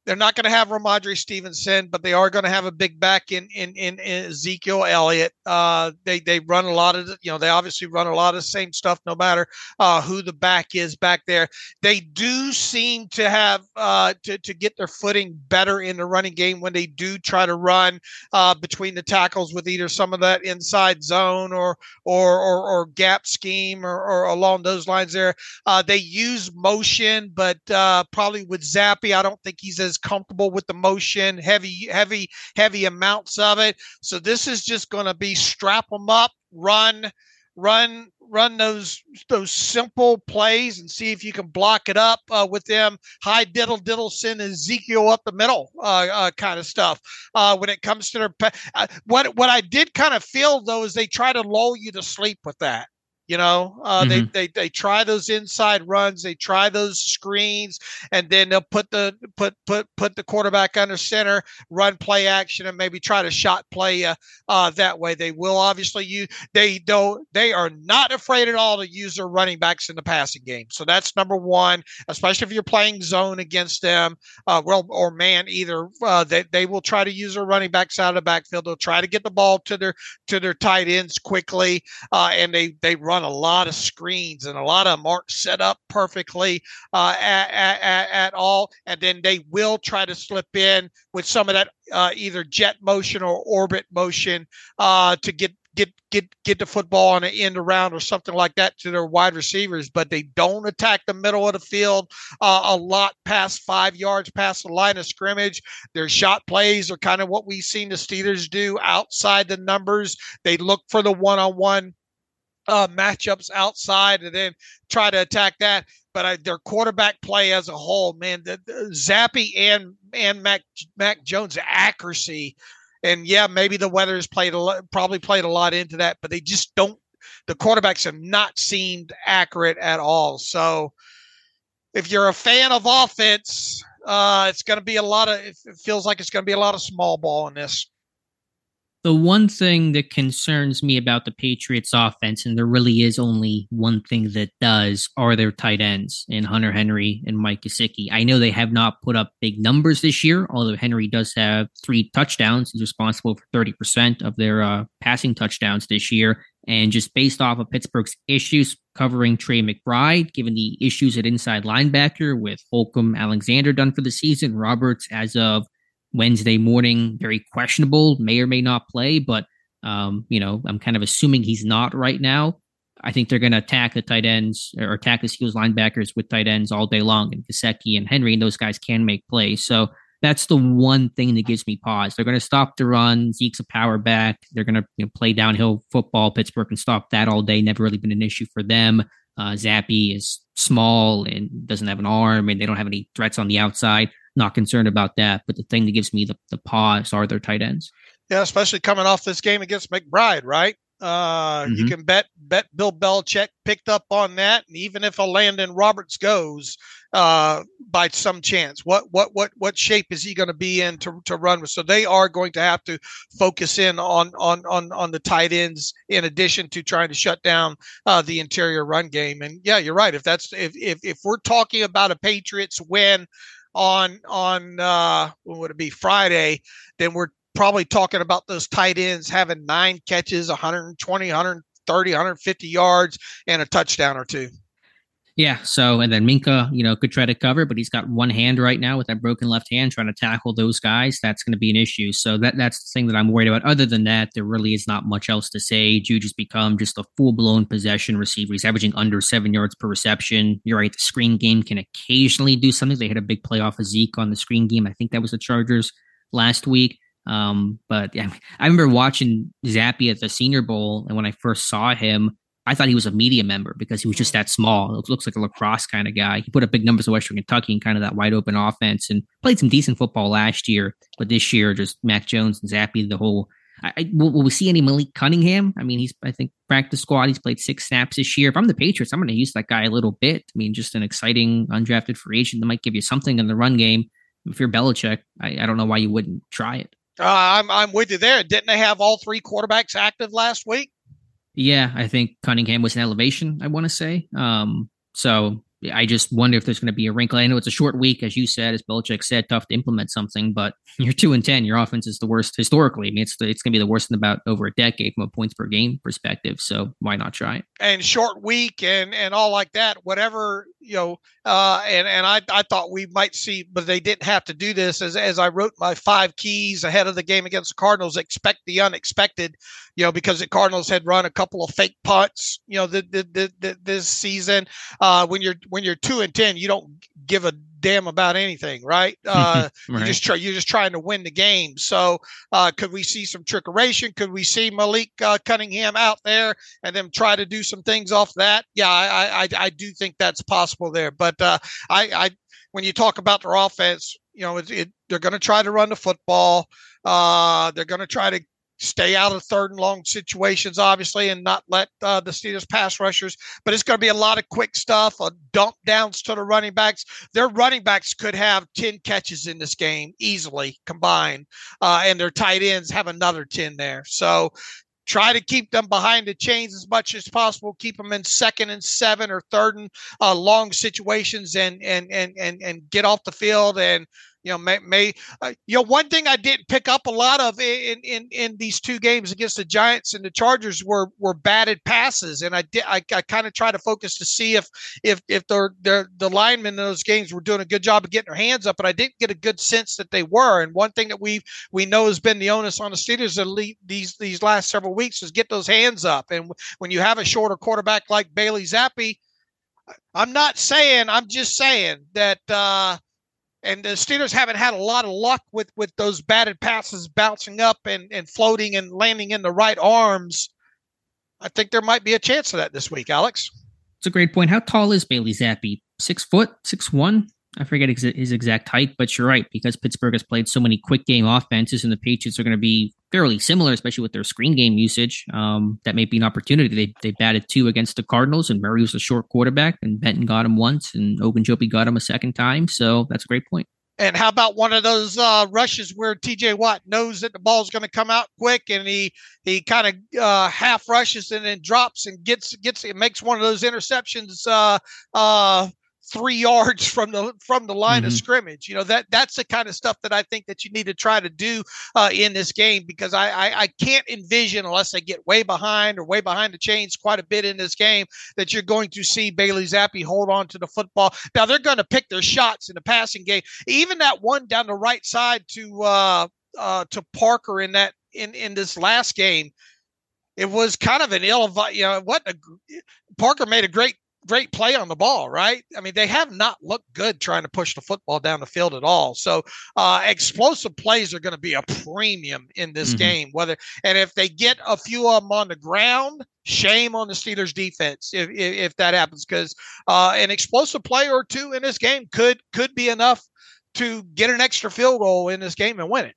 [0.04, 2.98] they're not going to have Rhamondre Stevenson, but they are going to have a big
[2.98, 5.32] back in in, in, in Ezekiel Elliott.
[5.46, 8.38] Uh, they they run a lot of you know they obviously run a lot of
[8.38, 9.46] the same stuff no matter
[9.78, 11.48] uh, who the back is back there.
[11.82, 16.34] They do seem to have uh, to to get their footing better in the running
[16.34, 18.00] game when they do try to run
[18.32, 22.86] uh, between the tackles with either some of that inside zone or or or, or
[22.86, 25.12] gap scheme or, or, along those lines.
[25.12, 25.34] There,
[25.66, 30.50] uh, they use motion, but uh, probably with Zappe, I don't think he's as comfortable
[30.50, 33.76] with the motion, heavy, heavy, heavy amounts of it.
[34.00, 37.10] So this is just going to be strap them up, run,
[37.56, 42.48] run, run those those simple plays and see if you can block it up uh,
[42.50, 46.98] with them high diddle diddle send Ezekiel up the middle uh, uh, kind of stuff.
[47.34, 48.34] Uh, when it comes to their
[48.74, 51.92] uh, what what I did kind of feel though is they try to lull you
[51.92, 52.88] to sleep with that.
[53.28, 54.08] You know, uh, mm-hmm.
[54.08, 57.78] they, they they try those inside runs, they try those screens,
[58.10, 62.66] and then they'll put the put put put the quarterback under center, run play action,
[62.66, 64.16] and maybe try to shot play uh,
[64.48, 65.14] uh, that way.
[65.14, 69.28] They will obviously use they don't they are not afraid at all to use their
[69.28, 70.66] running backs in the passing game.
[70.70, 74.16] So that's number one, especially if you're playing zone against them,
[74.48, 75.88] uh, well or man either.
[76.02, 78.64] Uh, they they will try to use their running backs out of the backfield.
[78.64, 79.94] They'll try to get the ball to their
[80.26, 84.56] to their tight ends quickly, uh, and they they run a lot of screens, and
[84.56, 86.62] a lot of them aren't set up perfectly
[86.92, 88.70] uh, at, at, at, all.
[88.86, 92.76] And then they will try to slip in with some of that uh, either jet
[92.80, 94.46] motion or orbit motion
[94.78, 98.54] uh, to get get get get the football on an end around or something like
[98.56, 102.10] that to their wide receivers, but they don't attack the middle of the field
[102.40, 105.62] uh, a lot past five yards past the line of scrimmage.
[105.94, 110.16] Their shot plays are kind of what we've seen the Steelers do outside the numbers.
[110.44, 111.94] They look for the one on one
[112.68, 114.52] uh, matchups outside and then
[114.90, 115.86] try to attack that.
[116.14, 120.62] But I, their quarterback play as a whole, man, the, the Zappe and and Mac
[120.96, 122.56] Mac Jones accuracy,
[123.02, 126.18] and yeah, maybe the weather has played a lot, probably played a lot into that,
[126.20, 126.98] but they just don't.
[127.46, 130.38] The quarterbacks have not seemed accurate at all.
[130.38, 130.92] So,
[131.94, 135.40] if you're a fan of offense, uh, it's going to be a lot of.
[135.40, 137.90] It feels like it's going to be a lot of small ball in this
[139.04, 143.66] the one thing that concerns me about the Patriots offense, and there really is only
[143.70, 148.06] one thing that does, are their tight ends in Hunter Henry and Mike Gesicki.
[148.12, 151.66] I know they have not put up big numbers this year, although Henry does have
[151.84, 152.70] three touchdowns.
[152.70, 156.44] He's responsible for 30% of their uh, passing touchdowns this year.
[156.68, 161.64] And just based off of Pittsburgh's issues covering Trey McBride, given the issues at inside
[161.64, 165.66] linebacker with Holcomb Alexander done for the season, Roberts as of
[166.12, 169.46] Wednesday morning, very questionable, may or may not play, but
[169.82, 172.58] um, you know, I'm kind of assuming he's not right now.
[173.04, 176.28] I think they're going to attack the tight ends or attack the Steelers linebackers with
[176.28, 179.64] tight ends all day long, and Gesicki and Henry and those guys can make plays.
[179.64, 179.88] So
[180.20, 182.14] that's the one thing that gives me pause.
[182.14, 183.32] They're going to stop the run.
[183.32, 184.38] Zeke's a power back.
[184.52, 186.30] They're going to you know, play downhill football.
[186.30, 187.60] Pittsburgh can stop that all day.
[187.60, 189.02] Never really been an issue for them.
[189.36, 193.38] Uh, Zappe is small and doesn't have an arm, and they don't have any threats
[193.38, 194.10] on the outside.
[194.36, 195.42] Not concerned about that.
[195.46, 197.92] But the thing that gives me the, the pause are their tight ends.
[198.30, 200.76] Yeah, especially coming off this game against McBride, right?
[201.02, 201.74] Uh, mm-hmm.
[201.74, 206.16] You can bet bet Bill Belichick picked up on that, and even if Elandon Roberts
[206.16, 206.78] goes
[207.12, 210.98] uh, by some chance, what what what what shape is he going to be in
[210.98, 211.70] to, to run with?
[211.70, 213.00] So they are going to have to
[213.36, 217.42] focus in on on on on the tight ends in addition to trying to shut
[217.42, 217.74] down
[218.06, 219.42] uh, the interior run game.
[219.42, 220.14] And yeah, you're right.
[220.14, 223.26] If that's if if if we're talking about a Patriots win
[223.74, 226.60] on on uh, when would it be Friday,
[226.98, 233.18] then we're probably talking about those tight ends having nine catches, 120, 130, 150 yards,
[233.46, 234.48] and a touchdown or two.
[235.34, 235.62] Yeah.
[235.62, 238.58] So, and then Minka, you know, could try to cover, but he's got one hand
[238.58, 241.18] right now with that broken left hand trying to tackle those guys.
[241.22, 242.12] That's going to be an issue.
[242.12, 243.64] So that that's the thing that I'm worried about.
[243.64, 246.02] Other than that, there really is not much else to say.
[246.06, 248.52] Has become just a full blown possession receiver.
[248.52, 250.60] He's averaging under seven yards per reception.
[250.64, 250.92] You're right.
[250.92, 252.98] The screen game can occasionally do something.
[252.98, 254.86] They had a big play off of Zeke on the screen game.
[254.86, 255.92] I think that was the Chargers
[256.32, 256.98] last week.
[257.26, 261.68] Um, but yeah, I remember watching Zappe at the Senior Bowl, and when I first
[261.68, 262.36] saw him,
[262.66, 264.98] I thought he was a media member because he was just that small.
[264.98, 266.40] It looks like a lacrosse kind of guy.
[266.40, 269.10] He put up big numbers at Western Kentucky and kind of that wide open offense,
[269.10, 270.94] and played some decent football last year.
[271.18, 273.48] But this year, just Mac Jones and Zappe, the whole.
[273.82, 275.74] I, I, will, will, we see any Malik Cunningham?
[275.76, 277.26] I mean, he's I think practice squad.
[277.26, 278.50] He's played six snaps this year.
[278.50, 280.42] If I'm the Patriots, I'm going to use that guy a little bit.
[280.42, 283.56] I mean, just an exciting undrafted free agent that might give you something in the
[283.56, 284.04] run game.
[284.46, 286.94] If you're Belichick, I, I don't know why you wouldn't try it.
[287.18, 288.42] Uh, I'm I'm with you there.
[288.42, 290.90] Didn't they have all three quarterbacks active last week?
[291.54, 293.60] Yeah, I think Cunningham was an elevation.
[293.62, 294.28] I want to say.
[294.36, 295.62] Um, so
[295.92, 297.38] I just wonder if there's going to be a wrinkle.
[297.38, 300.10] I know it's a short week, as you said, as Belichick said, tough to implement
[300.10, 300.52] something.
[300.52, 301.64] But you're two and ten.
[301.64, 303.08] Your offense is the worst historically.
[303.08, 305.24] I mean, it's it's going to be the worst in about over a decade from
[305.24, 306.60] a points per game perspective.
[306.60, 307.64] So why not try it?
[307.80, 309.98] And short week and and all like that.
[310.04, 311.16] Whatever you know.
[311.44, 314.72] Uh, and and I I thought we might see, but they didn't have to do
[314.72, 315.02] this.
[315.02, 318.60] As as I wrote my five keys ahead of the game against the Cardinals, expect
[318.66, 319.56] the unexpected.
[319.96, 322.60] You know, because the Cardinals had run a couple of fake punts.
[322.66, 324.66] You know, the, the, the, the this season.
[325.00, 326.88] Uh, when you're when you're two and ten, you don't
[327.26, 327.52] give a
[327.82, 329.18] damn about anything, right?
[329.32, 330.00] Uh, right.
[330.00, 331.78] You just try, you're just trying to win the game.
[331.78, 332.18] So,
[332.52, 333.92] uh, could we see some trickery?
[334.14, 338.12] Could we see Malik uh, Cunningham out there and then try to do some things
[338.12, 338.66] off that?
[338.74, 341.10] Yeah, I I, I do think that's possible there.
[341.10, 341.58] But uh,
[341.88, 342.30] I, I
[342.72, 345.70] when you talk about their offense, you know, it, it, they're going to try to
[345.70, 346.68] run the football.
[347.04, 348.42] Uh, they're going to try to
[348.82, 352.98] stay out of third and long situations, obviously, and not let uh, the Steelers pass
[353.00, 353.36] rushers.
[353.64, 356.42] But it's going to be a lot of quick stuff, a dump downs to the
[356.42, 357.04] running backs.
[357.32, 361.46] Their running backs could have 10 catches in this game easily combined,
[361.80, 364.02] uh, and their tight ends have another 10 there.
[364.06, 364.52] So
[365.06, 368.70] try to keep them behind the chains as much as possible keep them in second
[368.70, 369.90] and seven or third and
[370.20, 374.06] uh, long situations and and and and and get off the field and
[374.42, 377.40] you know, may, may uh, you know one thing I didn't pick up a lot
[377.40, 381.34] of in in in these two games against the Giants and the Chargers were were
[381.34, 384.68] batted passes, and I did I, I kind of try to focus to see if
[385.04, 388.10] if if the the the linemen in those games were doing a good job of
[388.10, 390.62] getting their hands up, but I didn't get a good sense that they were.
[390.62, 391.40] And one thing that we
[391.70, 395.30] we know has been the onus on the Steelers these these last several weeks is
[395.30, 399.16] get those hands up, and when you have a shorter quarterback like Bailey Zappe.
[400.14, 402.98] I'm not saying, I'm just saying that uh,
[403.62, 407.60] and the Steelers haven't had a lot of luck with with those batted passes bouncing
[407.60, 410.50] up and, and floating and landing in the right arms.
[411.40, 413.50] I think there might be a chance of that this week, Alex.
[413.98, 414.50] It's a great point.
[414.50, 415.80] How tall is Bailey Zappe?
[415.98, 417.28] Six foot, six one.
[417.58, 421.04] I forget his exact height, but you're right because Pittsburgh has played so many quick
[421.04, 424.56] game offenses, and the Patriots are going to be fairly similar, especially with their screen
[424.56, 425.26] game usage.
[425.34, 426.74] Um, that may be an opportunity.
[426.74, 430.24] They they batted two against the Cardinals, and Murray was a short quarterback, and Benton
[430.24, 432.68] got him once, and Ogunjobi got him a second time.
[432.68, 433.68] So that's a great point.
[433.98, 436.54] And how about one of those uh, rushes where T.J.
[436.54, 439.12] Watt knows that the ball's going to come out quick, and he
[439.44, 443.36] he kind of uh, half rushes and then drops and gets gets it makes one
[443.36, 444.78] of those interceptions uh,
[445.12, 445.68] uh
[446.12, 448.08] three yards from the from the line mm-hmm.
[448.08, 448.68] of scrimmage.
[448.68, 450.94] You know that that's the kind of stuff that I think that you need to
[450.94, 451.62] try to do
[451.94, 455.98] uh, in this game because I, I, I can't envision unless they get way behind
[455.98, 458.06] or way behind the chains quite a bit in this game
[458.36, 461.14] that you're going to see Bailey Zappe hold on to the football.
[461.34, 463.42] Now they're going to pick their shots in the passing game.
[463.66, 466.28] Even that one down the right side to uh,
[466.58, 469.50] uh, to Parker in that in in this last game
[470.36, 472.34] it was kind of an ill you know what a,
[473.18, 475.64] Parker made a great great play on the ball, right?
[475.76, 478.74] I mean, they have not looked good trying to push the football down the field
[478.74, 479.14] at all.
[479.14, 479.42] So,
[479.76, 482.98] uh, explosive plays are going to be a premium in this mm-hmm.
[482.98, 483.28] game.
[483.32, 487.14] Whether and if they get a few of them on the ground, shame on the
[487.14, 489.54] Steelers defense if if, if that happens, because
[489.88, 493.22] uh, an explosive play or two in this game could could be enough
[493.74, 496.14] to get an extra field goal in this game and win it.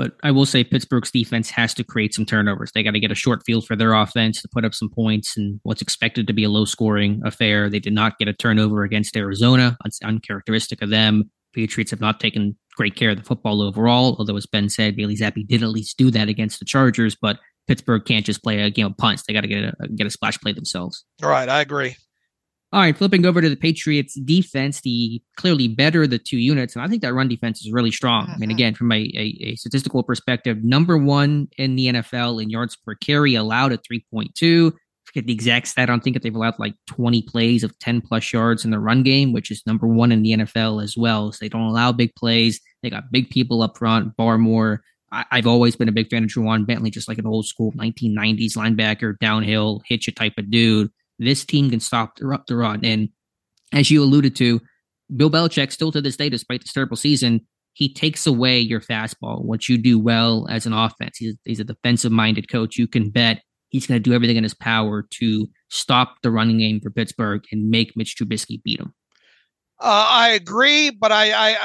[0.00, 2.72] But I will say Pittsburgh's defense has to create some turnovers.
[2.72, 5.36] They got to get a short field for their offense to put up some points
[5.36, 7.68] and what's expected to be a low scoring affair.
[7.68, 9.76] They did not get a turnover against Arizona.
[9.84, 11.30] It's uncharacteristic of them.
[11.52, 15.18] Patriots have not taken great care of the football overall, although as Ben said, Bailey
[15.18, 18.70] Zappe did at least do that against the Chargers, but Pittsburgh can't just play a
[18.70, 19.24] game of punts.
[19.28, 21.04] They got to get a get a splash play themselves.
[21.22, 21.96] All right, I agree.
[22.72, 26.84] All right, flipping over to the Patriots defense, the clearly better the two units, and
[26.84, 28.28] I think that run defense is really strong.
[28.28, 28.54] I mean, mm-hmm.
[28.54, 32.94] again, from a, a, a, statistical perspective, number one in the NFL in yards per
[32.94, 34.72] carry, allowed at 3.2.
[35.04, 35.88] Forget the exact stat.
[35.88, 39.02] I don't think they've allowed like 20 plays of 10 plus yards in the run
[39.02, 41.32] game, which is number one in the NFL as well.
[41.32, 42.60] So they don't allow big plays.
[42.84, 44.16] They got big people up front.
[44.16, 44.78] Barmore.
[45.10, 47.72] I, have always been a big fan of Ja'Whaun Bentley, just like an old school
[47.72, 50.88] 1990s linebacker, downhill, hit you type of dude
[51.20, 52.84] this team can stop the, run.
[52.84, 53.08] And
[53.72, 54.60] as you alluded to,
[55.14, 59.44] Bill Belichick, still to this day, despite this terrible season, he takes away your fastball.
[59.44, 62.76] What you do well as an offense, he's, he's a defensive minded coach.
[62.76, 66.58] You can bet he's going to do everything in his power to stop the running
[66.58, 68.92] game for Pittsburgh and make Mitch Trubisky beat him.
[69.82, 71.56] Uh, I agree, but I, I,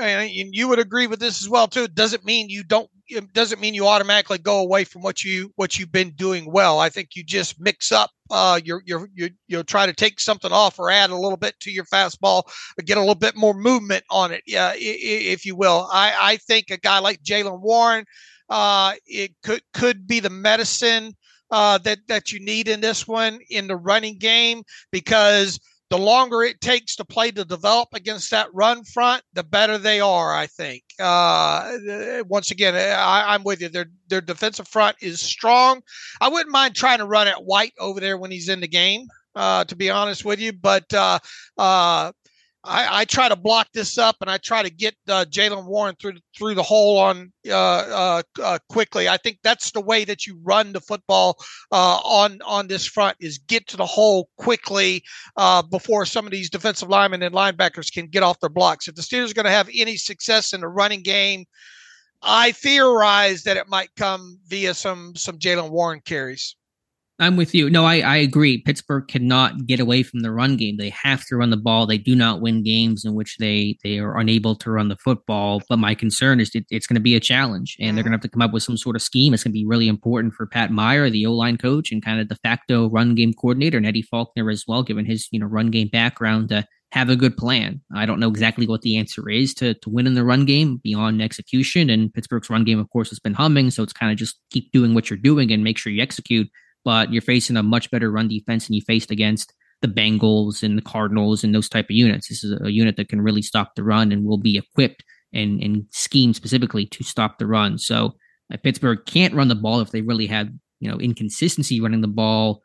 [0.00, 1.82] I, you would agree with this as well too.
[1.82, 2.88] It doesn't mean you don't.
[3.06, 6.78] It doesn't mean you automatically go away from what you what you've been doing well.
[6.78, 8.10] I think you just mix up.
[8.30, 11.54] Uh, you're you're you you'll try to take something off or add a little bit
[11.60, 12.44] to your fastball,
[12.86, 14.42] get a little bit more movement on it.
[14.46, 15.86] Yeah, if you will.
[15.92, 18.06] I I think a guy like Jaylen Warren,
[18.48, 21.14] uh, it could could be the medicine
[21.50, 25.58] uh, that that you need in this one in the running game because
[25.90, 30.00] the longer it takes to play to develop against that run front, the better they
[30.00, 30.32] are.
[30.32, 30.84] I think.
[30.98, 33.68] Uh, once again, I, am with you.
[33.68, 35.82] Their their defensive front is strong.
[36.20, 39.08] I wouldn't mind trying to run at White over there when he's in the game.
[39.36, 41.16] Uh, to be honest with you, but uh,
[41.56, 42.10] uh
[42.62, 45.94] I, I, try to block this up and I try to get uh, Jaylen Warren
[45.98, 49.08] through through the hole on uh, uh, uh, quickly.
[49.08, 51.38] I think that's the way that you run the football
[51.72, 55.02] uh, on on this front is get to the hole quickly
[55.36, 58.88] uh, before some of these defensive linemen and linebackers can get off their blocks.
[58.88, 61.46] If the Steelers are going to have any success in the running game,
[62.20, 66.56] I theorize that it might come via some some Jaylen Warren carries.
[67.20, 67.68] I'm with you.
[67.68, 68.62] No, I, I agree.
[68.62, 70.78] Pittsburgh cannot get away from the run game.
[70.78, 71.86] They have to run the ball.
[71.86, 75.60] They do not win games in which they they are unable to run the football.
[75.68, 78.12] But my concern is it, it's going to be a challenge, and they're mm-hmm.
[78.12, 79.34] going to have to come up with some sort of scheme.
[79.34, 82.20] It's going to be really important for Pat Meyer, the O line coach, and kind
[82.20, 85.46] of de facto run game coordinator, and Eddie Faulkner as well, given his you know
[85.46, 87.82] run game background, to have a good plan.
[87.94, 90.80] I don't know exactly what the answer is to to win in the run game
[90.82, 91.90] beyond execution.
[91.90, 93.70] And Pittsburgh's run game, of course, has been humming.
[93.70, 96.48] So it's kind of just keep doing what you're doing and make sure you execute
[96.84, 99.52] but you're facing a much better run defense than you faced against
[99.82, 102.28] the Bengals and the Cardinals and those type of units.
[102.28, 105.62] This is a unit that can really stop the run and will be equipped and
[105.62, 107.78] and scheme specifically to stop the run.
[107.78, 108.14] So
[108.62, 112.62] Pittsburgh can't run the ball if they really had you know inconsistency running the ball.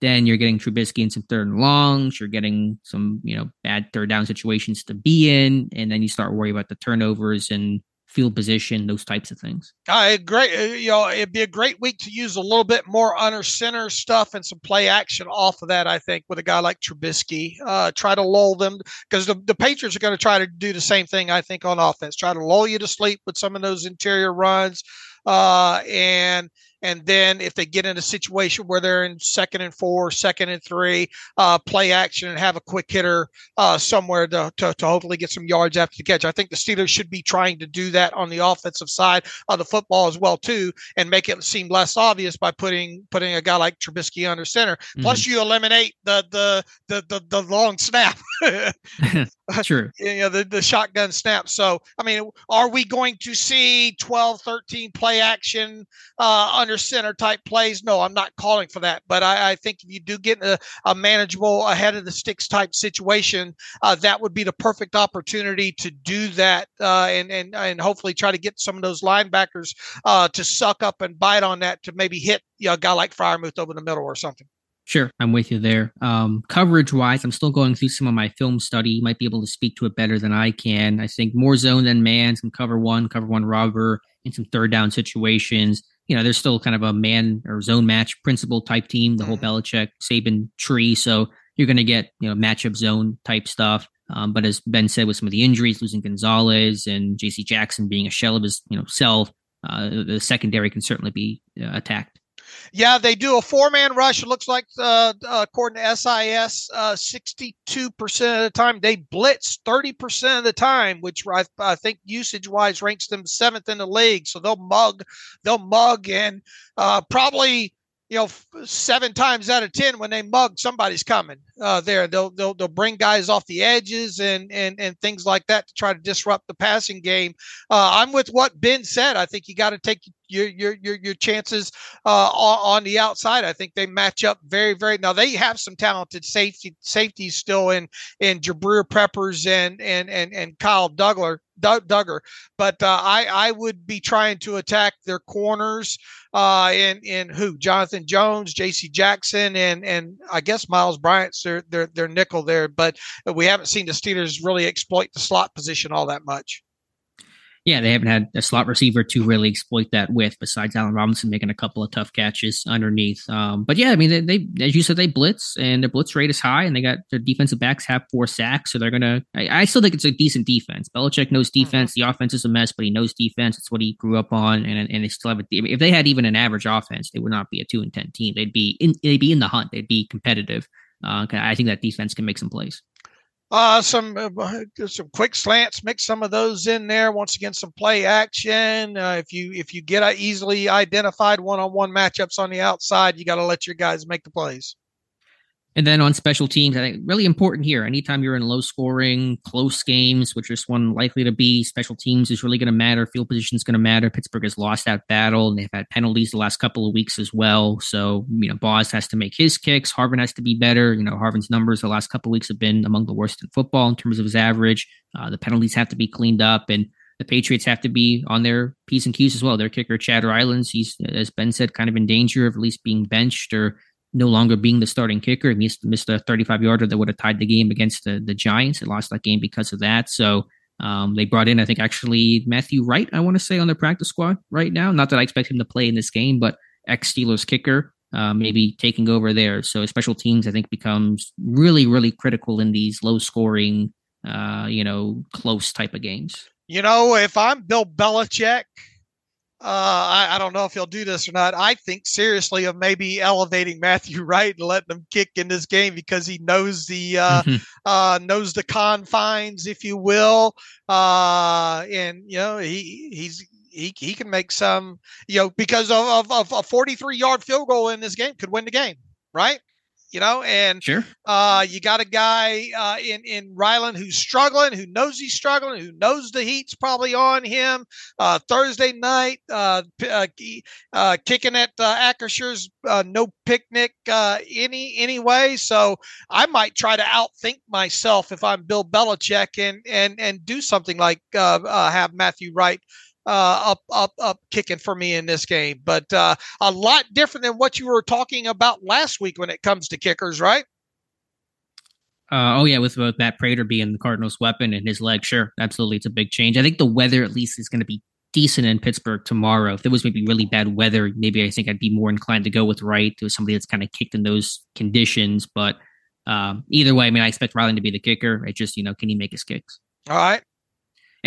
[0.00, 2.20] Then you're getting Trubisky in some third and longs.
[2.20, 6.08] You're getting some you know bad third down situations to be in, and then you
[6.08, 9.74] start worrying about the turnovers and field position, those types of things.
[9.86, 10.56] I agree.
[10.56, 13.42] Uh, you know, it'd be a great week to use a little bit more under
[13.42, 15.86] center stuff and some play action off of that.
[15.86, 18.78] I think with a guy like Trubisky, uh, try to lull them
[19.08, 21.30] because the, the Patriots are going to try to do the same thing.
[21.30, 24.32] I think on offense, try to lull you to sleep with some of those interior
[24.32, 24.82] runs,
[25.26, 26.48] uh, and
[26.82, 30.48] and then if they get in a situation where they're in second and four, second
[30.48, 34.86] and three, uh, play action and have a quick hitter uh, somewhere to, to, to,
[34.86, 36.24] hopefully get some yards after the catch.
[36.24, 39.58] I think the Steelers should be trying to do that on the offensive side of
[39.58, 43.42] the football as well too, and make it seem less obvious by putting putting a
[43.42, 44.76] guy like Trubisky under center.
[44.76, 45.02] Mm-hmm.
[45.02, 48.18] Plus, you eliminate the the the the, the long snap.
[49.62, 49.90] True.
[49.98, 51.48] you know the, the shotgun snap.
[51.48, 55.86] So I mean, are we going to see 12, 13 play action
[56.18, 57.82] uh, under center type plays.
[57.82, 59.02] No, I'm not calling for that.
[59.08, 62.46] But I, I think if you do get a, a, manageable ahead of the sticks
[62.46, 67.54] type situation, uh, that would be the perfect opportunity to do that uh, and, and,
[67.54, 69.74] and hopefully try to get some of those linebackers
[70.04, 72.92] uh, to suck up and bite on that to maybe hit you know, a guy
[72.92, 74.46] like Freiermuth over the middle or something.
[74.84, 75.92] Sure, I'm with you there.
[76.00, 78.90] Um, coverage wise, I'm still going through some of my film study.
[78.90, 81.00] You might be able to speak to it better than I can.
[81.00, 84.70] I think more zone than man, some cover one, cover one robber in some third
[84.70, 88.88] down situations you know, there's still kind of a man or zone match principle type
[88.88, 89.44] team, the whole mm-hmm.
[89.44, 90.94] Belichick Saban tree.
[90.94, 93.86] So you're going to get, you know, matchup zone type stuff.
[94.10, 97.88] Um, but as Ben said, with some of the injuries, losing Gonzalez and JC Jackson
[97.88, 99.30] being a shell of his, you know, self,
[99.68, 102.17] uh, the secondary can certainly be uh, attacked.
[102.72, 104.22] Yeah, they do a four man rush.
[104.22, 107.54] It looks like, uh, uh, according to SIS, uh, 62%
[108.36, 112.82] of the time they blitz 30% of the time, which I, I think usage wise
[112.82, 114.26] ranks them seventh in the league.
[114.26, 115.02] So they'll mug,
[115.44, 116.42] they'll mug and
[116.76, 117.74] uh, probably
[118.08, 118.28] you know,
[118.64, 122.06] seven times out of ten when they mug, somebody's coming uh, there.
[122.06, 125.74] They'll they'll they'll bring guys off the edges and and and things like that to
[125.74, 127.34] try to disrupt the passing game.
[127.68, 129.16] Uh, I'm with what Ben said.
[129.16, 131.70] I think you got to take your your your your chances
[132.06, 133.44] uh, on, the outside.
[133.44, 134.96] I think they match up very very.
[134.96, 137.88] Now they have some talented safety safeties still in
[138.20, 142.20] in Jabril Peppers and and and and Kyle Dougler Dugger,
[142.56, 145.98] but uh, I I would be trying to attack their corners
[146.32, 148.88] uh, in in who Jonathan Jones, J.C.
[148.88, 152.68] Jackson, and and I guess Miles Bryant's their their their nickel there.
[152.68, 152.98] But
[153.34, 156.62] we haven't seen the Steelers really exploit the slot position all that much
[157.68, 161.28] yeah, they haven't had a slot receiver to really exploit that with, besides Allen Robinson
[161.28, 163.28] making a couple of tough catches underneath.
[163.28, 166.16] Um, but yeah, I mean, they, they, as you said, they blitz and their blitz
[166.16, 169.22] rate is high, and they got their defensive backs have four sacks, so they're gonna.
[169.36, 170.88] I, I still think it's a decent defense.
[170.88, 171.64] Belichick knows mm-hmm.
[171.64, 171.92] defense.
[171.92, 173.58] The offense is a mess, but he knows defense.
[173.58, 175.44] It's what he grew up on, and and they still have a.
[175.50, 178.10] If they had even an average offense, they would not be a two and ten
[178.14, 178.32] team.
[178.34, 178.94] They'd be in.
[179.02, 179.72] They'd be in the hunt.
[179.72, 180.66] They'd be competitive.
[181.04, 182.82] Uh, I think that defense can make some plays.
[183.50, 184.28] Uh, some uh,
[184.86, 187.10] some quick slants, mix some of those in there.
[187.10, 188.96] Once again, some play action.
[188.98, 192.60] Uh, if you if you get a easily identified one on one matchups on the
[192.60, 194.76] outside, you got to let your guys make the plays.
[195.76, 197.84] And then on special teams, I think really important here.
[197.84, 202.30] Anytime you're in low scoring, close games, which is one likely to be, special teams
[202.30, 203.06] is really going to matter.
[203.06, 204.10] Field position is going to matter.
[204.10, 207.32] Pittsburgh has lost that battle, and they've had penalties the last couple of weeks as
[207.32, 207.78] well.
[207.80, 209.92] So you know, Boz has to make his kicks.
[209.92, 210.94] Harvin has to be better.
[210.94, 213.48] You know, Harvin's numbers the last couple of weeks have been among the worst in
[213.50, 214.88] football in terms of his average.
[215.16, 216.86] Uh, the penalties have to be cleaned up, and
[217.18, 219.56] the Patriots have to be on their p's and q's as well.
[219.56, 222.84] Their kicker Chad Rylands, he's as Ben said, kind of in danger of at least
[222.84, 223.78] being benched or
[224.12, 225.50] no longer being the starting kicker.
[225.50, 228.34] He missed, missed a 35 yarder that would have tied the game against the, the
[228.34, 228.80] Giants.
[228.80, 230.08] They lost that game because of that.
[230.08, 230.44] So
[230.80, 233.74] um, they brought in, I think, actually Matthew Wright, I want to say, on the
[233.74, 234.92] practice squad right now.
[234.92, 236.56] Not that I expect him to play in this game, but
[236.86, 239.62] ex Steelers kicker, uh, maybe taking over there.
[239.62, 243.92] So special teams, I think, becomes really, really critical in these low scoring,
[244.26, 246.48] uh, you know, close type of games.
[246.68, 248.64] You know, if I'm Bill Belichick,
[249.60, 251.52] uh, I, I, don't know if he'll do this or not.
[251.52, 255.96] I think seriously of maybe elevating Matthew Wright and letting him kick in this game
[255.96, 257.56] because he knows the uh, mm-hmm.
[257.84, 260.54] uh, knows the confines, if you will,
[260.88, 266.06] uh, and you know he he's he, he can make some you know because of,
[266.06, 268.96] of, of a 43 yard field goal in this game could win the game,
[269.32, 269.58] right?
[270.10, 271.04] You know, and sure.
[271.26, 275.84] uh, you got a guy uh, in in Ryland who's struggling, who knows he's struggling,
[275.84, 277.84] who knows the heat's probably on him.
[278.18, 280.26] Uh, Thursday night, uh, uh,
[280.94, 282.70] uh, kicking at uh, Acrisure's
[283.04, 285.56] no picnic uh, any anyway.
[285.56, 285.96] So
[286.30, 290.96] I might try to outthink myself if I'm Bill Belichick and and and do something
[290.96, 292.80] like uh have Matthew Wright
[293.28, 295.80] uh, up up up kicking for me in this game.
[295.84, 299.62] But uh, a lot different than what you were talking about last week when it
[299.62, 300.64] comes to kickers, right?
[302.32, 305.52] Uh, oh yeah, with, both Matt Prater being the Cardinals' weapon and his leg, sure,
[305.60, 306.58] absolutely, it's a big change.
[306.58, 308.02] I think the weather at least is going to be
[308.34, 309.74] decent in Pittsburgh tomorrow.
[309.74, 312.50] If there was maybe really bad weather, maybe I think I'd be more inclined to
[312.50, 315.46] go with Wright to somebody that's kind of kicked in those conditions.
[315.46, 315.76] But
[316.26, 318.44] um, either way, I mean, I expect Ryland to be the kicker.
[318.46, 319.80] It just, you know, can he make his kicks?
[320.10, 320.42] All right.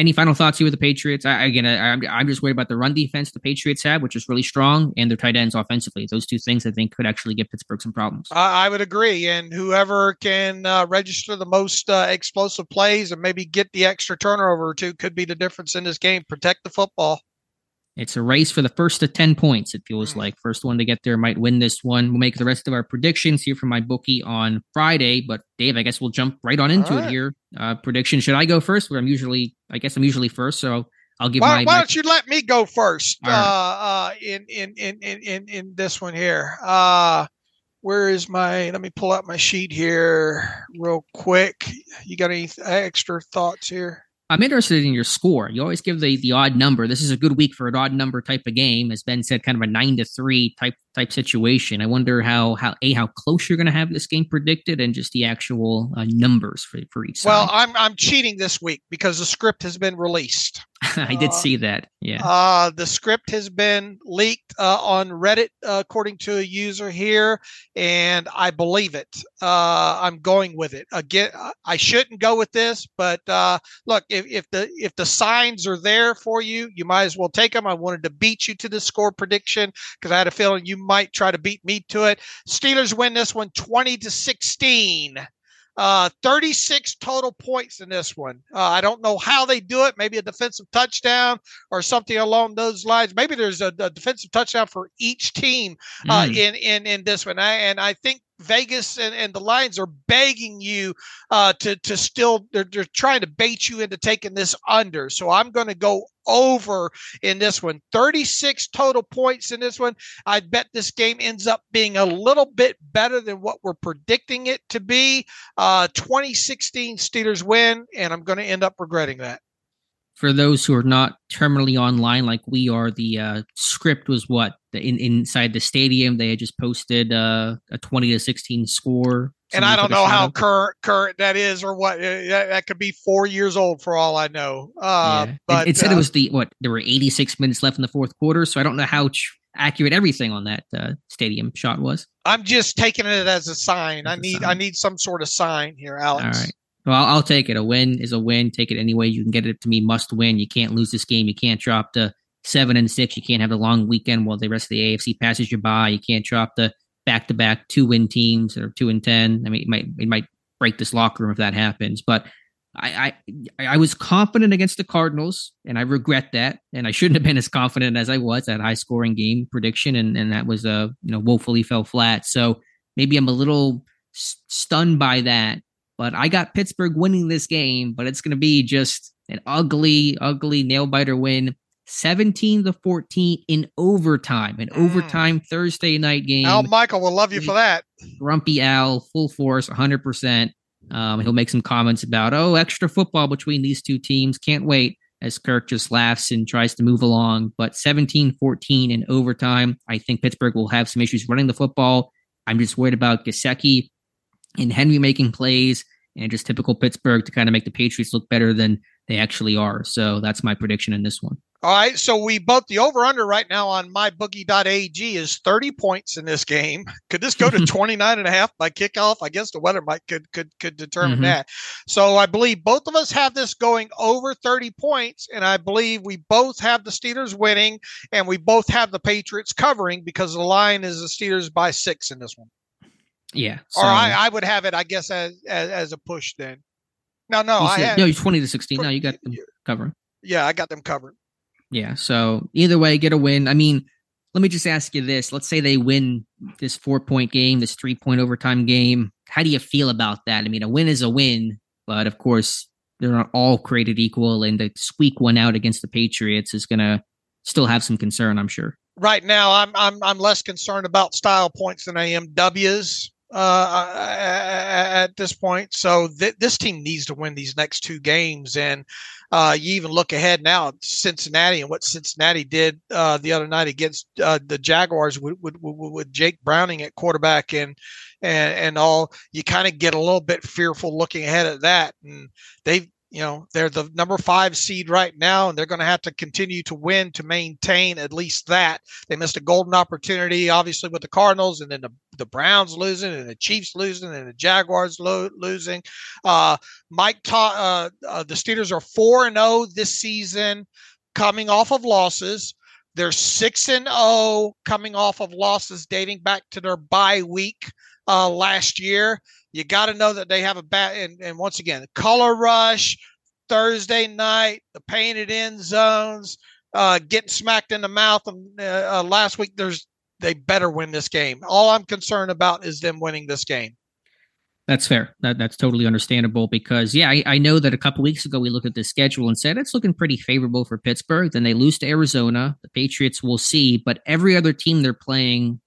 [0.02, 1.28] Any final thoughts here with the Patriots?
[1.28, 4.16] I, again, I, am I'm just worried about the run defense the Patriots have, which
[4.16, 6.08] is really strong, and their tight ends offensively.
[6.10, 8.28] Those two things I think could actually give Pittsburgh some problems.
[8.32, 9.28] I would agree.
[9.28, 14.18] And whoever can uh, register the most uh, explosive plays and maybe get the extra
[14.18, 16.24] turnover or two could be the difference in this game.
[16.28, 17.22] Protect the football.
[17.98, 20.18] It's a race for the first to 10 points, it feels mm.
[20.18, 20.36] like.
[20.42, 22.10] First one to get there might win this one.
[22.10, 25.22] We'll make the rest of our predictions here from my bookie on Friday.
[25.22, 27.06] But Dave, I guess we'll jump right on into right.
[27.06, 27.34] it here.
[27.58, 28.22] Uh, prediction.
[28.22, 28.90] Should I go first?
[28.90, 30.60] Where I'm usually, I guess I'm usually first.
[30.60, 30.86] So
[31.20, 31.64] I'll give why, my.
[31.66, 33.34] Why don't you let me go first right.
[33.34, 36.58] uh, uh, in, in, in, in, in this one here?
[36.64, 37.28] Uh,
[37.82, 41.68] where is my let me pull out my sheet here real quick
[42.06, 45.50] you got any extra thoughts here I'm interested in your score.
[45.50, 46.88] You always give the the odd number.
[46.88, 49.44] This is a good week for an odd number type of game, as Ben said,
[49.44, 51.82] kind of a nine to three type type situation.
[51.82, 54.94] I wonder how how a how close you're going to have this game predicted, and
[54.94, 57.24] just the actual uh, numbers for for each.
[57.24, 60.66] Well, I'm I'm cheating this week because the script has been released.
[60.98, 61.90] I did see that.
[62.02, 62.26] Yeah.
[62.26, 67.40] Uh, the script has been leaked uh, on Reddit, uh, according to a user here,
[67.76, 69.08] and I believe it.
[69.42, 70.88] Uh, I'm going with it.
[70.92, 71.30] Again,
[71.66, 75.78] I shouldn't go with this, but uh, look, if, if the if the signs are
[75.78, 77.68] there for you, you might as well take them.
[77.68, 80.78] I wanted to beat you to the score prediction because I had a feeling you
[80.82, 82.20] might try to beat me to it.
[82.48, 85.16] Steelers win this one, twenty to sixteen.
[85.78, 88.42] Uh, 36 total points in this one.
[88.54, 89.96] Uh, I don't know how they do it.
[89.98, 91.40] Maybe a defensive touchdown
[91.72, 93.16] or something along those lines.
[93.16, 95.78] Maybe there's a, a defensive touchdown for each team
[96.10, 96.36] uh, mm.
[96.36, 97.40] in in in this one.
[97.40, 100.94] I, and I think Vegas and, and the Lions are begging you
[101.30, 105.10] uh, to to still they're, they're trying to bait you into taking this under.
[105.10, 106.92] So I'm going to go over
[107.22, 107.82] in this one.
[107.92, 109.96] 36 total points in this one.
[110.26, 114.48] I bet this game ends up being a little bit better than what we're predicting
[114.48, 115.26] it to be.
[115.58, 119.42] Uh, 2016 Steelers win, and I'm going to end up regretting that
[120.22, 124.54] for those who are not terminally online like we are, the uh, script was what
[124.72, 126.18] the, in, inside the stadium.
[126.18, 129.34] They had just posted uh, a twenty to sixteen score.
[129.52, 132.94] And I don't know how current current that is, or what that, that, could be
[133.04, 134.72] four years old for all I know.
[134.80, 135.36] Uh, yeah.
[135.48, 137.78] But it, it said uh, it was the what there were eighty six minutes left
[137.78, 140.92] in the fourth quarter, so I don't know how tr- accurate everything on that uh,
[141.10, 142.06] stadium shot was.
[142.26, 144.06] I'm just taking it as a sign.
[144.06, 144.50] As I need sign.
[144.50, 146.38] I need some sort of sign here, Alex.
[146.38, 146.54] All right.
[146.86, 147.58] Well, I'll, I'll, take it.
[147.58, 148.52] A win is a win.
[148.52, 149.82] Take it any way you can get it to me.
[149.82, 150.40] Must win.
[150.40, 151.28] You can't lose this game.
[151.28, 152.14] You can't drop the
[152.44, 153.16] seven and six.
[153.16, 155.90] You can't have a long weekend while the rest of the AFC passes you by.
[155.90, 156.74] You can't drop the
[157.06, 159.44] back to back two win teams or two and ten.
[159.46, 160.26] I mean, it might it might
[160.60, 162.02] break this locker room if that happens.
[162.02, 162.26] But
[162.76, 163.14] I,
[163.60, 166.60] I I was confident against the Cardinals, and I regret that.
[166.74, 169.96] And I shouldn't have been as confident as I was that high scoring game prediction,
[169.96, 172.26] and and that was a uh, you know woefully fell flat.
[172.26, 172.62] So
[172.96, 173.84] maybe I'm a little
[174.14, 175.62] stunned by that
[176.02, 180.18] but I got Pittsburgh winning this game, but it's going to be just an ugly,
[180.20, 181.56] ugly nail biter win.
[181.86, 184.78] 17 to 14 in overtime, an mm.
[184.84, 186.48] overtime Thursday night game.
[186.48, 187.84] Al Michaels will love you for that.
[188.18, 190.50] Grumpy Al, full force, 100%.
[190.90, 194.40] Um, he'll make some comments about, oh, extra football between these two teams.
[194.40, 197.54] Can't wait as Kirk just laughs and tries to move along.
[197.60, 199.78] But 17 14 in overtime.
[199.88, 202.12] I think Pittsburgh will have some issues running the football.
[202.48, 203.90] I'm just worried about Gesicki
[204.58, 205.86] and Henry making plays
[206.18, 209.56] and just typical Pittsburgh to kind of make the Patriots look better than they actually
[209.56, 209.84] are.
[209.84, 211.38] So that's my prediction in this one.
[211.64, 211.98] All right.
[211.98, 216.44] So we both the over under right now on mybookie.ag is 30 points in this
[216.44, 216.86] game.
[217.12, 219.18] Could this go to 29 and a half by kickoff?
[219.22, 221.24] I guess the weather might could could could determine mm-hmm.
[221.24, 221.50] that.
[221.88, 226.02] So I believe both of us have this going over 30 points, and I believe
[226.04, 227.80] we both have the Steelers winning,
[228.12, 232.10] and we both have the Patriots covering because the line is the Steelers by six
[232.10, 232.50] in this one.
[233.34, 233.60] Yeah.
[233.70, 233.82] So.
[233.82, 236.64] Or I, I would have it, I guess, as, as, as a push then.
[237.30, 238.06] No, no, I had, no.
[238.06, 238.82] You're twenty to sixteen.
[238.82, 239.34] No, you got them
[239.66, 239.94] covering.
[240.22, 241.16] Yeah, I got them covered.
[241.70, 241.94] Yeah.
[241.94, 243.48] So either way, get a win.
[243.48, 243.86] I mean,
[244.34, 246.26] let me just ask you this: Let's say they win
[246.60, 249.12] this four point game, this three point overtime game.
[249.30, 250.44] How do you feel about that?
[250.44, 252.68] I mean, a win is a win, but of course,
[253.00, 256.80] they're not all created equal, and to squeak one out against the Patriots is going
[256.80, 257.02] to
[257.44, 258.38] still have some concern.
[258.38, 258.78] I'm sure.
[259.00, 263.92] Right now, I'm I'm I'm less concerned about style points than I am W's uh,
[263.96, 265.74] at this point.
[265.74, 268.58] So th- this team needs to win these next two games.
[268.58, 268.86] And
[269.32, 273.48] uh, you even look ahead now at Cincinnati and what Cincinnati did uh, the other
[273.48, 277.78] night against uh, the Jaguars with, with, with, Jake Browning at quarterback and
[278.22, 279.14] and, and all.
[279.32, 281.96] You kind of get a little bit fearful looking ahead at that.
[282.04, 282.30] And
[282.66, 286.02] they've you know they're the number five seed right now and they're going to have
[286.02, 288.80] to continue to win to maintain at least that.
[289.10, 293.14] They missed a golden opportunity obviously with the cardinals and then the, the browns losing
[293.14, 295.84] and the chiefs losing and the jaguars lo- losing.
[296.24, 296.56] Uh,
[296.90, 300.66] mike ta- uh, uh, the steelers are 4 and 0 this season
[301.14, 302.56] coming off of losses.
[302.96, 307.72] They're 6 and 0 coming off of losses dating back to their bye week
[308.08, 309.20] uh, last year
[309.54, 312.98] you got to know that they have a bad, and, and once again, color rush,
[313.50, 316.38] Thursday night, the painted end zones,
[316.74, 318.22] uh, getting smacked in the mouth.
[318.28, 319.88] Uh, uh, last week, there's
[320.20, 321.42] they better win this game.
[321.48, 323.76] All I'm concerned about is them winning this game.
[324.68, 325.16] That's fair.
[325.22, 328.52] That, that's totally understandable because, yeah, I, I know that a couple weeks ago we
[328.52, 331.32] looked at the schedule and said it's looking pretty favorable for Pittsburgh.
[331.32, 332.56] Then they lose to Arizona.
[332.62, 335.60] The Patriots will see, but every other team they're playing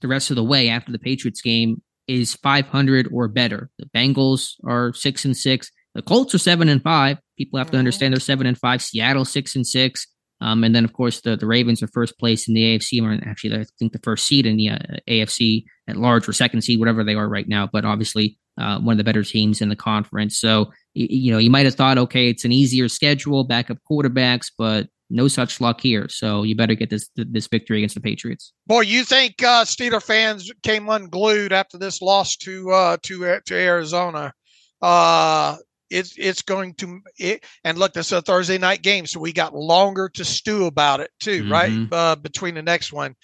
[0.00, 3.70] the rest of the way after the Patriots game is 500 or better.
[3.78, 5.70] The Bengals are six and six.
[5.94, 7.18] The Colts are seven and five.
[7.38, 7.78] People have to mm-hmm.
[7.80, 8.82] understand they're seven and five.
[8.82, 10.06] Seattle six and six.
[10.40, 13.12] Um, and then, of course, the, the Ravens are first place in the AFC, or
[13.28, 16.80] actually, I think the first seed in the uh, AFC at large, or second seed,
[16.80, 17.68] whatever they are right now.
[17.72, 20.38] But obviously, uh, one of the better teams in the conference.
[20.38, 24.50] So, you, you know, you might have thought, okay, it's an easier schedule, backup quarterbacks,
[24.58, 26.08] but no such luck here.
[26.08, 28.52] So you better get this this victory against the Patriots.
[28.66, 33.40] Boy, you think uh, Steeler fans came unglued after this loss to uh, to uh,
[33.46, 34.32] to Arizona?
[34.80, 35.56] Uh,
[35.90, 39.32] it's it's going to it, and look, this is a Thursday night game, so we
[39.32, 41.52] got longer to stew about it too, mm-hmm.
[41.52, 41.88] right?
[41.92, 43.14] Uh, between the next one,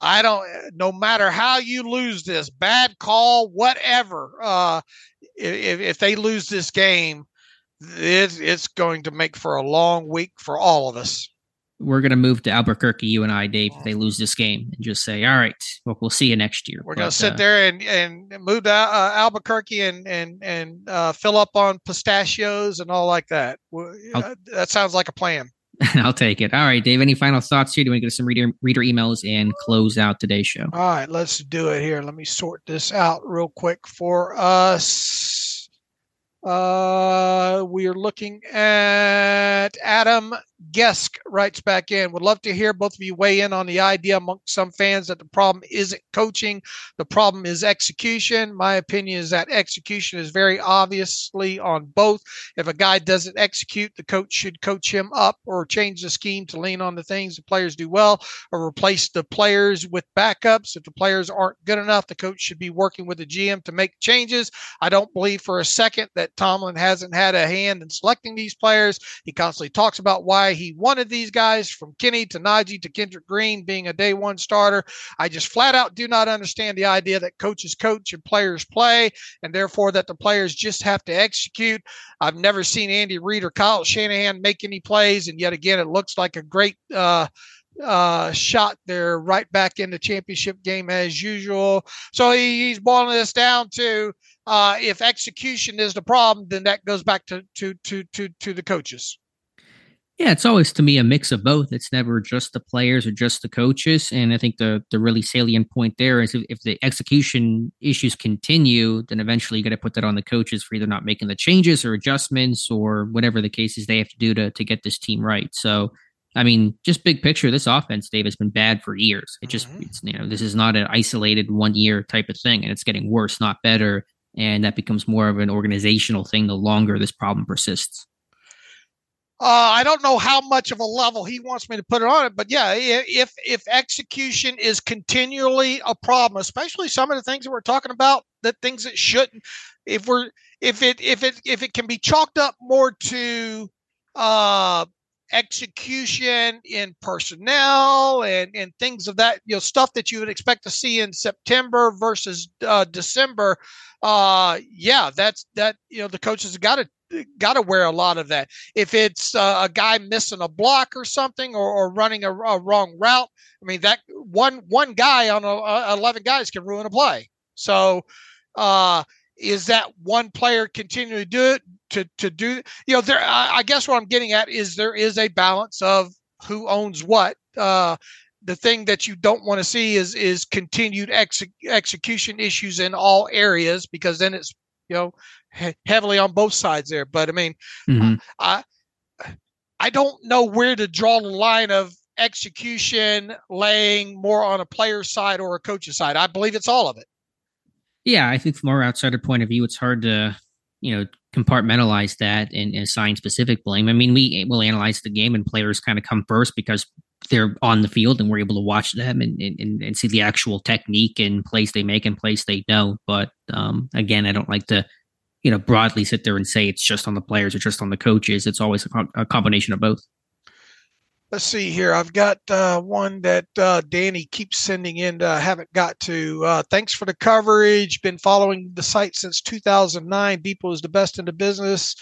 [0.00, 0.46] I don't.
[0.74, 4.38] No matter how you lose this, bad call, whatever.
[4.40, 4.80] Uh,
[5.36, 7.24] if if they lose this game,
[7.96, 11.28] it's it's going to make for a long week for all of us
[11.80, 14.70] we're going to move to Albuquerque, you and I, Dave, if they lose this game,
[14.72, 15.54] and just say, "All right,
[15.84, 18.64] well, we'll see you next year." We're going to sit uh, there and and move
[18.64, 23.58] to uh, Albuquerque and and and uh, fill up on pistachios and all like that.
[24.14, 25.50] Uh, that sounds like a plan.
[25.94, 26.54] I'll take it.
[26.54, 27.00] All right, Dave.
[27.00, 27.84] Any final thoughts here?
[27.84, 30.66] Do we get some reader reader emails and close out today's show?
[30.72, 32.00] All right, let's do it here.
[32.02, 35.53] Let me sort this out real quick for us.
[36.44, 40.34] Uh, we are looking at Adam
[40.70, 43.80] Gesk writes back in, would love to hear both of you weigh in on the
[43.80, 46.62] idea among some fans that the problem isn't coaching,
[46.98, 48.54] the problem is execution.
[48.54, 52.22] My opinion is that execution is very obviously on both.
[52.56, 56.46] If a guy doesn't execute, the coach should coach him up or change the scheme
[56.46, 58.20] to lean on the things the players do well
[58.52, 60.76] or replace the players with backups.
[60.76, 63.72] If the players aren't good enough, the coach should be working with the GM to
[63.72, 64.50] make changes.
[64.80, 68.54] I don't believe for a second that Tomlin hasn't had a hand in selecting these
[68.54, 68.98] players.
[69.24, 73.26] He constantly talks about why he wanted these guys from Kenny to Najee to Kendrick
[73.26, 74.84] Green being a day one starter.
[75.18, 79.10] I just flat out do not understand the idea that coaches coach and players play,
[79.42, 81.82] and therefore that the players just have to execute.
[82.20, 85.88] I've never seen Andy Reid or Kyle Shanahan make any plays, and yet again, it
[85.88, 86.76] looks like a great.
[86.94, 87.26] Uh,
[87.82, 91.84] uh, shot there right back in the championship game as usual.
[92.12, 94.12] So he, he's boiling this down to
[94.46, 98.52] uh, if execution is the problem, then that goes back to to to to to
[98.52, 99.18] the coaches.
[100.18, 101.72] Yeah, it's always to me a mix of both.
[101.72, 104.12] It's never just the players or just the coaches.
[104.12, 108.14] And I think the the really salient point there is if, if the execution issues
[108.14, 111.26] continue, then eventually you got to put that on the coaches for either not making
[111.26, 114.64] the changes or adjustments or whatever the case is they have to do to to
[114.64, 115.48] get this team right.
[115.52, 115.90] So
[116.36, 119.38] I mean, just big picture, this offense, Dave, has been bad for years.
[119.40, 119.82] It just, mm-hmm.
[119.82, 122.82] it's, you know, this is not an isolated one year type of thing, and it's
[122.82, 124.04] getting worse, not better.
[124.36, 128.06] And that becomes more of an organizational thing the longer this problem persists.
[129.40, 132.08] Uh, I don't know how much of a level he wants me to put it
[132.08, 137.22] on it, but yeah, if if execution is continually a problem, especially some of the
[137.22, 139.42] things that we're talking about, that things that shouldn't,
[139.86, 140.30] if we're
[140.60, 143.68] if it if it if it can be chalked up more to
[144.14, 144.86] uh,
[145.32, 150.62] execution in personnel and and things of that, you know, stuff that you would expect
[150.64, 153.56] to see in September versus uh, December,
[154.02, 158.18] uh, yeah, that's that you know the coaches got to got to wear a lot
[158.18, 158.48] of that.
[158.74, 162.58] If it's uh, a guy missing a block or something, or, or running a, a,
[162.58, 163.28] wrong route,
[163.62, 167.28] I mean that one one guy on a, a eleven guys can ruin a play.
[167.54, 168.02] So,
[168.56, 169.04] uh,
[169.38, 171.62] is that one player continuing to do it
[171.94, 172.62] to to do?
[172.86, 173.20] You know, there.
[173.20, 176.12] I, I guess what I'm getting at is there is a balance of
[176.46, 177.36] who owns what.
[177.56, 177.96] Uh,
[178.42, 182.94] the thing that you don't want to see is is continued ex- execution issues in
[182.94, 184.52] all areas because then it's
[184.88, 185.12] you know
[185.54, 187.06] he- heavily on both sides there.
[187.06, 187.54] But I mean,
[187.88, 188.14] mm-hmm.
[188.38, 188.64] I
[189.80, 195.10] I don't know where to draw the line of execution laying more on a player's
[195.10, 196.16] side or a coach's side.
[196.16, 197.06] I believe it's all of it.
[198.04, 200.36] Yeah, I think from our outsider point of view, it's hard to
[200.84, 203.88] you know compartmentalize that and, assign specific blame.
[203.88, 206.86] I mean, we will analyze the game and players kind of come first because
[207.28, 210.20] they're on the field and we're able to watch them and, and, and see the
[210.20, 213.00] actual technique and plays they make and plays they don't.
[213.06, 214.86] But um, again, I don't like to
[215.44, 217.90] you know, broadly sit there and say it's just on the players or just on
[217.90, 218.46] the coaches.
[218.46, 220.00] It's always a, com- a combination of both.
[221.34, 221.92] Let's see here.
[221.92, 225.20] I've got uh, one that uh, Danny keeps sending in.
[225.20, 226.44] I haven't got to.
[226.44, 228.00] Uh, thanks for the coverage.
[228.02, 230.42] Been following the site since 2009.
[230.44, 231.96] Beeple is the best in the business,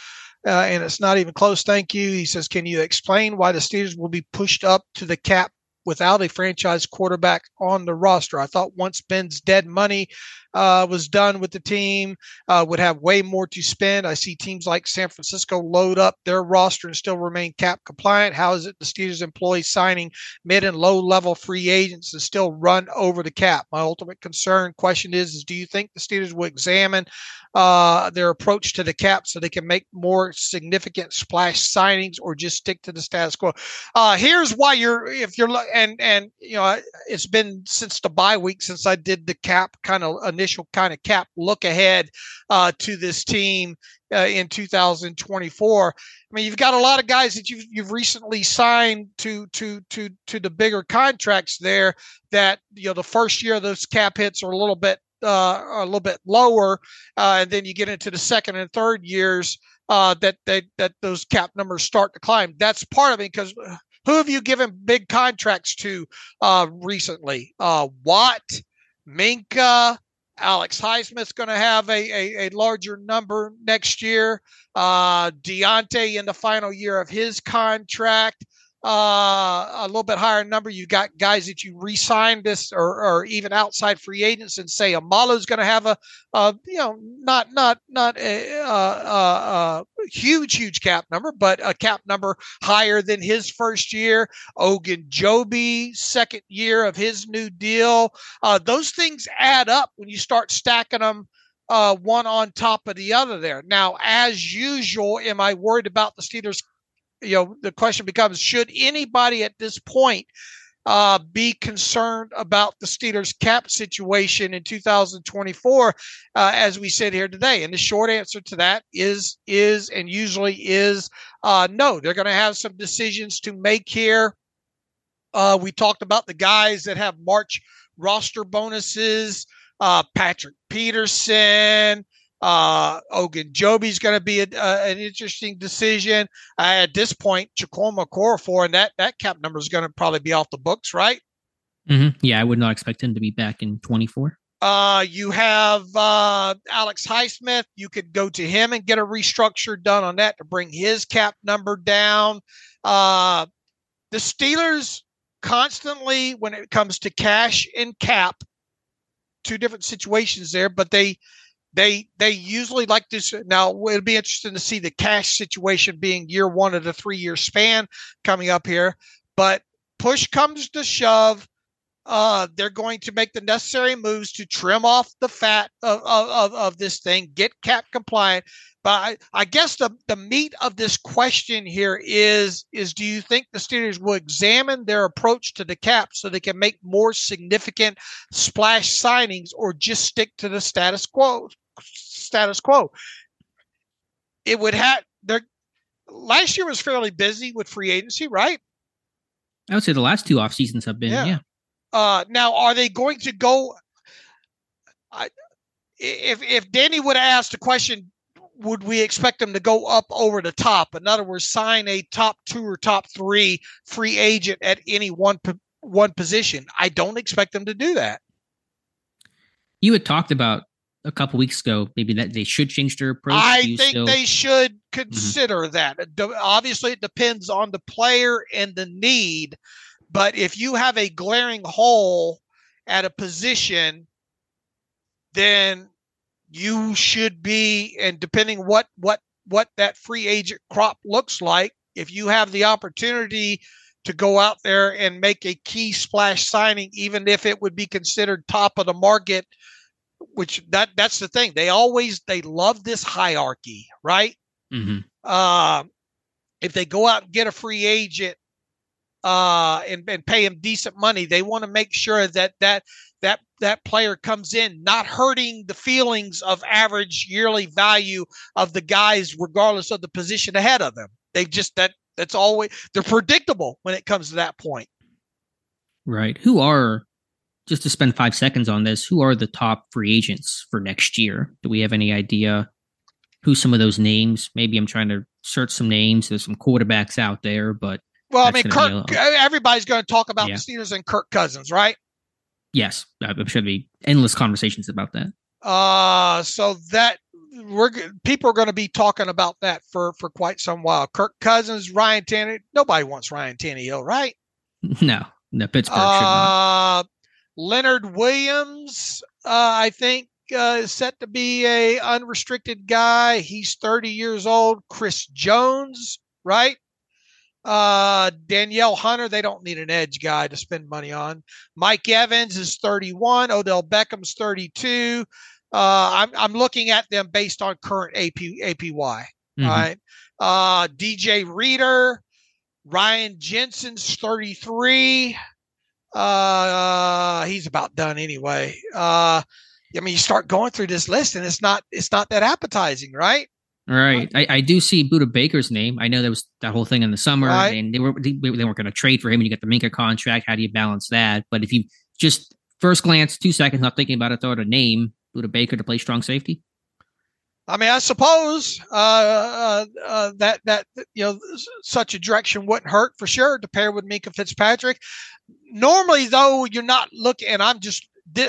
[0.46, 1.62] uh, and it's not even close.
[1.62, 2.10] Thank you.
[2.10, 5.50] He says, "Can you explain why the Steelers will be pushed up to the cap
[5.86, 8.38] without a franchise quarterback on the roster.
[8.38, 10.08] I thought once Ben's dead money
[10.54, 12.16] uh, was done with the team,
[12.48, 14.06] uh, would have way more to spend.
[14.06, 18.34] I see teams like San Francisco load up their roster and still remain cap compliant.
[18.34, 20.10] How is it the Steelers employ signing
[20.44, 23.66] mid and low level free agents and still run over the cap?
[23.72, 27.06] My ultimate concern question is, is do you think the Steelers will examine
[27.54, 32.34] uh, their approach to the cap so they can make more significant splash signings or
[32.34, 33.52] just stick to the status quo.
[33.94, 38.36] Uh, here's why you're if you're and and you know it's been since the bye
[38.36, 40.41] week since I did the cap kind of initial
[40.72, 42.08] kind of cap look ahead
[42.50, 43.76] uh, to this team
[44.14, 45.88] uh, in 2024.
[45.88, 45.92] I
[46.34, 50.08] mean, you've got a lot of guys that you've you've recently signed to to to
[50.26, 51.94] to the bigger contracts there.
[52.30, 55.84] That you know the first year those cap hits are a little bit uh, a
[55.84, 56.80] little bit lower,
[57.16, 59.58] uh, and then you get into the second and third years
[59.88, 62.54] uh, that that those cap numbers start to climb.
[62.58, 63.54] That's part of it because
[64.04, 66.06] who have you given big contracts to
[66.40, 67.54] uh, recently?
[67.58, 68.42] Uh, Watt,
[69.08, 69.98] Minkah,
[70.42, 74.42] Alex Highsmith's going to have a, a, a, larger number next year.
[74.74, 78.44] Uh, Diontae in the final year of his contract
[78.84, 80.68] uh, a little bit higher number.
[80.68, 85.46] You've got guys that you re-signed this, or, or even outside free agents, and Seumalo's
[85.46, 85.96] going to have a,
[86.32, 91.74] a, you know, not not not a, a, a, huge huge cap number, but a
[91.74, 94.28] cap number higher than his first year.
[94.58, 98.12] Ogunjobi, second year of his new deal.
[98.42, 101.28] Uh, those things add up when you start stacking them.
[101.68, 103.62] Uh, one on top of the other there.
[103.64, 106.62] Now, as usual, am I worried about the Steelers
[107.22, 110.26] you know, the question becomes should anybody at this point
[110.84, 115.88] uh, be concerned about the Steelers' cap situation in 2024
[116.34, 117.62] uh, as we sit here today?
[117.62, 121.08] And the short answer to that is is and usually is
[121.42, 122.00] uh, no.
[122.00, 124.34] They're going to have some decisions to make here.
[125.34, 127.60] Uh, we talked about the guys that have March
[127.96, 129.46] roster bonuses.
[129.80, 132.04] Uh, Patrick Peterson,
[132.42, 136.26] uh, Ogunjobi's going to be a, uh, an interesting decision.
[136.58, 140.18] Uh, at this point, Chukwuma Okorafor, and that, that cap number is going to probably
[140.18, 141.20] be off the books, right?
[141.88, 142.18] Mm-hmm.
[142.20, 144.36] Yeah, I would not expect him to be back in 24.
[144.60, 147.64] Uh, you have uh, Alex Highsmith.
[147.76, 151.04] You could go to him and get a restructure done on that to bring his
[151.04, 152.40] cap number down.
[152.84, 153.46] Uh,
[154.10, 155.00] the Steelers
[155.42, 158.36] constantly, when it comes to cash and cap,
[159.42, 161.16] two different situations there, but they
[161.74, 166.28] they they usually like this now it'll be interesting to see the cash situation being
[166.28, 167.86] year one of the three year span
[168.24, 168.96] coming up here
[169.36, 169.62] but
[169.98, 171.46] push comes to shove
[172.04, 176.52] uh, they're going to make the necessary moves to trim off the fat of, of,
[176.52, 178.44] of this thing, get cap compliant.
[178.82, 183.20] But I, I guess the, the meat of this question here is is do you
[183.20, 187.12] think the Steelers will examine their approach to the cap so they can make more
[187.12, 187.98] significant
[188.32, 191.48] splash signings or just stick to the status quo?
[191.80, 192.90] Status quo.
[194.44, 195.42] It would have there.
[196.08, 198.58] Last year was fairly busy with free agency, right?
[199.70, 201.24] I would say the last two off seasons have been, yeah.
[201.24, 201.38] yeah.
[201.92, 203.74] Uh, now, are they going to go?
[205.10, 205.28] I,
[205.98, 208.10] if if Danny would have asked the question,
[208.56, 210.94] would we expect them to go up over the top?
[210.94, 215.38] In other words, sign a top two or top three free agent at any one
[215.80, 216.66] one position.
[216.78, 218.20] I don't expect them to do that.
[219.80, 220.64] You had talked about
[221.04, 223.34] a couple weeks ago, maybe that they should change their approach.
[223.36, 224.06] I think still...
[224.06, 225.00] they should mm-hmm.
[225.00, 225.72] consider mm-hmm.
[226.16, 226.36] that.
[226.40, 229.56] Obviously, it depends on the player and the need,
[230.10, 232.40] but if you have a glaring hole
[232.86, 234.06] at a position,
[235.34, 235.88] then
[236.50, 242.12] you should be, and depending what what what that free agent crop looks like, if
[242.12, 243.60] you have the opportunity
[244.04, 247.86] to go out there and make a key splash signing, even if it would be
[247.86, 249.46] considered top of the market
[250.34, 251.52] which that that's the thing.
[251.54, 254.36] They always they love this hierarchy, right?
[254.72, 254.98] Mm-hmm.
[255.24, 255.84] Uh,
[256.60, 258.36] if they go out and get a free agent
[259.24, 262.84] uh, and, and pay him decent money, they want to make sure that that
[263.20, 268.24] that that player comes in not hurting the feelings of average yearly value
[268.56, 271.08] of the guys, regardless of the position ahead of them.
[271.34, 274.88] They just that that's always they're predictable when it comes to that point.
[276.04, 276.36] Right.
[276.38, 277.04] Who are
[277.72, 281.16] just to spend five seconds on this, who are the top free agents for next
[281.16, 281.54] year?
[281.62, 282.70] Do we have any idea
[283.44, 284.50] who some of those names?
[284.54, 286.28] Maybe I'm trying to search some names.
[286.28, 289.10] There's some quarterbacks out there, but well, I mean, Kirk.
[289.12, 290.56] Everybody's going to talk about yeah.
[290.56, 291.96] the Steelers and Kirk Cousins, right?
[292.74, 295.32] Yes, I'm sure be endless conversations about that.
[295.62, 297.20] Uh so that
[297.64, 297.90] we're
[298.24, 301.06] people are going to be talking about that for for quite some while.
[301.06, 302.58] Kirk Cousins, Ryan Tannehill.
[302.74, 304.34] Nobody wants Ryan Tannehill, right?
[305.00, 305.22] No,
[305.52, 305.96] No, Pittsburgh.
[305.98, 307.04] Uh,
[307.56, 313.38] Leonard Williams, uh, I think, uh, is set to be a unrestricted guy.
[313.38, 314.82] He's 30 years old.
[314.88, 316.76] Chris Jones, right?
[317.64, 321.42] Uh, Danielle Hunter, they don't need an edge guy to spend money on.
[321.76, 323.50] Mike Evans is 31.
[323.50, 325.24] Odell Beckham's 32.
[325.72, 328.92] Uh, I'm, I'm looking at them based on current AP, APY.
[328.92, 329.64] Mm-hmm.
[329.64, 329.96] Right.
[330.40, 332.20] Uh, DJ Reader,
[332.84, 335.36] Ryan Jensen's 33.
[336.14, 338.76] Uh, he's about done anyway.
[338.94, 339.42] Uh,
[339.96, 343.12] I mean, you start going through this list, and it's not it's not that appetizing,
[343.12, 343.48] right?
[343.88, 344.30] Right.
[344.34, 345.98] I, I do see Budda Baker's name.
[345.98, 347.74] I know there was that whole thing in the summer, right.
[347.74, 349.40] and they were they, they weren't going to trade for him.
[349.40, 350.44] And you got the Minkah contract.
[350.46, 351.44] How do you balance that?
[351.50, 351.84] But if you
[352.18, 355.76] just first glance, two seconds, not thinking about it, throw out a name, Budda Baker
[355.76, 356.62] to play strong safety.
[357.68, 361.38] I mean, I suppose uh, uh, uh, that that you know
[361.82, 364.98] such a direction wouldn't hurt for sure to pair with Minkah Fitzpatrick.
[365.70, 368.06] Normally, though, you're not looking, and I'm just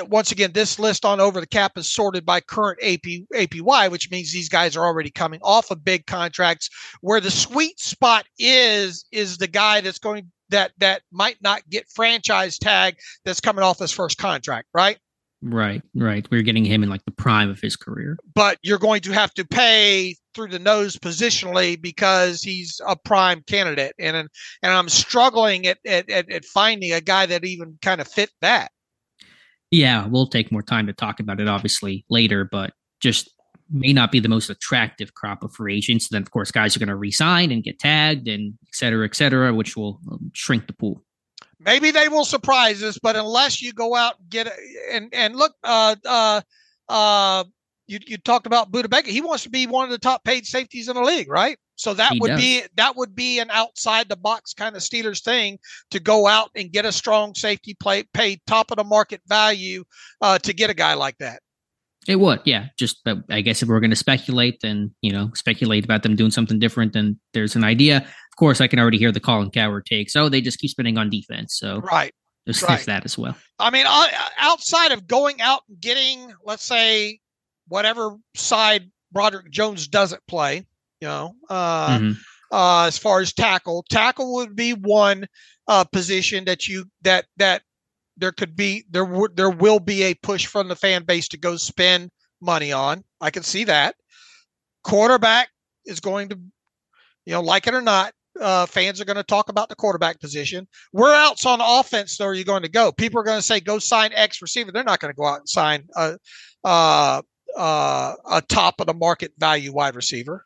[0.07, 4.11] once again, this list on over the cap is sorted by current AP, APY, which
[4.11, 6.69] means these guys are already coming off of big contracts.
[7.01, 11.89] Where the sweet spot is is the guy that's going that that might not get
[11.89, 14.97] franchise tag that's coming off his first contract, right?
[15.45, 16.25] Right, right.
[16.31, 18.17] We're getting him in like the prime of his career.
[18.33, 23.43] But you're going to have to pay through the nose positionally because he's a prime
[23.45, 24.29] candidate, and and
[24.63, 28.71] I'm struggling at at, at finding a guy that even kind of fit that.
[29.69, 32.71] Yeah, we'll take more time to talk about it obviously later, but
[33.01, 33.29] just
[33.69, 36.07] may not be the most attractive crop of free agents.
[36.07, 39.15] Then, of course, guys are going to resign and get tagged and et cetera, et
[39.15, 41.03] cetera, which will um, shrink the pool.
[41.65, 44.53] Maybe they will surprise us, but unless you go out and get it,
[44.91, 46.41] and and look, uh, uh,
[46.89, 47.43] uh,
[47.87, 49.11] you you talked about Budda Baker.
[49.11, 51.57] He wants to be one of the top paid safeties in the league, right?
[51.75, 52.41] So that he would does.
[52.41, 55.57] be that would be an outside the box kind of Steelers thing
[55.91, 59.83] to go out and get a strong safety play, pay top of the market value
[60.21, 61.41] uh, to get a guy like that.
[62.07, 62.67] It would, yeah.
[62.77, 66.31] Just I guess if we're going to speculate, then you know, speculate about them doing
[66.31, 66.93] something different.
[66.93, 68.05] Then there's an idea.
[68.33, 70.15] Of course, I can already hear the Colin Cowherd takes.
[70.15, 71.55] Oh, they just keep spending on defense.
[71.55, 72.11] So right,
[72.47, 72.69] there's, right.
[72.69, 73.37] there's that as well.
[73.59, 73.85] I mean,
[74.39, 77.19] outside of going out and getting, let's say,
[77.67, 80.65] whatever side Broderick Jones doesn't play,
[80.99, 82.11] you know, uh, mm-hmm.
[82.51, 85.27] uh, as far as tackle, tackle would be one
[85.67, 87.61] uh, position that you that that
[88.17, 91.37] there could be there would there will be a push from the fan base to
[91.37, 92.09] go spend
[92.41, 93.03] money on.
[93.21, 93.95] I can see that.
[94.83, 95.49] Quarterback
[95.85, 96.39] is going to,
[97.25, 100.19] you know, like it or not, uh, fans are going to talk about the quarterback
[100.19, 100.67] position.
[100.91, 102.91] Where else on offense though are you going to go?
[102.91, 104.71] People are going to say go sign X receiver.
[104.71, 106.17] They're not going to go out and sign a,
[106.63, 107.21] uh,
[107.57, 110.45] uh, a top of the market value wide receiver.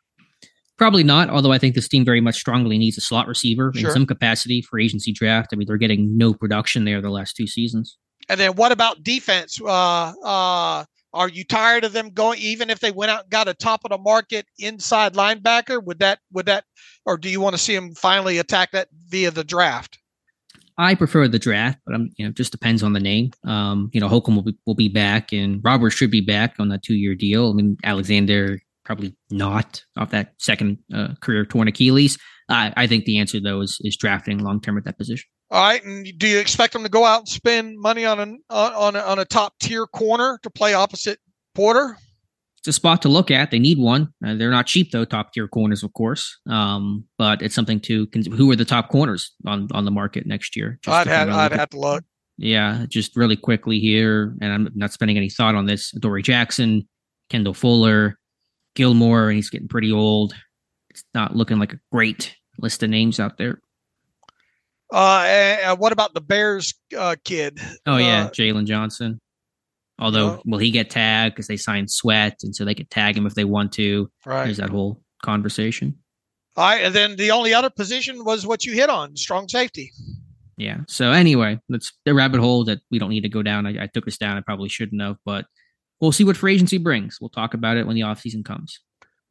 [0.76, 3.88] Probably not, although I think this team very much strongly needs a slot receiver sure.
[3.88, 5.48] in some capacity for agency draft.
[5.52, 7.98] I mean, they're getting no production there the last two seasons.
[8.28, 9.60] And then what about defense?
[9.60, 12.38] Uh, uh, are you tired of them going?
[12.40, 16.00] Even if they went out and got a top of the market inside linebacker, would
[16.00, 16.64] that would that,
[17.06, 19.98] or do you want to see them finally attack that via the draft?
[20.80, 23.32] I prefer the draft, but I'm you know just depends on the name.
[23.44, 26.68] Um, you know, Holcomb will be, will be back, and Robert should be back on
[26.68, 27.50] that two year deal.
[27.50, 32.16] I mean, Alexander probably not off that second uh, career torn Achilles.
[32.48, 35.28] Uh, I think the answer though is is drafting long term at that position.
[35.50, 38.42] All right, and do you expect them to go out and spend money on an
[38.50, 41.20] on a, on a top tier corner to play opposite
[41.54, 41.96] Porter?
[42.58, 43.50] It's a spot to look at.
[43.50, 44.12] They need one.
[44.24, 46.38] Uh, they're not cheap though, top tier corners, of course.
[46.50, 48.36] Um, but it's something to consider.
[48.36, 50.78] Who are the top corners on on the market next year?
[50.82, 52.04] Just I'd have I'd have to look.
[52.36, 55.92] Yeah, just really quickly here, and I'm not spending any thought on this.
[55.92, 56.86] Dory Jackson,
[57.30, 58.18] Kendall Fuller,
[58.74, 60.34] Gilmore, and he's getting pretty old.
[60.90, 63.60] It's not looking like a great list of names out there.
[64.92, 67.60] Uh, and what about the Bears uh, kid?
[67.86, 69.20] Oh yeah, uh, Jaylon Johnson.
[69.98, 73.16] Although, uh, will he get tagged because they signed Sweat, and so they could tag
[73.16, 74.10] him if they want to?
[74.24, 74.44] Right.
[74.44, 75.98] There's that whole conversation.
[76.56, 79.92] All right, and then the only other position was what you hit on, strong safety.
[80.56, 80.78] Yeah.
[80.88, 83.66] So anyway, that's the rabbit hole that we don't need to go down.
[83.66, 84.36] I, I took us down.
[84.36, 85.46] I probably shouldn't have, but
[86.00, 87.18] we'll see what free agency brings.
[87.20, 88.80] We'll talk about it when the offseason comes.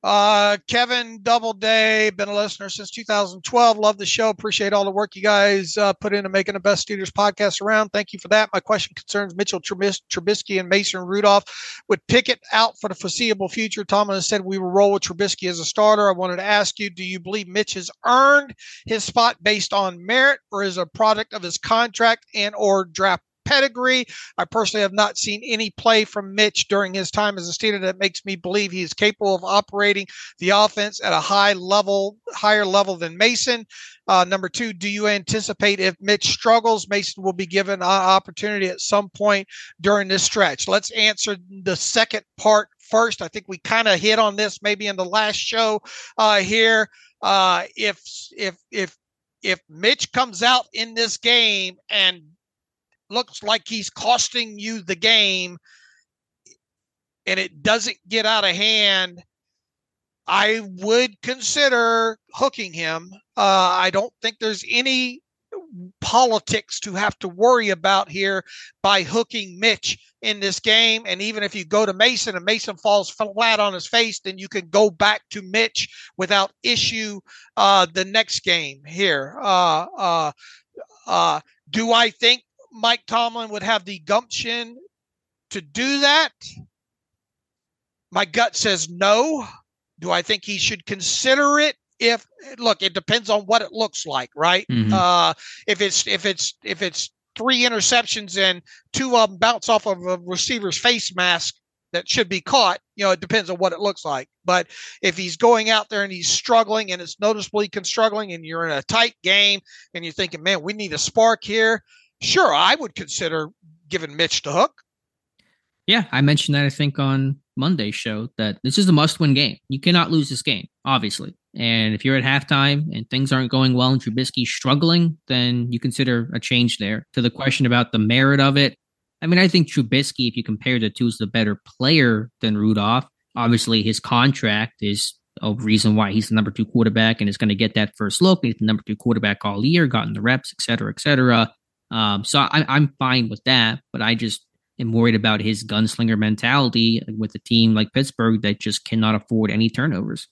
[0.03, 3.77] Uh, Kevin Doubleday, been a listener since 2012.
[3.77, 4.29] Love the show.
[4.29, 7.89] Appreciate all the work you guys uh, put into making the best Steelers podcast around.
[7.89, 8.49] Thank you for that.
[8.53, 11.43] My question concerns Mitchell Trubis- Trubisky and Mason Rudolph.
[11.89, 15.59] With Pickett out for the foreseeable future, Tomlin said we will roll with Trubisky as
[15.59, 16.07] a starter.
[16.07, 18.53] I wanted to ask you, do you believe Mitch has earned
[18.85, 23.23] his spot based on merit or is a product of his contract and or draft
[23.47, 24.05] pedigree.
[24.37, 27.81] I personally have not seen any play from Mitch during his time as a Steeler
[27.81, 30.05] that makes me believe he is capable of operating
[30.39, 33.65] the offense at a high level, higher level than Mason.
[34.07, 38.67] Uh, number two, do you anticipate if Mitch struggles, Mason will be given an opportunity
[38.67, 39.47] at some point
[39.81, 40.67] during this stretch?
[40.67, 43.21] Let's answer the second part first.
[43.21, 45.81] I think we kind of hit on this maybe in the last show
[46.17, 46.89] uh, here.
[47.21, 47.99] Uh, if
[48.37, 48.95] if if
[49.41, 52.21] if Mitch comes out in this game and
[53.09, 55.57] looks like he's costing you the game,
[57.25, 59.21] and it doesn't get out of hand,
[60.27, 63.11] I would consider hooking him.
[63.35, 65.21] Uh, I don't think there's any
[66.01, 68.43] politics to have to worry about here
[68.81, 71.03] by hooking Mitch in this game.
[71.05, 74.37] And even if you go to Mason and Mason falls flat on his face, then
[74.37, 77.19] you can go back to Mitch without issue
[77.55, 79.37] uh, the next game here.
[79.41, 80.31] Uh, uh,
[81.05, 81.39] uh
[81.69, 82.43] do I think
[82.77, 84.77] Mike Tomlin would have the gumption
[85.51, 86.31] to do that?
[88.11, 89.45] My gut says no.
[89.99, 91.75] Do I think he should consider it?
[91.99, 92.25] If
[92.59, 94.65] look, it depends on what it looks like, right?
[94.71, 94.93] Mm-hmm.
[94.93, 95.33] Uh,
[95.65, 98.61] if it's if it's if it's three interceptions and
[98.93, 101.55] two of them bounce off of a receiver's face mask
[101.93, 104.27] that should be caught, you know, it depends on what it looks like.
[104.45, 104.67] But
[105.01, 108.77] if he's going out there and he's struggling and it's noticeably struggling and you're in
[108.77, 109.61] a tight game
[109.93, 111.83] and you're thinking, man, we need a spark here,
[112.21, 113.49] sure, I would consider
[113.87, 114.71] giving Mitch the hook.
[115.85, 119.57] Yeah, I mentioned that I think on Monday's show that this is a must-win game.
[119.69, 121.33] You cannot lose this game, obviously.
[121.55, 125.79] And if you're at halftime and things aren't going well and Trubisky's struggling, then you
[125.79, 127.07] consider a change there.
[127.13, 128.75] To the question about the merit of it,
[129.21, 132.57] I mean, I think Trubisky, if you compare the two, is the better player than
[132.57, 133.07] Rudolph.
[133.35, 137.49] Obviously, his contract is a reason why he's the number two quarterback and is going
[137.49, 138.39] to get that first look.
[138.43, 141.51] He's the number two quarterback all year, gotten the reps, et cetera, et cetera.
[141.91, 144.45] Um, so I, I'm fine with that, but I just
[144.79, 149.51] am worried about his gunslinger mentality with a team like Pittsburgh that just cannot afford
[149.51, 150.27] any turnovers.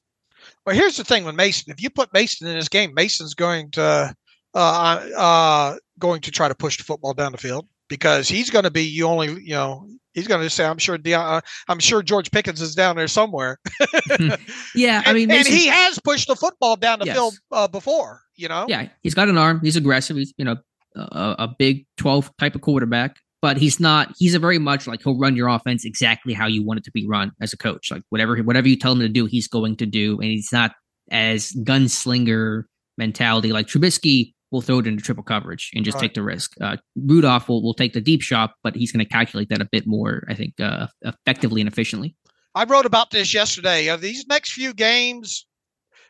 [0.66, 3.72] Well, here's the thing with Mason: if you put Mason in this game, Mason's going
[3.72, 4.16] to
[4.54, 8.64] uh, uh, going to try to push the football down the field because he's going
[8.64, 11.80] to be you only you know he's going to say I'm sure Deion, uh, I'm
[11.80, 13.60] sure George Pickens is down there somewhere.
[14.76, 17.16] yeah, I mean, and, and, he has pushed the football down the yes.
[17.16, 18.22] field uh, before.
[18.36, 19.62] You know, yeah, he's got an arm.
[19.64, 20.18] He's aggressive.
[20.18, 20.58] He's you know
[20.96, 25.02] a, a big 12 type of quarterback but he's not he's a very much like
[25.04, 27.92] he'll run your offense exactly how you want it to be run as a coach
[27.92, 30.72] like whatever whatever you tell him to do he's going to do and he's not
[31.12, 32.64] as gunslinger
[32.98, 36.04] mentality like Trubisky will throw it into triple coverage and just right.
[36.04, 36.54] take the risk.
[36.62, 39.68] Uh, Rudolph will, will take the deep shot, but he's going to calculate that a
[39.70, 42.16] bit more, I think, uh, effectively and efficiently.
[42.54, 43.90] I wrote about this yesterday.
[43.90, 45.46] Are these next few games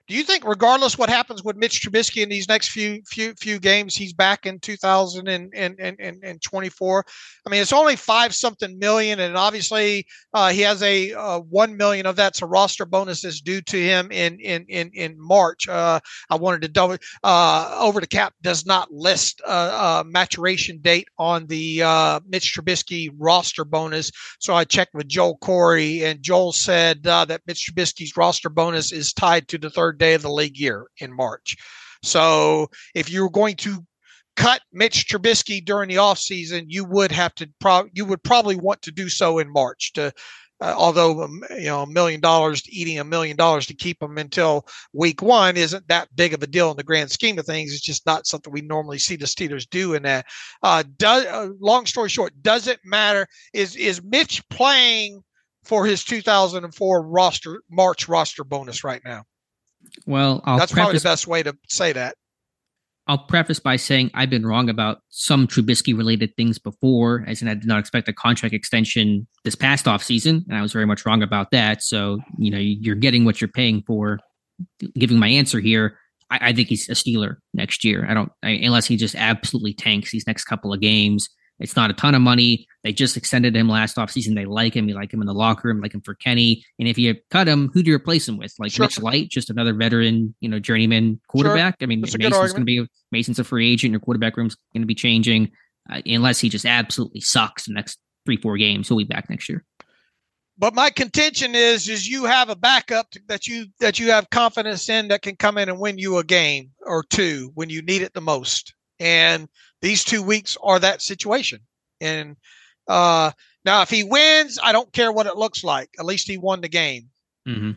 [0.07, 3.57] do you think, regardless what happens with Mitch Trubisky in these next few few few
[3.59, 7.05] games, he's back in 2024?
[7.45, 11.75] I mean, it's only five something million, and obviously uh, he has a uh, one
[11.75, 15.67] million of that's a roster bonus that's due to him in in in in March.
[15.67, 15.99] Uh,
[16.29, 21.07] I wanted to double uh, over the cap does not list a, uh, maturation date
[21.17, 26.53] on the uh, Mitch Trubisky roster bonus, so I checked with Joel Corry, and Joel
[26.53, 30.29] said that Mitch Trubisky's roster bonus is tied to the third third day of the
[30.29, 31.55] league year in March.
[32.03, 33.85] So if you were going to
[34.35, 38.81] cut Mitch Trubisky during the offseason, you would have to pro- you would probably want
[38.83, 40.11] to do so in March to
[40.61, 44.17] uh, although um, you know a million dollars eating a million dollars to keep him
[44.17, 47.73] until week one isn't that big of a deal in the grand scheme of things.
[47.73, 50.25] It's just not something we normally see the Steelers do in that.
[50.63, 53.27] Uh, does uh, long story short, does it matter?
[53.53, 55.23] Is is Mitch playing
[55.65, 59.25] for his 2004 roster March roster bonus right now?
[60.05, 62.15] Well, I'll that's preface, probably the best way to say that.
[63.07, 67.47] I'll preface by saying I've been wrong about some Trubisky related things before, as in
[67.47, 70.87] I did not expect a contract extension this past off season, and I was very
[70.87, 71.83] much wrong about that.
[71.83, 74.19] So, you know, you're getting what you're paying for.
[74.97, 75.99] Giving my answer here,
[76.31, 78.07] I, I think he's a Steeler next year.
[78.09, 81.29] I don't, I, unless he just absolutely tanks these next couple of games.
[81.59, 82.67] It's not a ton of money.
[82.83, 84.35] They just extended him last offseason.
[84.35, 84.89] They like him.
[84.89, 86.65] You like him in the locker room, like him for Kenny.
[86.79, 88.53] And if you cut him, who do you replace him with?
[88.59, 88.85] Like sure.
[88.85, 91.75] Mitch Light, just another veteran, you know, journeyman quarterback.
[91.79, 91.85] Sure.
[91.85, 93.91] I mean, That's Mason's going to be Mason's a free agent.
[93.91, 95.51] Your quarterback room's going to be changing,
[95.89, 98.89] uh, unless he just absolutely sucks the next three, four games.
[98.89, 99.63] He'll be back next year.
[100.57, 104.89] But my contention is, is you have a backup that you that you have confidence
[104.89, 108.01] in that can come in and win you a game or two when you need
[108.01, 108.73] it the most.
[108.99, 109.49] And
[109.85, 111.59] these two weeks are that situation.
[112.01, 112.35] And
[112.87, 113.29] uh,
[113.63, 115.89] now, if he wins, I don't care what it looks like.
[115.99, 117.09] At least he won the game.
[117.47, 117.71] Mm-hmm.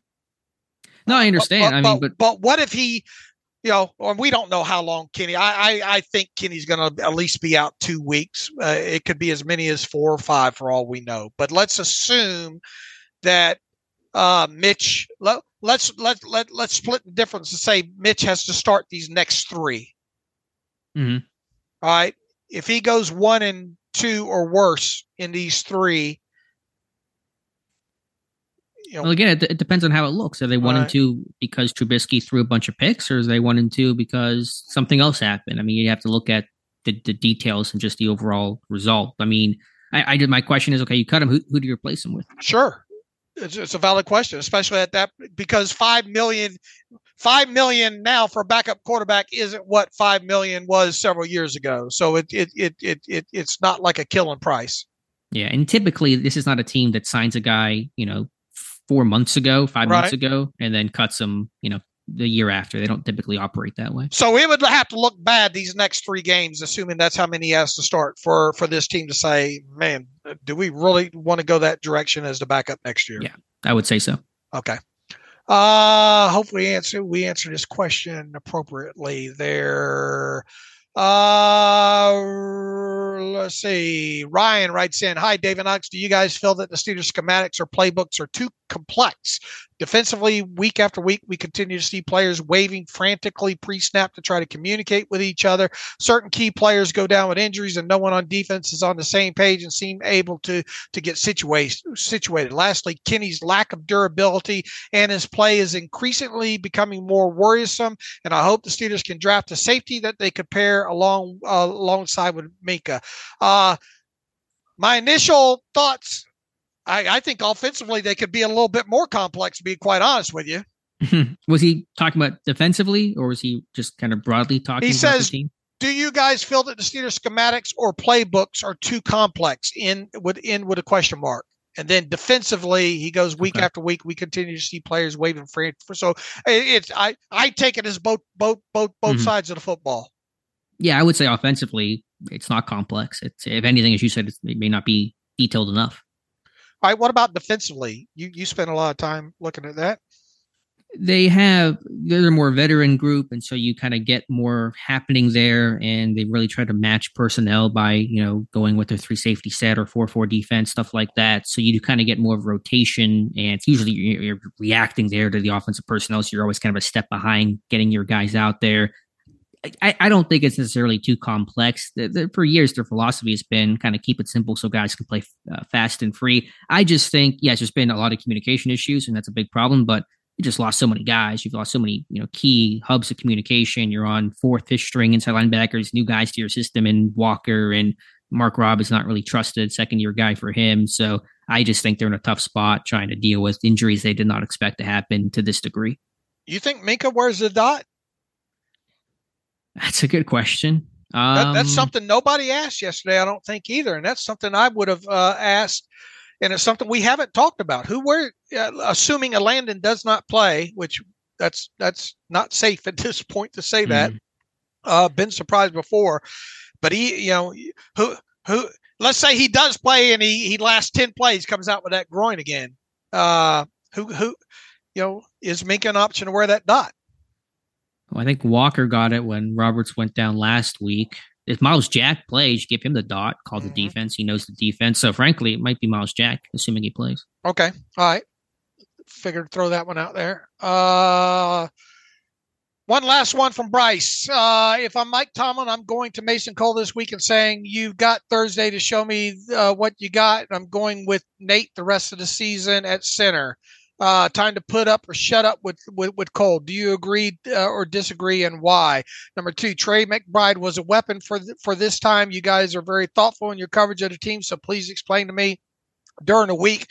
[1.07, 1.65] No, I understand.
[1.65, 3.05] But, but, I mean, but, but what if he
[3.63, 5.37] you know, or we don't know how long Kenny.
[5.37, 8.51] I I, I think Kenny's going to at least be out two weeks.
[8.59, 11.31] Uh, it could be as many as four or five for all we know.
[11.37, 12.61] But let's assume
[13.23, 13.59] that
[14.15, 15.09] uh, Mitch.
[15.21, 19.11] Let, let's let let let's split the difference and say Mitch has to start these
[19.11, 19.93] next 3
[20.97, 21.25] Mhm.
[21.83, 22.15] All right.
[22.51, 26.21] If he goes one and two or worse in these three,
[28.87, 30.41] you know, Well, again, it, it depends on how it looks.
[30.41, 33.39] Are they one and two because Trubisky threw a bunch of picks, or is they
[33.39, 35.61] one and two because something else happened?
[35.61, 36.47] I mean, you have to look at
[36.85, 39.15] the, the details and just the overall result.
[39.19, 39.59] I mean,
[39.93, 40.31] I, I did.
[40.31, 41.29] My question is, okay, you cut him.
[41.29, 42.25] Who, who do you replace him with?
[42.41, 42.85] Sure.
[43.37, 46.57] It's, it's a valid question, especially at that because five million,
[47.19, 51.87] five million now for a backup quarterback isn't what five million was several years ago.
[51.91, 54.87] So it it it it, it it's not like a killing price.
[55.31, 58.29] Yeah, and typically this is not a team that signs a guy, you know,
[58.89, 62.81] four months ago, five months ago, and then cuts him, you know, the year after.
[62.81, 64.09] They don't typically operate that way.
[64.11, 67.47] So it would have to look bad these next three games, assuming that's how many
[67.47, 70.07] he has to start for for this team to say, man,
[70.45, 73.21] do we really want to go that direction as the backup next year?
[73.23, 73.37] Yeah.
[73.65, 74.19] I would say so.
[74.55, 74.79] Okay.
[75.49, 80.45] Uh hopefully answer we answered this question appropriately there.
[80.95, 84.25] Uh let's see.
[84.25, 85.89] Ryan writes in, Hi David Knox.
[85.89, 89.41] Do you guys feel that the Steelers schematics or playbooks are too complex?
[89.79, 94.47] Defensively, week after week, we continue to see players waving frantically pre-snap to try to
[94.47, 95.71] communicate with each other.
[96.01, 99.05] Certain key players go down with injuries, and no one on defense is on the
[99.05, 101.79] same page and seem able to to get situated.
[101.95, 102.53] Situated.
[102.53, 107.97] Lastly, Kenny's lack of durability and his play is increasingly becoming more worrisome.
[108.25, 111.69] And I hope the Steelers can draft a safety that they could pair along uh,
[111.71, 113.03] alongside with Minkah.
[113.41, 113.77] Uh,
[114.77, 116.25] my initial thoughts.
[116.89, 119.59] I, I think offensively they could be a little bit more complex.
[119.59, 120.65] To be quite honest with you,
[121.47, 124.99] was he talking about defensively, or was he just kind of broadly talking He about
[125.15, 125.51] says- the team?
[125.81, 129.71] do you guys feel that the Steelers schematics or playbooks are too complex?
[129.77, 131.45] In would end with a question mark.
[131.77, 133.65] And then defensively, he goes week Okay.
[133.65, 134.05] after week.
[134.05, 137.87] We continue to see players waving for for so it- it's I I take it
[137.87, 139.25] as both both both both Mhm.
[139.25, 140.11] sides of the football.
[140.81, 142.03] Yeah, I would say offensively,
[142.33, 143.21] it's not complex.
[143.23, 146.03] It's if anything, as you said, it may not be detailed enough.
[146.83, 148.09] All right, what about defensively?
[148.15, 149.99] You you spent a lot of time looking at that.
[150.99, 151.77] They have
[152.07, 155.79] they're a more veteran group, and so you kind of get more happening there.
[155.83, 159.51] And they really try to match personnel by you know going with their three safety
[159.51, 161.49] set or four four defense stuff like that.
[161.49, 165.09] So you do kind of get more of rotation, and it's usually you're, you're reacting
[165.09, 166.23] there to the offensive personnel.
[166.23, 168.93] So you're always kind of a step behind getting your guys out there.
[169.83, 171.91] I, I don't think it's necessarily too complex.
[171.97, 174.95] The, the, for years, their philosophy has been kind of keep it simple so guys
[174.95, 175.23] can play
[175.53, 176.49] uh, fast and free.
[176.71, 179.51] I just think, yes, there's been a lot of communication issues, and that's a big
[179.51, 179.85] problem.
[179.85, 180.05] But
[180.37, 181.45] you just lost so many guys.
[181.45, 183.91] You've lost so many, you know, key hubs of communication.
[183.91, 187.95] You're on fourth, fifth string inside linebackers, new guys to your system, and Walker and
[188.31, 190.87] Mark Robb is not really trusted, second year guy for him.
[190.87, 194.15] So I just think they're in a tough spot trying to deal with injuries they
[194.15, 195.99] did not expect to happen to this degree.
[196.47, 197.85] You think Minkah wears the dot?
[199.81, 200.87] That's a good question.
[201.15, 203.19] Um, That, that's something nobody asked yesterday.
[203.19, 205.89] I don't think either, and that's something I would have uh, asked,
[206.41, 207.87] and it's something we haven't talked about.
[207.87, 211.01] Who were uh, assuming Elandon does not play, which
[211.39, 214.13] that's that's not safe at this point to say that.
[214.13, 214.19] Mhm.
[214.85, 216.23] Uh, been surprised before,
[216.81, 217.55] but he, you know,
[217.97, 218.15] who
[218.47, 218.69] who.
[219.01, 222.11] Let's say he does play and he he lasts ten plays, comes out with that
[222.11, 222.75] groin again.
[223.13, 223.65] Uh,
[223.95, 224.35] who who,
[224.97, 226.93] you know, is Minkah an option to wear that dot?
[228.11, 231.17] Well, I think Walker got it when Roberts went down last week.
[231.47, 233.75] If Myles Jack plays, give him the dot, call the Mhm.
[233.75, 234.15] defense.
[234.15, 234.99] He knows the defense.
[234.99, 237.25] So frankly, it might be Myles Jack, assuming he plays.
[237.45, 237.71] Okay.
[237.97, 238.23] All right.
[239.09, 240.49] Figured to throw that one out there.
[240.61, 241.69] Uh
[242.87, 244.27] one last one from Bryce.
[244.31, 247.99] Uh, if I'm Mike Tomlin, I'm going to Mason Cole this week and saying, You've
[247.99, 250.47] got Thursday to show me uh, what you got.
[250.51, 253.59] I'm going with Nate the rest of the season at center.
[254.01, 256.61] Uh, time to put up or shut up with, with, with Cole.
[256.61, 259.03] Do you agree uh, or disagree and why?
[259.37, 262.31] Number two, Trey McBride was a weapon for, th- for this time.
[262.31, 264.41] You guys are very thoughtful in your coverage of the team.
[264.41, 265.59] So please explain to me
[266.25, 266.87] during the week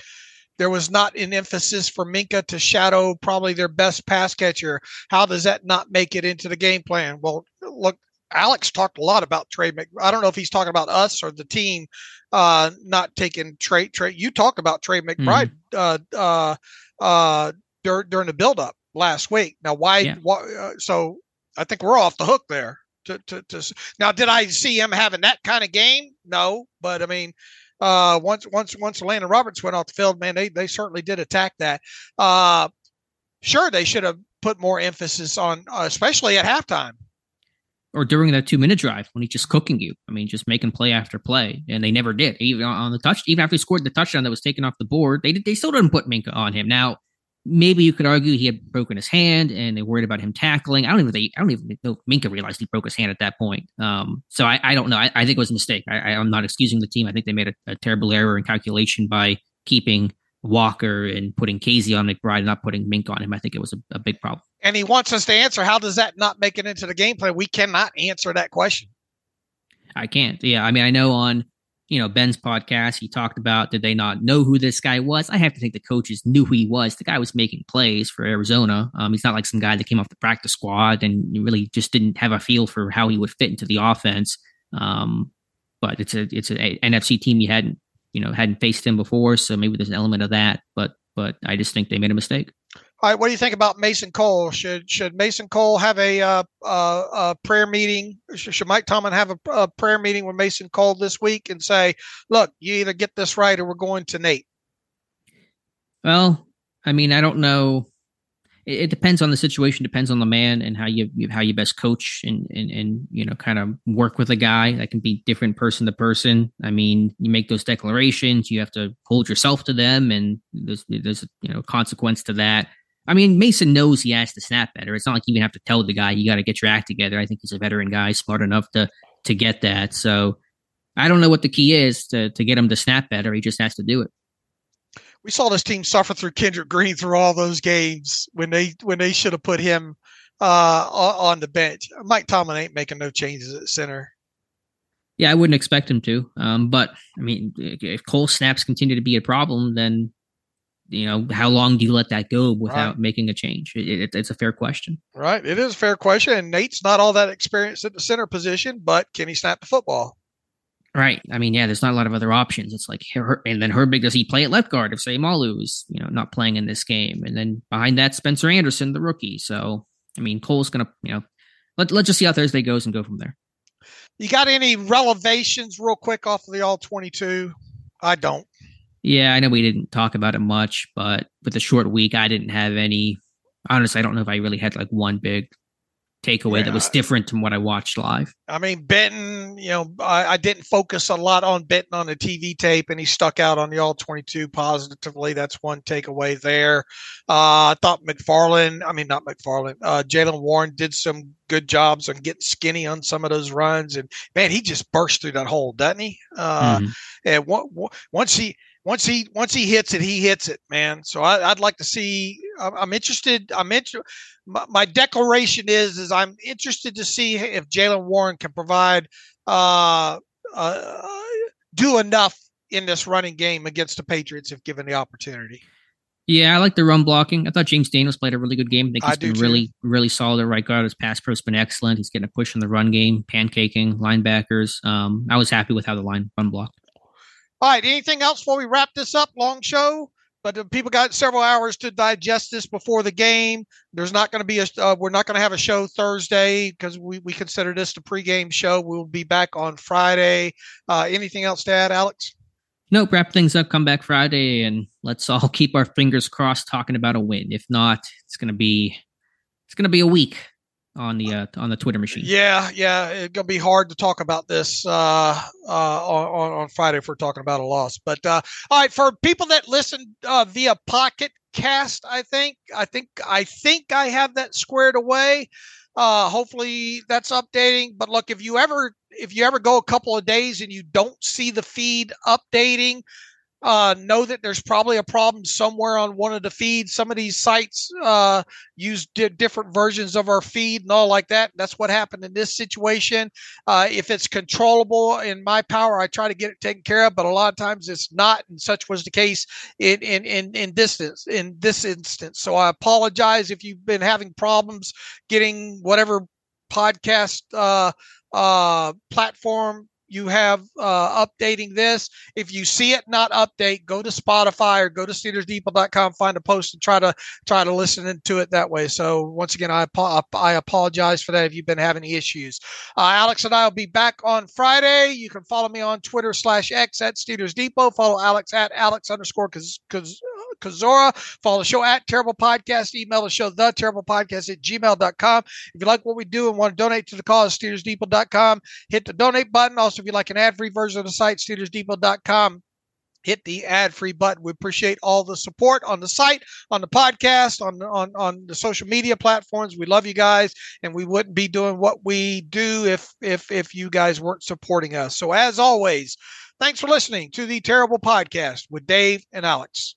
[0.57, 4.81] there was not an emphasis for Minkah to shadow probably their best pass catcher.
[5.09, 7.19] How does that not make it into the game plan?
[7.21, 7.97] Well, look,
[8.33, 9.71] Alex talked a lot about Trey.
[9.71, 11.87] Mc, I don't know if he's talking about us or the team
[12.31, 13.87] uh, not taking Trey.
[13.87, 16.55] Trey, you talked about Trey McBride uh, uh,
[17.01, 17.51] uh,
[17.83, 19.57] dur- during the buildup last week.
[19.63, 19.99] Now, why?
[19.99, 20.15] Yeah.
[20.21, 21.17] why uh, so
[21.57, 22.79] I think we're off the hook there.
[23.05, 26.11] To, to, to s- now, did I see him having that kind of game?
[26.25, 27.31] No, but I mean,
[27.79, 31.17] uh, once once once Elandon Roberts went off the field, man, they they certainly did
[31.19, 31.79] attack that.
[32.17, 32.67] Uh,
[33.41, 36.91] sure, they should have put more emphasis on, uh, especially at halftime.
[37.97, 39.95] Or during that two minute drive when he's just cooking you.
[40.07, 42.37] I mean, just making play after play, and they never did.
[42.39, 44.85] Even on the touch, even after he scored the touchdown that was taken off the
[44.85, 46.67] board, they they still didn't put Minkah on him.
[46.67, 46.97] Now,
[47.43, 50.85] maybe you could argue he had broken his hand, and they worried about him tackling.
[50.85, 53.17] I don't even think I don't even know Minkah realized he broke his hand at
[53.19, 53.63] that point.
[53.81, 54.97] Um, so I, I don't know.
[54.97, 55.83] I, I, think it was a mistake.
[55.89, 57.07] I, am not excusing the team.
[57.07, 60.11] I think they made a, a terrible error in calculation by keeping
[60.43, 63.33] Walker and putting Kazee on McBride, and not putting Mink on him.
[63.33, 64.41] I think it was a, a big problem.
[64.61, 67.17] And he wants us to answer how does that not make it into the game
[67.17, 67.35] plan?
[67.35, 68.89] We cannot answer that question.
[69.95, 70.43] I can't.
[70.43, 71.45] Yeah, I mean, I know on
[71.89, 75.29] you know Ben's podcast, he talked about did they not know who this guy was?
[75.29, 76.95] I have to think the coaches knew who he was.
[76.95, 78.91] The guy was making plays for Arizona.
[78.97, 81.91] Um, he's not like some guy that came off the practice squad and really just
[81.91, 84.37] didn't have a feel for how he would fit into the offense.
[84.73, 85.31] Um,
[85.81, 87.79] but it's a it's an NFC team you hadn't
[88.13, 90.61] you know hadn't faced him before, so maybe there's an element of that.
[90.75, 92.51] But but I just think they made a mistake.
[92.99, 94.49] All right, what do you think about Mason Cole?
[94.49, 98.17] Should should Mason Cole have a uh, uh, a prayer meeting?
[98.35, 101.93] Should Mike Tomlin have a, a, prayer meeting with Mason Cole this week and say,
[102.29, 104.47] "Look, you either get this right or we're going to Nate."
[106.03, 106.47] Well,
[106.85, 107.85] I mean, I don't know
[108.67, 111.53] it, it, depends on the situation, depends on the man and how you how you
[111.53, 114.73] best coach and and and you know kind of work with a guy.
[114.73, 116.51] That can be different person to person.
[116.63, 120.85] I mean, you make those declarations, you have to hold yourself to them, and there's
[120.89, 122.67] there's you know consequence to that.
[123.07, 124.93] I mean, Mason knows he has to snap better.
[124.93, 126.69] It's not like you even have to tell the guy you got to get your
[126.69, 127.19] act together.
[127.19, 128.89] I think he's a veteran guy, smart enough to
[129.25, 129.93] to get that.
[129.93, 130.37] So
[130.95, 133.33] I don't know what the key is to to get him to snap better.
[133.33, 134.11] He just has to do it
[135.27, 138.97] we saw this team suffer through Kendrick Green through all those games when they when
[138.97, 139.95] they should have put him
[140.39, 141.89] uh, on the bench.
[142.03, 144.13] Mike Tomlin ain't making no changes at center.
[145.17, 146.31] Yeah, I wouldn't expect him to.
[146.37, 150.13] Um, but I mean, if Cole snaps continue to be a problem, then
[150.89, 152.99] you know how long do you let that go without right.
[152.99, 153.73] making a change?
[153.75, 155.01] It, it, it's a fair question.
[155.15, 156.33] Right, it is a fair question.
[156.33, 159.67] And Nate's not all that experienced at the center position, but can he snap the
[159.67, 160.17] football?
[160.97, 161.21] Right.
[161.31, 162.73] I mean, yeah, there's not a lot of other options.
[162.73, 166.01] It's like, and then Herbig, does he play at left guard if Seumalo is, you
[166.01, 167.23] know, not playing in this game?
[167.23, 169.37] And then behind that, Spencer Anderson, the rookie.
[169.37, 169.85] So,
[170.17, 171.23] I mean, Cole's going to, you know,
[171.77, 173.35] let, let's just see how Thursday goes and go from there.
[174.17, 177.53] You got any relevations real quick off of the all 22?
[178.01, 178.47] I don't.
[179.03, 182.27] Yeah, I know we didn't talk about it much, but with the short week, I
[182.27, 183.17] didn't have any.
[183.69, 185.47] Honestly, I don't know if I really had like one big
[186.23, 186.63] takeaway yeah.
[186.63, 188.33] that was different from what I watched live.
[188.47, 192.15] I mean, Benton, you know, I, I, didn't focus a lot on Benton on the
[192.15, 195.33] TV tape, and he stuck out on the All 22 positively.
[195.33, 196.79] That's one takeaway there.
[197.29, 202.09] Uh, I thought McFarland, I mean, not McFarland, uh, Jaylen Warren did some good jobs
[202.09, 203.95] on getting skinny on some of those runs.
[203.95, 206.19] And man, he just burst through that hole, doesn't he?
[206.35, 206.89] Uh, mm-hmm.
[207.25, 208.55] And once he,
[208.87, 211.03] once he once he hits it, he hits it, man.
[211.03, 212.41] So I, would like to see.
[212.57, 213.51] I'm interested.
[213.51, 214.01] I'm interested
[214.47, 219.07] my, my declaration is is I'm interested to see if Jaylen Warren can provide
[219.45, 220.19] uh,
[220.55, 221.07] uh,
[221.75, 222.39] do enough
[222.71, 225.61] in this running game against the Patriots if given the opportunity.
[226.25, 227.47] Yeah, I like the run blocking.
[227.47, 228.87] I thought James Daniels played a really good game.
[228.87, 230.83] I think he's I been really, really solid at right guard.
[230.83, 231.97] His pass pro's been excellent.
[231.97, 234.83] He's getting a push in the run game, pancaking linebackers.
[234.85, 236.79] Um, I was happy with how the line run blocked.
[237.61, 237.83] All right.
[237.83, 239.29] Anything else before we wrap this up?
[239.35, 240.11] Long show
[240.53, 243.65] but people got several hours to digest this before the game.
[243.93, 246.71] There's not going to be a, uh, we're not going to have a show Thursday
[246.71, 248.81] because we, we consider this the pregame show.
[248.81, 250.53] We'll be back on Friday.
[250.87, 252.33] Uh, anything else to add, Alex?
[252.91, 253.11] Nope.
[253.11, 253.69] Wrap things up.
[253.69, 257.51] Come back Friday, and let's all keep our fingers crossed talking about a win.
[257.51, 258.95] If not, it's going to be
[259.65, 260.37] it's going to be a week
[260.97, 262.23] on the uh, on the Twitter machine.
[262.25, 266.97] Yeah, yeah, it's gonna be hard to talk about this uh, uh, on on Friday
[266.97, 267.97] if we're talking about a loss.
[267.97, 272.85] But uh, all right, for people that listen uh, via Pocket Cast, I think I
[272.85, 275.49] think I think I have that squared away.
[275.95, 277.91] Uh, hopefully that's updating.
[277.97, 280.83] But look, if you ever if you ever go a couple of days and you
[280.83, 283.01] don't see the feed updating,
[283.67, 286.93] uh, know that there's probably a problem somewhere on one of the feeds.
[286.93, 288.43] Some of these sites uh,
[288.77, 291.51] use di- different versions of our feed and all like that.
[291.57, 293.29] That's what happened in this situation.
[293.67, 297.13] Uh, if it's controllable in my power, I try to get it taken care of,
[297.13, 299.45] but a lot of times it's not, and such was the case
[299.79, 302.39] in in in, in this in this instance.
[302.39, 304.93] So I apologize if you've been having problems
[305.27, 306.25] getting whatever
[306.71, 307.91] podcast uh,
[308.31, 312.09] uh, platform you have uh, updating this.
[312.35, 316.41] If you see it not update, go to Spotify or go to SteelersDepot.com, find a
[316.41, 317.13] post and try to
[317.45, 318.87] try to listen to it that way.
[318.87, 319.85] So once again, I
[320.33, 322.59] I apologize for that if you've been having issues.
[322.95, 325.11] Uh, Alex and I will be back on Friday.
[325.13, 327.91] You can follow me on Twitter slash X at Steelers Depot.
[327.91, 330.21] Follow Alex at Alex underscore because because
[330.61, 332.95] Follow the show at Terrible Podcast.
[332.95, 335.43] Email the show, the Terrible Podcast at gmail.com.
[335.73, 338.61] If you like what we do and want to donate to the cause, SteelersDepot.com.
[338.89, 339.77] Hit the donate button.
[339.77, 342.61] Also, if you like an ad free version of the site, SteelersDepot.com
[343.23, 344.41] hit the ad free button.
[344.41, 348.55] We appreciate all the support on the site, on the podcast, on, on, on the
[348.55, 349.75] social media platforms.
[349.77, 353.75] We love you guys and we wouldn't be doing what we do if, if, if
[353.75, 355.17] you guys weren't supporting us.
[355.17, 356.15] So as always,
[356.59, 359.95] thanks for listening to the terrible podcast with Dave and Alex.